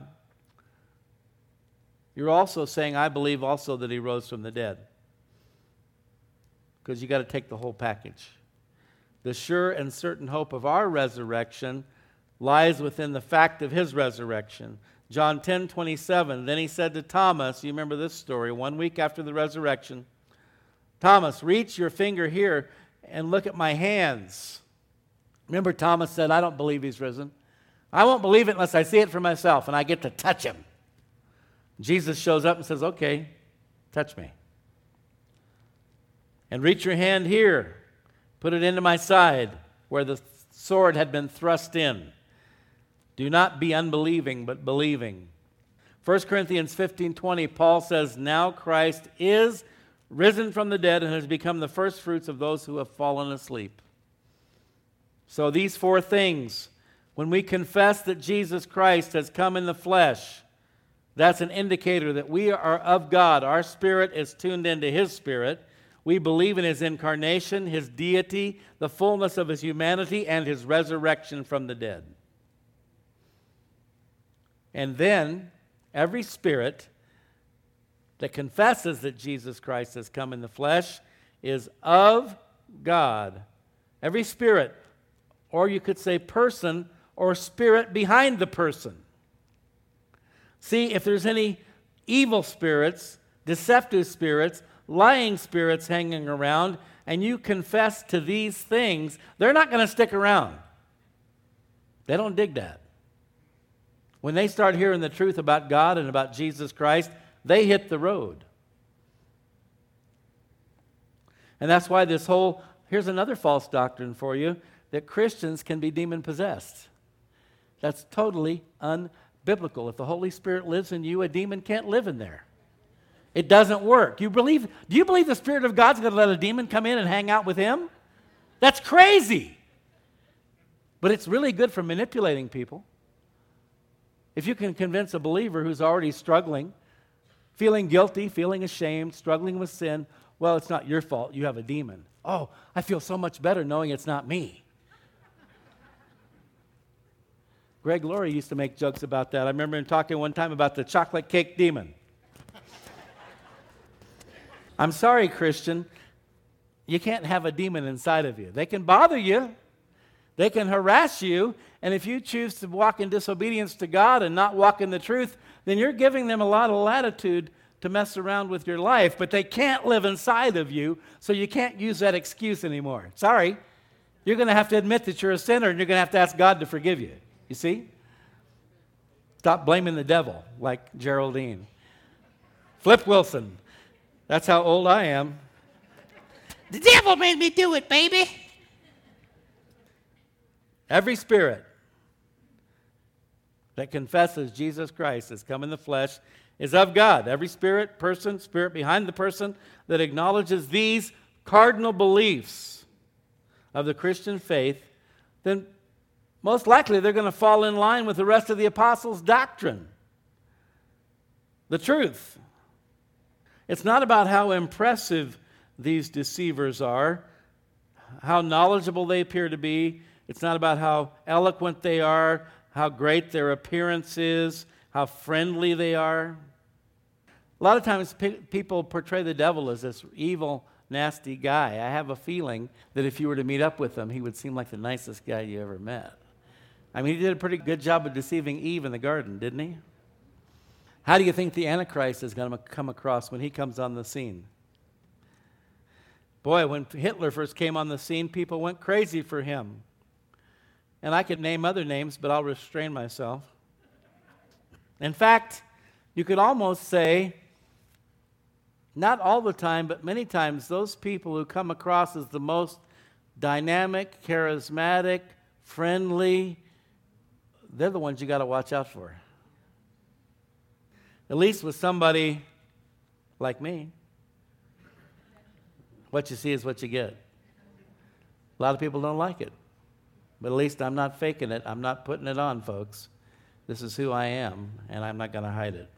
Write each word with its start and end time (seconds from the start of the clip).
you're 2.14 2.30
also 2.30 2.64
saying, 2.64 2.96
I 2.96 3.08
believe 3.08 3.42
also 3.42 3.76
that 3.76 3.90
he 3.90 3.98
rose 3.98 4.28
from 4.28 4.42
the 4.42 4.50
dead. 4.50 4.78
Because 6.82 7.00
you 7.00 7.08
got 7.08 7.18
to 7.18 7.24
take 7.24 7.48
the 7.48 7.56
whole 7.56 7.72
package. 7.72 8.32
The 9.22 9.34
sure 9.34 9.70
and 9.70 9.92
certain 9.92 10.28
hope 10.28 10.52
of 10.52 10.66
our 10.66 10.88
resurrection 10.88 11.84
lies 12.40 12.80
within 12.80 13.12
the 13.12 13.20
fact 13.20 13.62
of 13.62 13.70
his 13.70 13.94
resurrection. 13.94 14.78
John 15.10 15.40
10 15.40 15.68
27. 15.68 16.46
Then 16.46 16.58
he 16.58 16.66
said 16.66 16.94
to 16.94 17.02
Thomas, 17.02 17.62
you 17.62 17.70
remember 17.70 17.96
this 17.96 18.14
story, 18.14 18.50
one 18.50 18.76
week 18.76 18.98
after 18.98 19.22
the 19.22 19.34
resurrection 19.34 20.06
Thomas, 21.00 21.42
reach 21.42 21.78
your 21.78 21.90
finger 21.90 22.28
here 22.28 22.68
and 23.04 23.30
look 23.30 23.46
at 23.46 23.56
my 23.56 23.72
hands. 23.72 24.60
Remember, 25.50 25.72
Thomas 25.72 26.10
said, 26.10 26.30
I 26.30 26.40
don't 26.40 26.56
believe 26.56 26.82
he's 26.82 27.00
risen. 27.00 27.30
I 27.92 28.04
won't 28.04 28.22
believe 28.22 28.48
it 28.48 28.52
unless 28.52 28.74
I 28.74 28.84
see 28.84 29.00
it 29.00 29.10
for 29.10 29.20
myself 29.20 29.68
and 29.68 29.76
I 29.76 29.82
get 29.82 30.02
to 30.02 30.10
touch 30.10 30.44
him. 30.44 30.64
Jesus 31.80 32.18
shows 32.18 32.44
up 32.44 32.56
and 32.56 32.64
says, 32.64 32.82
Okay, 32.82 33.28
touch 33.92 34.16
me. 34.16 34.32
And 36.50 36.62
reach 36.62 36.84
your 36.84 36.96
hand 36.96 37.26
here 37.26 37.76
Put 38.40 38.54
it 38.54 38.62
into 38.62 38.80
my 38.80 38.96
side 38.96 39.50
where 39.90 40.04
the 40.04 40.18
sword 40.50 40.96
had 40.96 41.12
been 41.12 41.28
thrust 41.28 41.76
in. 41.76 42.12
Do 43.16 43.28
not 43.28 43.60
be 43.60 43.74
unbelieving, 43.74 44.46
but 44.46 44.64
believing. 44.64 45.28
1 46.06 46.20
Corinthians 46.22 46.74
15 46.74 47.12
20, 47.12 47.46
Paul 47.48 47.82
says, 47.82 48.16
Now 48.16 48.50
Christ 48.50 49.08
is 49.18 49.62
risen 50.08 50.52
from 50.52 50.70
the 50.70 50.78
dead 50.78 51.02
and 51.02 51.12
has 51.12 51.26
become 51.26 51.60
the 51.60 51.68
first 51.68 52.00
fruits 52.00 52.28
of 52.28 52.38
those 52.38 52.64
who 52.64 52.78
have 52.78 52.88
fallen 52.88 53.30
asleep. 53.30 53.82
So, 55.32 55.48
these 55.48 55.76
four 55.76 56.00
things, 56.00 56.70
when 57.14 57.30
we 57.30 57.44
confess 57.44 58.02
that 58.02 58.20
Jesus 58.20 58.66
Christ 58.66 59.12
has 59.12 59.30
come 59.30 59.56
in 59.56 59.64
the 59.64 59.76
flesh, 59.76 60.42
that's 61.14 61.40
an 61.40 61.52
indicator 61.52 62.12
that 62.14 62.28
we 62.28 62.50
are 62.50 62.78
of 62.78 63.10
God. 63.10 63.44
Our 63.44 63.62
spirit 63.62 64.10
is 64.12 64.34
tuned 64.34 64.66
into 64.66 64.90
His 64.90 65.12
spirit. 65.12 65.64
We 66.02 66.18
believe 66.18 66.58
in 66.58 66.64
his 66.64 66.82
incarnation, 66.82 67.68
his 67.68 67.88
deity, 67.88 68.58
the 68.80 68.88
fullness 68.88 69.38
of 69.38 69.46
his 69.46 69.60
humanity, 69.60 70.26
and 70.26 70.48
his 70.48 70.64
resurrection 70.64 71.44
from 71.44 71.68
the 71.68 71.76
dead. 71.76 72.02
And 74.74 74.96
then, 74.96 75.52
every 75.94 76.24
spirit 76.24 76.88
that 78.18 78.32
confesses 78.32 78.98
that 79.02 79.16
Jesus 79.16 79.60
Christ 79.60 79.94
has 79.94 80.08
come 80.08 80.32
in 80.32 80.40
the 80.40 80.48
flesh 80.48 80.98
is 81.40 81.70
of 81.84 82.36
God. 82.82 83.42
Every 84.02 84.24
spirit, 84.24 84.74
or 85.52 85.68
you 85.68 85.80
could 85.80 85.98
say 85.98 86.18
person, 86.18 86.88
or 87.16 87.34
spirit 87.34 87.92
behind 87.92 88.38
the 88.38 88.46
person. 88.46 88.96
See, 90.60 90.92
if 90.92 91.04
there's 91.04 91.26
any 91.26 91.60
evil 92.06 92.42
spirits, 92.42 93.18
deceptive 93.44 94.06
spirits, 94.06 94.62
lying 94.86 95.36
spirits 95.36 95.86
hanging 95.86 96.28
around 96.28 96.78
and 97.06 97.22
you 97.22 97.38
confess 97.38 98.02
to 98.04 98.20
these 98.20 98.56
things, 98.56 99.18
they're 99.38 99.52
not 99.52 99.70
going 99.70 99.84
to 99.84 99.90
stick 99.90 100.12
around. 100.12 100.56
They 102.06 102.16
don't 102.16 102.36
dig 102.36 102.54
that. 102.54 102.80
When 104.20 104.34
they 104.34 104.48
start 104.48 104.74
hearing 104.74 105.00
the 105.00 105.08
truth 105.08 105.38
about 105.38 105.68
God 105.68 105.96
and 105.96 106.08
about 106.08 106.32
Jesus 106.32 106.72
Christ, 106.72 107.10
they 107.44 107.66
hit 107.66 107.88
the 107.88 107.98
road. 107.98 108.44
And 111.60 111.70
that's 111.70 111.88
why 111.88 112.04
this 112.04 112.26
whole 112.26 112.62
here's 112.88 113.06
another 113.06 113.36
false 113.36 113.68
doctrine 113.68 114.14
for 114.14 114.34
you 114.34 114.56
that 114.90 115.06
Christians 115.06 115.62
can 115.62 115.80
be 115.80 115.90
demon 115.90 116.22
possessed. 116.22 116.88
That's 117.80 118.04
totally 118.10 118.62
unbiblical. 118.82 119.88
If 119.88 119.96
the 119.96 120.04
Holy 120.04 120.30
Spirit 120.30 120.66
lives 120.66 120.92
in 120.92 121.04
you, 121.04 121.22
a 121.22 121.28
demon 121.28 121.60
can't 121.60 121.88
live 121.88 122.06
in 122.06 122.18
there. 122.18 122.44
It 123.34 123.48
doesn't 123.48 123.82
work. 123.82 124.20
You 124.20 124.28
believe, 124.28 124.66
do 124.88 124.96
you 124.96 125.04
believe 125.04 125.26
the 125.26 125.36
Spirit 125.36 125.64
of 125.64 125.76
God's 125.76 126.00
going 126.00 126.10
to 126.10 126.16
let 126.16 126.28
a 126.28 126.36
demon 126.36 126.66
come 126.66 126.84
in 126.84 126.98
and 126.98 127.08
hang 127.08 127.30
out 127.30 127.46
with 127.46 127.56
him? 127.56 127.88
That's 128.58 128.80
crazy. 128.80 129.56
But 131.00 131.12
it's 131.12 131.28
really 131.28 131.52
good 131.52 131.72
for 131.72 131.82
manipulating 131.82 132.48
people. 132.48 132.84
If 134.34 134.46
you 134.46 134.54
can 134.54 134.74
convince 134.74 135.14
a 135.14 135.18
believer 135.18 135.62
who's 135.62 135.80
already 135.80 136.12
struggling, 136.12 136.72
feeling 137.54 137.88
guilty, 137.88 138.28
feeling 138.28 138.64
ashamed, 138.64 139.14
struggling 139.14 139.58
with 139.58 139.70
sin, 139.70 140.06
well, 140.38 140.56
it's 140.56 140.70
not 140.70 140.88
your 140.88 141.02
fault. 141.02 141.34
You 141.34 141.46
have 141.46 141.56
a 141.56 141.62
demon. 141.62 142.04
Oh, 142.24 142.50
I 142.74 142.82
feel 142.82 143.00
so 143.00 143.16
much 143.16 143.40
better 143.40 143.64
knowing 143.64 143.90
it's 143.90 144.06
not 144.06 144.26
me. 144.26 144.64
Greg 147.82 148.04
Laurie 148.04 148.32
used 148.32 148.50
to 148.50 148.54
make 148.54 148.76
jokes 148.76 149.02
about 149.02 149.30
that. 149.30 149.46
I 149.46 149.50
remember 149.50 149.78
him 149.78 149.86
talking 149.86 150.18
one 150.18 150.34
time 150.34 150.52
about 150.52 150.74
the 150.74 150.84
chocolate 150.84 151.28
cake 151.28 151.56
demon. 151.56 151.94
I'm 154.78 154.92
sorry, 154.92 155.28
Christian, 155.28 155.86
you 156.86 157.00
can't 157.00 157.24
have 157.24 157.46
a 157.46 157.52
demon 157.52 157.86
inside 157.86 158.26
of 158.26 158.38
you. 158.38 158.50
They 158.52 158.66
can 158.66 158.82
bother 158.82 159.16
you, 159.16 159.54
they 160.36 160.50
can 160.50 160.68
harass 160.68 161.22
you, 161.22 161.54
and 161.80 161.94
if 161.94 162.04
you 162.04 162.20
choose 162.20 162.54
to 162.56 162.68
walk 162.68 163.00
in 163.00 163.08
disobedience 163.08 163.74
to 163.76 163.86
God 163.86 164.22
and 164.22 164.34
not 164.34 164.54
walk 164.54 164.82
in 164.82 164.90
the 164.90 164.98
truth, 164.98 165.38
then 165.64 165.78
you're 165.78 165.92
giving 165.92 166.26
them 166.26 166.42
a 166.42 166.48
lot 166.48 166.68
of 166.68 166.76
latitude 166.76 167.50
to 167.80 167.88
mess 167.88 168.18
around 168.18 168.50
with 168.50 168.66
your 168.66 168.78
life, 168.78 169.16
but 169.16 169.30
they 169.30 169.42
can't 169.42 169.86
live 169.86 170.04
inside 170.04 170.58
of 170.58 170.70
you, 170.70 170.98
so 171.18 171.32
you 171.32 171.48
can't 171.48 171.80
use 171.80 172.00
that 172.00 172.14
excuse 172.14 172.62
anymore. 172.62 173.08
Sorry. 173.14 173.56
You're 174.26 174.36
going 174.36 174.48
to 174.48 174.54
have 174.54 174.68
to 174.68 174.76
admit 174.76 175.06
that 175.06 175.22
you're 175.22 175.32
a 175.32 175.38
sinner 175.38 175.70
and 175.70 175.78
you're 175.78 175.86
going 175.86 175.96
to 175.96 176.00
have 176.00 176.10
to 176.10 176.18
ask 176.18 176.36
God 176.36 176.60
to 176.60 176.66
forgive 176.66 177.00
you. 177.00 177.12
You 177.50 177.56
see? 177.56 177.88
Stop 179.38 179.66
blaming 179.66 179.96
the 179.96 180.04
devil 180.04 180.44
like 180.60 180.96
Geraldine. 180.96 181.66
Flip 182.78 183.06
Wilson. 183.06 183.58
That's 184.28 184.46
how 184.46 184.62
old 184.62 184.86
I 184.86 185.06
am. 185.06 185.38
The 186.70 186.78
devil 186.78 187.16
made 187.16 187.36
me 187.36 187.50
do 187.50 187.74
it, 187.74 187.88
baby. 187.88 188.30
Every 190.88 191.16
spirit 191.16 191.64
that 193.74 193.90
confesses 193.90 194.52
Jesus 194.52 194.92
Christ 194.92 195.30
has 195.30 195.42
come 195.42 195.64
in 195.64 195.70
the 195.70 195.78
flesh 195.78 196.20
is 196.60 196.72
of 196.72 196.94
God. 196.94 197.26
Every 197.26 197.48
spirit, 197.48 197.98
person, 197.98 198.38
spirit 198.38 198.72
behind 198.72 199.08
the 199.08 199.12
person 199.12 199.56
that 199.88 200.00
acknowledges 200.00 200.68
these 200.68 201.10
cardinal 201.44 201.92
beliefs 201.92 202.84
of 203.74 203.86
the 203.86 203.94
Christian 203.94 204.38
faith, 204.38 204.80
then 205.42 205.66
most 206.42 206.66
likely 206.66 207.00
they're 207.00 207.12
going 207.12 207.24
to 207.26 207.32
fall 207.32 207.64
in 207.64 207.76
line 207.76 208.06
with 208.06 208.16
the 208.16 208.24
rest 208.24 208.50
of 208.50 208.58
the 208.58 208.66
apostles' 208.66 209.20
doctrine. 209.20 209.88
The 211.68 211.78
truth. 211.78 212.38
It's 213.68 213.84
not 213.84 214.02
about 214.02 214.26
how 214.26 214.50
impressive 214.50 215.38
these 215.78 216.08
deceivers 216.08 216.80
are, 216.80 217.24
how 218.22 218.40
knowledgeable 218.40 219.06
they 219.06 219.20
appear 219.20 219.48
to 219.48 219.56
be. 219.56 220.02
It's 220.28 220.42
not 220.42 220.56
about 220.56 220.78
how 220.78 221.12
eloquent 221.26 221.82
they 221.82 222.00
are, 222.00 222.48
how 222.70 222.88
great 222.88 223.30
their 223.30 223.52
appearance 223.52 224.18
is, 224.18 224.66
how 224.90 225.06
friendly 225.06 225.74
they 225.74 225.94
are. 225.94 226.36
A 227.60 227.64
lot 227.64 227.76
of 227.76 227.82
times 227.82 228.14
pe- 228.14 228.32
people 228.32 228.82
portray 228.82 229.22
the 229.22 229.34
devil 229.34 229.70
as 229.70 229.82
this 229.82 230.04
evil, 230.14 230.64
nasty 230.88 231.36
guy. 231.36 231.74
I 231.74 231.90
have 231.90 232.10
a 232.10 232.16
feeling 232.16 232.68
that 232.94 233.04
if 233.04 233.20
you 233.20 233.28
were 233.28 233.36
to 233.36 233.44
meet 233.44 233.60
up 233.60 233.78
with 233.78 233.96
him, 233.96 234.10
he 234.10 234.20
would 234.20 234.36
seem 234.36 234.54
like 234.54 234.70
the 234.70 234.76
nicest 234.76 235.26
guy 235.26 235.42
you 235.42 235.60
ever 235.60 235.78
met. 235.78 236.19
I 236.94 237.02
mean, 237.02 237.14
he 237.14 237.20
did 237.20 237.32
a 237.32 237.36
pretty 237.36 237.56
good 237.56 237.80
job 237.80 238.06
of 238.06 238.14
deceiving 238.14 238.58
Eve 238.58 238.84
in 238.84 238.92
the 238.92 238.98
garden, 238.98 239.38
didn't 239.38 239.60
he? 239.60 239.76
How 241.02 241.18
do 241.18 241.24
you 241.24 241.32
think 241.32 241.54
the 241.54 241.66
Antichrist 241.66 242.22
is 242.22 242.34
going 242.34 242.50
to 242.50 242.58
come 242.58 242.88
across 242.88 243.30
when 243.30 243.40
he 243.40 243.50
comes 243.50 243.78
on 243.78 243.94
the 243.94 244.04
scene? 244.04 244.44
Boy, 246.42 246.66
when 246.66 246.86
Hitler 246.86 247.30
first 247.30 247.54
came 247.54 247.76
on 247.76 247.88
the 247.88 247.98
scene, 247.98 248.28
people 248.28 248.60
went 248.60 248.80
crazy 248.80 249.22
for 249.22 249.42
him. 249.42 249.82
And 251.02 251.14
I 251.14 251.22
could 251.22 251.40
name 251.40 251.64
other 251.64 251.84
names, 251.84 252.16
but 252.16 252.30
I'll 252.30 252.44
restrain 252.44 252.92
myself. 252.92 253.42
In 255.00 255.12
fact, 255.12 255.62
you 256.14 256.24
could 256.24 256.38
almost 256.38 256.84
say, 256.84 257.34
not 258.94 259.20
all 259.20 259.40
the 259.40 259.52
time, 259.52 259.86
but 259.86 260.04
many 260.04 260.24
times, 260.24 260.68
those 260.68 260.94
people 260.96 261.34
who 261.34 261.44
come 261.44 261.70
across 261.70 262.16
as 262.16 262.28
the 262.28 262.40
most 262.40 262.78
dynamic, 263.38 264.22
charismatic, 264.22 265.20
friendly, 265.62 266.58
they're 267.72 267.90
the 267.90 267.98
ones 267.98 268.20
you 268.20 268.26
got 268.26 268.38
to 268.38 268.46
watch 268.46 268.72
out 268.72 268.88
for. 268.88 269.14
At 271.28 271.36
least 271.36 271.62
with 271.62 271.76
somebody 271.76 272.42
like 273.38 273.60
me. 273.60 273.92
What 276.10 276.30
you 276.30 276.36
see 276.36 276.52
is 276.52 276.64
what 276.64 276.82
you 276.82 276.88
get. 276.88 277.10
A 277.10 278.62
lot 278.62 278.74
of 278.74 278.80
people 278.80 279.00
don't 279.00 279.18
like 279.18 279.40
it. 279.40 279.52
But 280.40 280.48
at 280.48 280.54
least 280.54 280.82
I'm 280.82 280.94
not 280.94 281.20
faking 281.20 281.52
it. 281.52 281.62
I'm 281.64 281.80
not 281.80 282.04
putting 282.04 282.26
it 282.26 282.38
on, 282.38 282.62
folks. 282.62 283.08
This 283.66 283.82
is 283.82 283.96
who 283.96 284.10
I 284.10 284.26
am, 284.26 284.72
and 284.88 285.04
I'm 285.04 285.16
not 285.16 285.32
going 285.32 285.44
to 285.44 285.50
hide 285.50 285.76
it. 285.76 285.88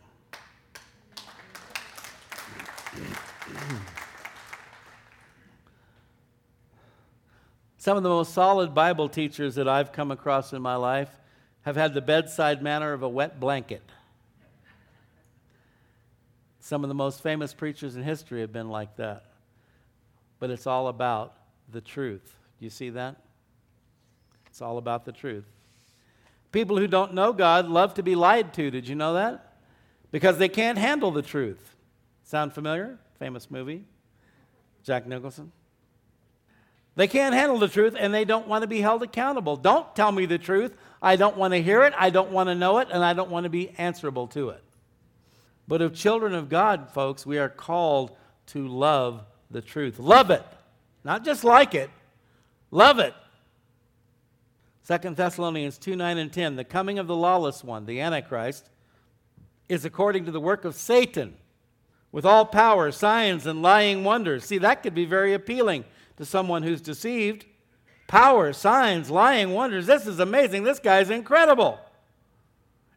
Some 7.79 7.97
of 7.97 8.03
the 8.03 8.11
most 8.11 8.35
solid 8.35 8.75
Bible 8.75 9.09
teachers 9.09 9.55
that 9.55 9.67
I've 9.67 9.93
come 9.93 10.11
across 10.11 10.53
in 10.53 10.61
my 10.61 10.77
life 10.77 11.09
have 11.63 11.77
had 11.77 11.95
the 11.95 12.01
bedside 12.01 12.63
manner 12.63 12.93
of 12.93 13.03
a 13.03 13.09
wet 13.09 13.41
blanket. 13.41 13.83
Some 16.61 16.85
of 16.85 16.89
the 16.89 16.95
most 16.95 17.23
famous 17.23 17.53
preachers 17.53 17.97
in 17.97 18.03
history 18.03 18.41
have 18.41 18.53
been 18.53 18.69
like 18.69 18.97
that. 18.97 19.25
But 20.39 20.51
it's 20.51 20.67
all 20.67 20.89
about 20.89 21.35
the 21.71 21.81
truth. 21.81 22.37
Do 22.59 22.65
you 22.65 22.71
see 22.71 22.91
that? 22.91 23.17
It's 24.47 24.63
all 24.63 24.79
about 24.79 25.05
the 25.05 25.13
truth. 25.13 25.45
People 26.53 26.77
who 26.77 26.87
don't 26.87 27.15
know 27.15 27.33
God 27.33 27.69
love 27.69 27.95
to 27.95 28.03
be 28.03 28.15
lied 28.15 28.53
to. 28.55 28.71
Did 28.71 28.87
you 28.87 28.95
know 28.95 29.15
that? 29.15 29.55
Because 30.11 30.39
they 30.39 30.49
can't 30.49 30.79
handle 30.79 31.11
the 31.11 31.23
truth. 31.23 31.75
Sound 32.25 32.53
familiar? 32.53 32.99
Famous 33.19 33.51
movie. 33.51 33.85
Jack 34.85 35.07
Nicholson. 35.07 35.53
They 36.95 37.09
can't 37.09 37.35
handle 37.35 37.59
the 37.59 37.69
truth 37.69 37.97
and 37.99 38.13
they 38.13 38.25
don't 38.25 38.47
want 38.47 38.63
to 38.63 38.69
be 38.69 38.81
held 38.81 39.03
accountable. 39.03 39.57
Don't 39.57 39.95
tell 39.97 40.13
me 40.13 40.27
the 40.27 40.39
truth. 40.39 40.77
I 41.03 41.17
don't 41.17 41.37
want 41.37 41.53
to 41.53 41.61
hear 41.61 41.83
it. 41.83 41.93
I 41.99 42.11
don't 42.11 42.31
want 42.31 42.49
to 42.49 42.55
know 42.55 42.79
it. 42.79 42.89
And 42.91 43.05
I 43.05 43.13
don't 43.13 43.31
want 43.31 43.45
to 43.45 43.51
be 43.51 43.71
answerable 43.77 44.29
to 44.29 44.51
it. 44.51 44.63
But 45.67 45.83
of 45.83 45.95
children 45.95 46.35
of 46.35 46.49
God, 46.49 46.91
folks, 46.93 47.27
we 47.27 47.39
are 47.39 47.49
called 47.49 48.17
to 48.49 48.67
love 48.67 49.25
the 49.51 49.61
truth. 49.61 49.99
Love 49.99 50.31
it. 50.31 50.45
Not 51.05 51.25
just 51.25 51.45
like 51.45 51.75
it, 51.75 51.91
love 52.71 52.99
it. 52.99 53.15
2 54.87 55.11
Thessalonians 55.11 55.79
2 55.79 55.97
9 55.97 56.19
and 56.19 56.33
10. 56.33 56.57
The 56.57 56.65
coming 56.65 56.99
of 56.99 57.07
the 57.07 57.17
lawless 57.17 57.63
one, 57.63 57.87
the 57.87 58.01
Antichrist, 58.01 58.69
is 59.69 59.85
according 59.85 60.25
to 60.27 60.31
the 60.31 60.41
work 60.41 60.65
of 60.65 60.75
Satan, 60.75 61.35
with 62.11 62.27
all 62.27 62.45
power, 62.45 62.91
signs, 62.91 63.47
and 63.47 63.63
lying 63.63 64.05
wonders. 64.05 64.45
See, 64.45 64.59
that 64.59 64.83
could 64.83 64.95
be 64.95 65.05
very 65.05 65.33
appealing 65.35 65.85
to 66.17 66.25
someone 66.25 66.63
who's 66.63 66.81
deceived. 66.81 67.47
Power, 68.13 68.53
signs, 68.53 69.11
lying 69.11 69.55
wonders. 69.55 69.87
This 69.87 70.07
is 70.07 70.19
amazing. 70.19 70.65
This 70.65 70.79
guy's 70.79 71.09
incredible. 71.09 71.81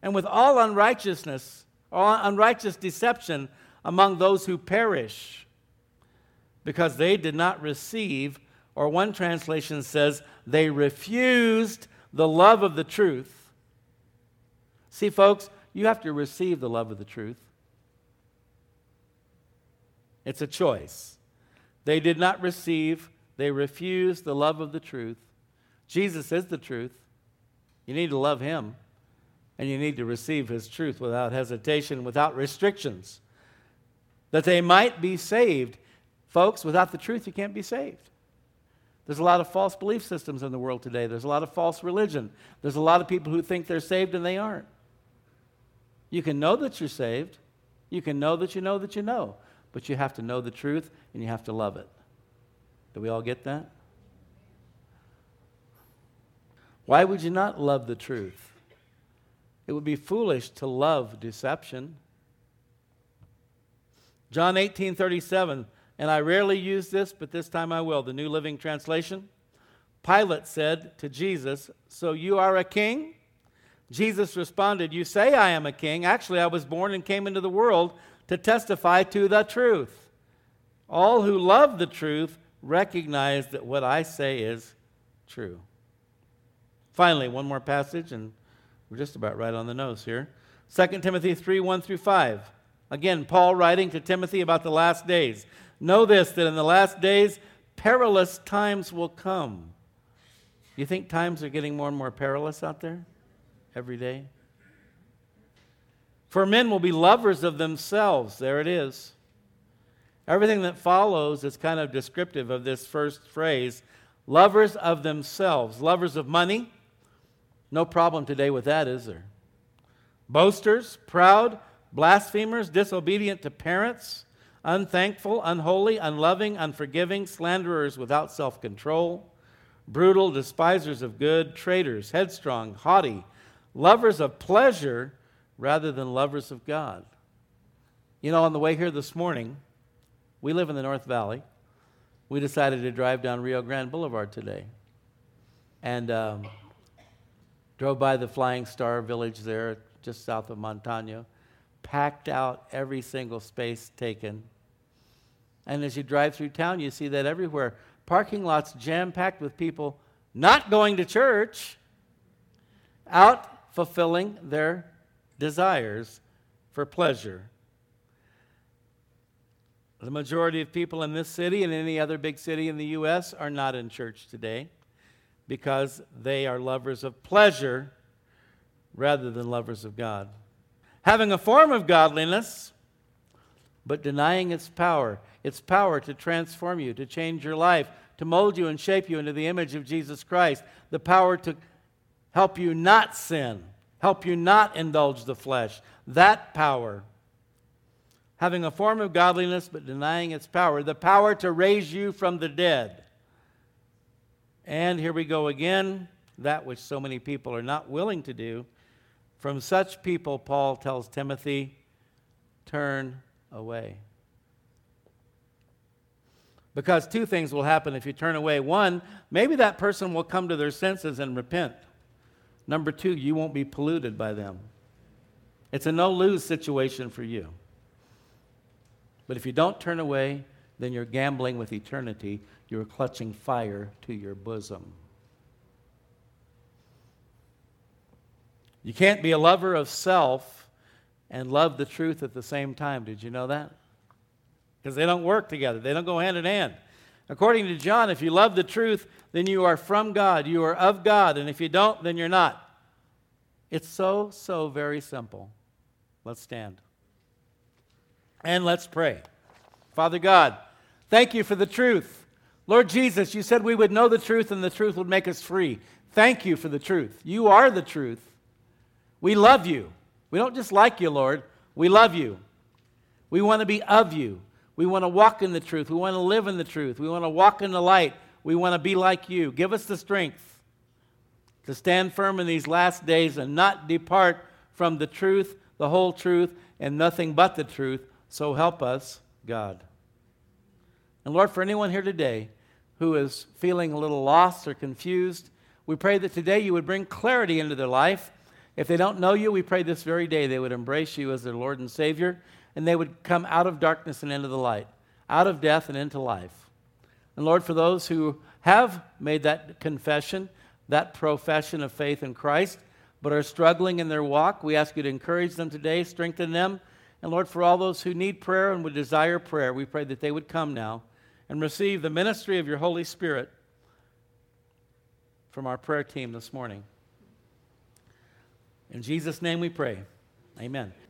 And 0.02 0.14
with 0.14 0.26
all 0.26 0.60
unrighteousness, 0.60 1.64
all 1.90 2.20
unrighteous 2.22 2.76
deception 2.76 3.48
among 3.86 4.18
those 4.18 4.46
who 4.46 4.58
perish, 4.58 5.48
because 6.66 6.98
they 6.98 7.16
did 7.16 7.34
not 7.34 7.62
receive 7.62 8.42
or 8.76 8.90
one 8.90 9.14
translation 9.14 9.84
says, 9.84 10.22
they 10.46 10.70
refused 10.70 11.88
the 12.12 12.28
love 12.28 12.62
of 12.62 12.76
the 12.76 12.84
truth. 12.84 13.54
See, 14.90 15.10
folks, 15.10 15.50
you 15.72 15.86
have 15.86 16.02
to 16.02 16.12
receive 16.12 16.60
the 16.60 16.70
love 16.70 16.92
of 16.92 16.98
the 16.98 17.06
truth. 17.06 17.38
It's 20.26 20.42
a 20.42 20.48
choice. 20.48 21.18
They 21.86 22.02
did 22.02 22.20
not 22.20 22.42
receive, 22.42 23.10
they 23.38 23.52
refuse 23.52 24.22
the 24.22 24.36
love 24.36 24.60
of 24.60 24.72
the 24.72 24.80
truth. 24.80 25.18
Jesus 25.88 26.32
is 26.32 26.46
the 26.46 26.58
truth. 26.58 26.92
You 27.86 27.94
need 27.94 28.10
to 28.10 28.18
love 28.18 28.42
him, 28.42 28.76
and 29.58 29.70
you 29.70 29.78
need 29.78 29.98
to 29.98 30.06
receive 30.06 30.50
his 30.50 30.68
truth 30.68 31.00
without 31.00 31.32
hesitation, 31.32 32.04
without 32.04 32.36
restrictions, 32.36 33.22
that 34.32 34.44
they 34.44 34.62
might 34.62 35.02
be 35.02 35.18
saved. 35.18 35.78
Folks, 36.28 36.66
without 36.66 36.92
the 36.92 36.98
truth, 36.98 37.28
you 37.28 37.34
can't 37.34 37.54
be 37.54 37.62
saved. 37.62 38.10
There's 39.06 39.20
a 39.20 39.24
lot 39.24 39.40
of 39.40 39.48
false 39.52 39.76
belief 39.76 40.04
systems 40.04 40.42
in 40.42 40.52
the 40.52 40.60
world 40.60 40.82
today. 40.82 41.06
There's 41.06 41.24
a 41.24 41.28
lot 41.28 41.44
of 41.44 41.54
false 41.54 41.84
religion. 41.84 42.32
There's 42.62 42.76
a 42.76 42.82
lot 42.82 43.02
of 43.02 43.08
people 43.08 43.32
who 43.32 43.42
think 43.42 43.68
they're 43.68 43.80
saved 43.80 44.16
and 44.16 44.26
they 44.26 44.38
aren't. 44.38 44.66
You 46.10 46.24
can 46.24 46.40
know 46.40 46.56
that 46.56 46.80
you're 46.80 46.90
saved. 46.90 47.38
You 47.90 48.02
can 48.02 48.20
know 48.20 48.36
that 48.38 48.56
you 48.56 48.62
know 48.62 48.80
that 48.80 48.96
you 48.96 49.04
know. 49.04 49.36
But 49.72 49.90
you 49.90 49.96
have 49.96 50.14
to 50.16 50.24
know 50.24 50.42
the 50.42 50.52
truth 50.52 50.90
and 51.14 51.22
you 51.22 51.30
have 51.30 51.44
to 51.44 51.54
love 51.54 51.78
it. 51.78 51.88
Do 52.96 53.02
we 53.02 53.10
all 53.10 53.22
get 53.22 53.44
that? 53.44 53.70
Why 56.88 57.04
would 57.04 57.22
you 57.22 57.30
not 57.30 57.62
love 57.62 57.86
the 57.86 57.96
truth? 57.96 58.54
It 59.68 59.74
would 59.74 59.84
be 59.84 59.96
foolish 59.96 60.50
to 60.52 60.66
love 60.66 61.20
deception. 61.20 61.98
John 64.32 64.58
18 64.58 64.96
37 64.96 65.68
and 65.98 66.12
I 66.12 66.20
rarely 66.20 66.58
use 66.58 66.90
this, 66.90 67.14
but 67.14 67.32
this 67.32 67.48
time 67.48 67.72
I 67.72 67.82
will. 67.82 68.04
The 68.04 68.14
New 68.14 68.30
Living 68.30 68.58
Translation. 68.58 69.30
Pilate 70.04 70.46
said 70.46 70.98
to 70.98 71.10
Jesus, 71.10 71.72
So 71.88 72.12
you 72.12 72.38
are 72.38 72.58
a 72.58 72.64
king? 72.64 73.14
Jesus 73.92 74.36
responded, 74.36 74.94
You 74.94 75.06
say 75.06 75.34
I 75.34 75.50
am 75.50 75.66
a 75.66 75.72
king. 75.72 76.06
Actually, 76.06 76.40
I 76.40 76.48
was 76.48 76.66
born 76.66 76.94
and 76.94 77.04
came 77.04 77.28
into 77.28 77.42
the 77.42 77.50
world 77.50 77.94
to 78.28 78.38
testify 78.38 79.04
to 79.04 79.28
the 79.28 79.44
truth. 79.44 80.10
All 80.90 81.22
who 81.22 81.38
love 81.38 81.80
the 81.80 81.88
truth 81.88 82.38
recognize 82.66 83.48
that 83.48 83.66
what 83.66 83.84
I 83.84 84.04
say 84.04 84.40
is 84.40 84.74
true. 85.28 85.62
Finally, 86.94 87.28
one 87.28 87.46
more 87.46 87.60
passage, 87.60 88.12
and 88.12 88.34
we're 88.90 88.98
just 88.98 89.16
about 89.16 89.38
right 89.38 89.54
on 89.54 89.68
the 89.68 89.74
nose 89.74 90.04
here. 90.04 90.30
2 90.74 91.00
Timothy 91.00 91.36
3 91.36 91.60
1 91.60 91.82
through 91.82 91.98
5. 91.98 92.42
Again, 92.90 93.26
Paul 93.26 93.56
writing 93.56 93.90
to 93.92 94.00
Timothy 94.00 94.42
about 94.42 94.64
the 94.64 94.72
last 94.72 95.06
days. 95.06 95.46
Know 95.80 96.06
this 96.06 96.32
that 96.32 96.48
in 96.48 96.56
the 96.56 96.64
last 96.64 97.00
days, 97.00 97.40
perilous 97.76 98.40
times 98.40 98.92
will 98.92 99.10
come. 99.10 99.74
You 100.76 100.86
think 100.86 101.08
times 101.08 101.44
are 101.44 101.50
getting 101.50 101.78
more 101.78 101.88
and 101.88 101.98
more 101.98 102.12
perilous 102.12 102.64
out 102.64 102.82
there 102.82 103.06
every 103.76 103.98
day? 103.98 104.26
For 106.30 106.46
men 106.46 106.70
will 106.70 106.80
be 106.80 106.92
lovers 106.92 107.44
of 107.44 107.58
themselves. 107.58 108.38
There 108.38 108.60
it 108.60 108.68
is. 108.68 109.14
Everything 110.28 110.64
that 110.64 110.78
follows 110.78 111.44
is 111.44 111.58
kind 111.58 111.80
of 111.80 111.92
descriptive 111.92 112.50
of 112.50 112.64
this 112.64 112.86
first 112.86 113.28
phrase 113.28 113.84
lovers 114.28 114.76
of 114.76 115.04
themselves, 115.04 115.82
lovers 115.82 116.16
of 116.16 116.28
money. 116.28 116.72
No 117.70 117.86
problem 117.86 118.26
today 118.26 118.50
with 118.50 118.66
that, 118.66 118.88
is 118.88 119.06
there? 119.06 119.26
Boasters, 120.28 120.98
proud, 121.06 121.60
blasphemers, 121.94 122.70
disobedient 122.70 123.44
to 123.44 123.52
parents, 123.52 124.26
unthankful, 124.64 125.42
unholy, 125.44 125.98
unloving, 125.98 126.58
unforgiving, 126.58 127.28
slanderers 127.28 127.98
without 127.98 128.32
self 128.32 128.60
control, 128.60 129.32
brutal, 129.88 130.32
despisers 130.32 131.04
of 131.04 131.20
good, 131.20 131.56
traitors, 131.56 132.12
headstrong, 132.12 132.74
haughty, 132.74 133.24
lovers 133.76 134.20
of 134.20 134.40
pleasure 134.40 135.14
rather 135.60 135.92
than 135.92 136.14
lovers 136.14 136.52
of 136.52 136.66
God. 136.66 137.06
You 138.22 138.32
know, 138.32 138.44
on 138.44 138.54
the 138.54 138.60
way 138.60 138.76
here 138.76 138.90
this 138.90 139.16
morning, 139.16 139.58
we 140.42 140.54
live 140.54 140.70
in 140.70 140.76
the 140.76 140.84
North 140.84 141.06
Valley. 141.06 141.42
We 142.30 142.40
decided 142.40 142.82
to 142.82 142.92
drive 142.92 143.22
down 143.22 143.42
Rio 143.42 143.62
Grande 143.62 143.92
Boulevard 143.92 144.32
today. 144.32 144.66
And 145.84 146.10
um, 146.10 146.48
drove 147.78 148.00
by 148.00 148.18
the 148.18 148.28
Flying 148.28 148.66
Star 148.66 149.02
Village 149.02 149.40
there, 149.42 149.78
just 150.02 150.26
south 150.26 150.50
of 150.50 150.58
Montano. 150.58 151.26
Packed 151.84 152.30
out 152.30 152.68
every 152.72 153.02
single 153.02 153.40
space 153.40 153.92
taken. 153.96 154.44
And 155.68 155.84
as 155.84 155.96
you 155.96 156.04
drive 156.04 156.36
through 156.36 156.50
town, 156.50 156.80
you 156.80 156.92
see 156.92 157.08
that 157.10 157.26
everywhere. 157.26 157.76
Parking 158.06 158.44
lots 158.44 158.74
jam 158.74 159.12
packed 159.12 159.42
with 159.42 159.58
people 159.58 160.00
not 160.34 160.70
going 160.70 160.98
to 160.98 161.06
church, 161.06 161.78
out 163.10 163.74
fulfilling 163.74 164.38
their 164.44 164.86
desires 165.40 166.20
for 166.72 166.86
pleasure. 166.86 167.50
The 170.02 170.12
majority 170.12 170.62
of 170.62 170.72
people 170.72 171.04
in 171.04 171.14
this 171.14 171.28
city 171.28 171.64
and 171.64 171.74
any 171.74 172.00
other 172.00 172.18
big 172.18 172.38
city 172.38 172.68
in 172.68 172.78
the 172.78 172.86
U.S. 172.88 173.34
are 173.34 173.50
not 173.50 173.76
in 173.76 173.90
church 173.90 174.28
today 174.28 174.70
because 175.48 176.02
they 176.22 176.48
are 176.48 176.60
lovers 176.60 177.04
of 177.04 177.24
pleasure 177.24 177.92
rather 178.96 179.32
than 179.32 179.50
lovers 179.50 179.86
of 179.86 179.96
God. 179.96 180.30
Having 181.04 181.32
a 181.32 181.38
form 181.38 181.72
of 181.72 181.88
godliness, 181.88 182.74
but 183.86 184.02
denying 184.02 184.52
its 184.52 184.70
power, 184.70 185.20
its 185.44 185.62
power 185.62 186.00
to 186.00 186.14
transform 186.14 186.80
you, 186.80 186.94
to 186.94 187.06
change 187.06 187.46
your 187.46 187.56
life, 187.56 187.88
to 188.18 188.26
mold 188.26 188.58
you 188.58 188.68
and 188.68 188.80
shape 188.80 189.10
you 189.10 189.20
into 189.20 189.34
the 189.34 189.48
image 189.48 189.76
of 189.76 189.86
Jesus 189.86 190.24
Christ, 190.24 190.64
the 190.90 191.00
power 191.00 191.38
to 191.38 191.56
help 192.32 192.58
you 192.58 192.74
not 192.74 193.16
sin, 193.16 193.64
help 194.00 194.26
you 194.26 194.36
not 194.36 194.76
indulge 194.76 195.26
the 195.26 195.36
flesh. 195.36 195.82
That 196.08 196.54
power. 196.54 197.04
Having 198.38 198.66
a 198.66 198.72
form 198.72 199.00
of 199.00 199.14
godliness 199.14 199.70
but 199.72 199.86
denying 199.86 200.32
its 200.32 200.48
power, 200.48 200.84
the 200.84 200.96
power 200.96 201.36
to 201.36 201.52
raise 201.52 201.94
you 201.94 202.12
from 202.12 202.40
the 202.40 202.50
dead. 202.50 203.04
And 204.66 205.00
here 205.00 205.14
we 205.14 205.26
go 205.26 205.48
again, 205.48 206.08
that 206.40 206.66
which 206.66 206.80
so 206.80 207.00
many 207.00 207.20
people 207.20 207.54
are 207.56 207.62
not 207.62 207.90
willing 207.90 208.24
to 208.24 208.34
do. 208.34 208.66
From 209.38 209.62
such 209.62 210.02
people, 210.02 210.40
Paul 210.40 210.76
tells 210.76 211.08
Timothy, 211.08 211.78
turn 212.66 213.22
away. 213.52 213.98
Because 216.74 217.08
two 217.08 217.26
things 217.26 217.54
will 217.54 217.64
happen 217.64 217.96
if 217.96 218.06
you 218.06 218.12
turn 218.12 218.36
away. 218.36 218.60
One, 218.60 219.02
maybe 219.32 219.56
that 219.56 219.78
person 219.78 220.14
will 220.14 220.26
come 220.26 220.50
to 220.50 220.58
their 220.58 220.72
senses 220.72 221.20
and 221.20 221.38
repent. 221.38 221.74
Number 222.68 222.92
two, 222.92 223.14
you 223.14 223.34
won't 223.34 223.54
be 223.54 223.64
polluted 223.64 224.18
by 224.18 224.34
them. 224.34 224.60
It's 225.72 225.86
a 225.86 225.92
no 225.92 226.12
lose 226.12 226.44
situation 226.44 227.10
for 227.10 227.24
you. 227.24 227.50
But 229.28 229.38
if 229.38 229.46
you 229.46 229.52
don't 229.52 229.80
turn 229.80 230.00
away, 230.00 230.44
then 230.80 230.94
you're 230.94 231.06
gambling 231.06 231.58
with 231.58 231.74
eternity. 231.74 232.42
You're 232.68 232.86
clutching 232.86 233.34
fire 233.34 233.90
to 234.04 234.14
your 234.14 234.36
bosom. 234.36 234.94
You 238.84 238.94
can't 238.94 239.24
be 239.24 239.32
a 239.32 239.38
lover 239.38 239.74
of 239.74 239.90
self 239.90 240.70
and 241.30 241.52
love 241.52 241.78
the 241.78 241.86
truth 241.86 242.22
at 242.22 242.34
the 242.34 242.44
same 242.44 242.76
time. 242.76 243.04
Did 243.04 243.24
you 243.24 243.32
know 243.32 243.48
that? 243.48 243.72
Because 244.82 244.96
they 244.96 245.08
don't 245.08 245.24
work 245.24 245.50
together, 245.50 245.80
they 245.80 245.94
don't 245.94 246.06
go 246.06 246.20
hand 246.20 246.38
in 246.38 246.46
hand. 246.46 246.76
According 247.28 247.66
to 247.66 247.78
John, 247.78 248.12
if 248.12 248.22
you 248.22 248.30
love 248.30 248.56
the 248.56 248.64
truth, 248.64 249.08
then 249.32 249.48
you 249.48 249.64
are 249.64 249.78
from 249.78 250.14
God, 250.14 250.46
you 250.46 250.64
are 250.64 250.76
of 250.76 251.04
God, 251.04 251.40
and 251.40 251.50
if 251.50 251.60
you 251.60 251.68
don't, 251.68 252.04
then 252.04 252.18
you're 252.18 252.30
not. 252.30 252.62
It's 253.72 253.88
so, 253.88 254.30
so 254.32 254.68
very 254.68 255.02
simple. 255.02 255.50
Let's 256.24 256.42
stand. 256.42 256.78
And 258.46 258.64
let's 258.64 258.86
pray. 258.86 259.22
Father 259.96 260.20
God, 260.20 260.56
thank 261.10 261.34
you 261.34 261.44
for 261.44 261.56
the 261.56 261.66
truth. 261.66 262.26
Lord 262.68 262.88
Jesus, 262.88 263.34
you 263.34 263.42
said 263.42 263.64
we 263.64 263.76
would 263.76 263.92
know 263.92 264.08
the 264.08 264.18
truth 264.18 264.52
and 264.52 264.64
the 264.64 264.70
truth 264.70 264.96
would 264.96 265.10
make 265.10 265.28
us 265.28 265.42
free. 265.42 265.80
Thank 266.12 266.46
you 266.46 266.56
for 266.56 266.70
the 266.70 266.80
truth. 266.80 267.20
You 267.24 267.48
are 267.48 267.70
the 267.72 267.82
truth. 267.82 268.22
We 269.20 269.36
love 269.36 269.66
you. 269.66 269.92
We 270.30 270.40
don't 270.40 270.56
just 270.56 270.72
like 270.72 271.02
you, 271.02 271.10
Lord. 271.10 271.44
We 271.74 271.90
love 271.90 272.14
you. 272.14 272.40
We 273.30 273.42
want 273.42 273.62
to 273.62 273.66
be 273.66 273.82
of 273.84 274.14
you. 274.14 274.42
We 274.76 274.86
want 274.86 275.04
to 275.04 275.10
walk 275.10 275.42
in 275.42 275.52
the 275.52 275.60
truth. 275.60 275.90
We 275.90 275.96
want 275.96 276.14
to 276.14 276.20
live 276.20 276.48
in 276.48 276.58
the 276.58 276.64
truth. 276.64 277.00
We 277.00 277.10
want 277.10 277.24
to 277.24 277.30
walk 277.30 277.62
in 277.62 277.72
the 277.72 277.82
light. 277.82 278.14
We 278.44 278.56
want 278.56 278.74
to 278.74 278.80
be 278.80 278.96
like 278.96 279.30
you. 279.30 279.52
Give 279.52 279.74
us 279.74 279.86
the 279.86 279.98
strength 279.98 280.60
to 281.66 281.74
stand 281.74 282.14
firm 282.14 282.40
in 282.40 282.46
these 282.46 282.68
last 282.68 283.06
days 283.06 283.38
and 283.38 283.56
not 283.56 283.88
depart 283.88 284.46
from 284.72 285.00
the 285.00 285.08
truth, 285.08 285.56
the 285.78 285.90
whole 285.90 286.14
truth, 286.14 286.54
and 286.80 286.98
nothing 286.98 287.34
but 287.34 287.56
the 287.56 287.64
truth. 287.64 288.02
So 288.30 288.54
help 288.54 288.82
us, 288.82 289.20
God. 289.46 289.84
And 291.24 291.34
Lord, 291.34 291.52
for 291.52 291.62
anyone 291.62 291.92
here 291.92 292.02
today 292.02 292.50
who 293.00 293.16
is 293.16 293.48
feeling 293.58 293.92
a 293.92 293.98
little 293.98 294.24
lost 294.24 294.68
or 294.68 294.74
confused, 294.74 295.50
we 295.86 295.96
pray 295.96 296.18
that 296.18 296.34
today 296.34 296.60
you 296.60 296.74
would 296.74 296.86
bring 296.86 297.06
clarity 297.06 297.60
into 297.60 297.76
their 297.76 297.88
life. 297.88 298.32
If 298.76 298.88
they 298.88 298.98
don't 298.98 299.20
know 299.20 299.34
you, 299.34 299.52
we 299.52 299.62
pray 299.62 299.84
this 299.84 300.04
very 300.04 300.28
day 300.28 300.48
they 300.48 300.60
would 300.60 300.72
embrace 300.72 301.18
you 301.18 301.32
as 301.32 301.44
their 301.44 301.56
Lord 301.56 301.80
and 301.80 301.90
Savior, 301.90 302.42
and 302.76 302.88
they 302.88 302.96
would 302.96 303.24
come 303.24 303.46
out 303.50 303.68
of 303.68 303.80
darkness 303.80 304.24
and 304.24 304.32
into 304.32 304.48
the 304.48 304.58
light, 304.58 304.88
out 305.30 305.48
of 305.48 305.62
death 305.62 305.90
and 305.90 305.98
into 305.98 306.20
life. 306.20 306.70
And 307.36 307.46
Lord, 307.46 307.64
for 307.64 307.74
those 307.74 308.08
who 308.08 308.42
have 308.62 309.02
made 309.20 309.44
that 309.44 309.80
confession, 309.80 310.50
that 310.90 311.14
profession 311.14 311.84
of 311.84 311.92
faith 311.92 312.24
in 312.24 312.34
Christ, 312.34 312.80
but 313.22 313.34
are 313.34 313.44
struggling 313.44 314.00
in 314.00 314.10
their 314.10 314.24
walk, 314.24 314.64
we 314.64 314.76
ask 314.76 314.96
you 314.98 315.04
to 315.04 315.10
encourage 315.10 315.56
them 315.56 315.70
today, 315.70 316.04
strengthen 316.04 316.52
them. 316.52 316.80
And 317.22 317.32
Lord, 317.32 317.48
for 317.48 317.64
all 317.64 317.78
those 317.78 318.04
who 318.04 318.14
need 318.14 318.42
prayer 318.42 318.72
and 318.72 318.84
would 318.84 318.94
desire 318.94 319.40
prayer, 319.40 319.74
we 319.74 319.86
pray 319.86 320.04
that 320.04 320.22
they 320.22 320.32
would 320.32 320.48
come 320.48 320.74
now 320.74 321.04
and 321.50 321.62
receive 321.62 322.02
the 322.02 322.10
ministry 322.10 322.60
of 322.60 322.68
your 322.68 322.78
Holy 322.78 323.04
Spirit 323.04 323.50
from 325.52 325.68
our 325.68 325.78
prayer 325.78 326.04
team 326.04 326.32
this 326.32 326.52
morning. 326.52 326.84
In 328.92 329.02
Jesus' 329.02 329.42
name 329.42 329.60
we 329.60 329.70
pray. 329.70 330.00
Amen. 330.60 330.94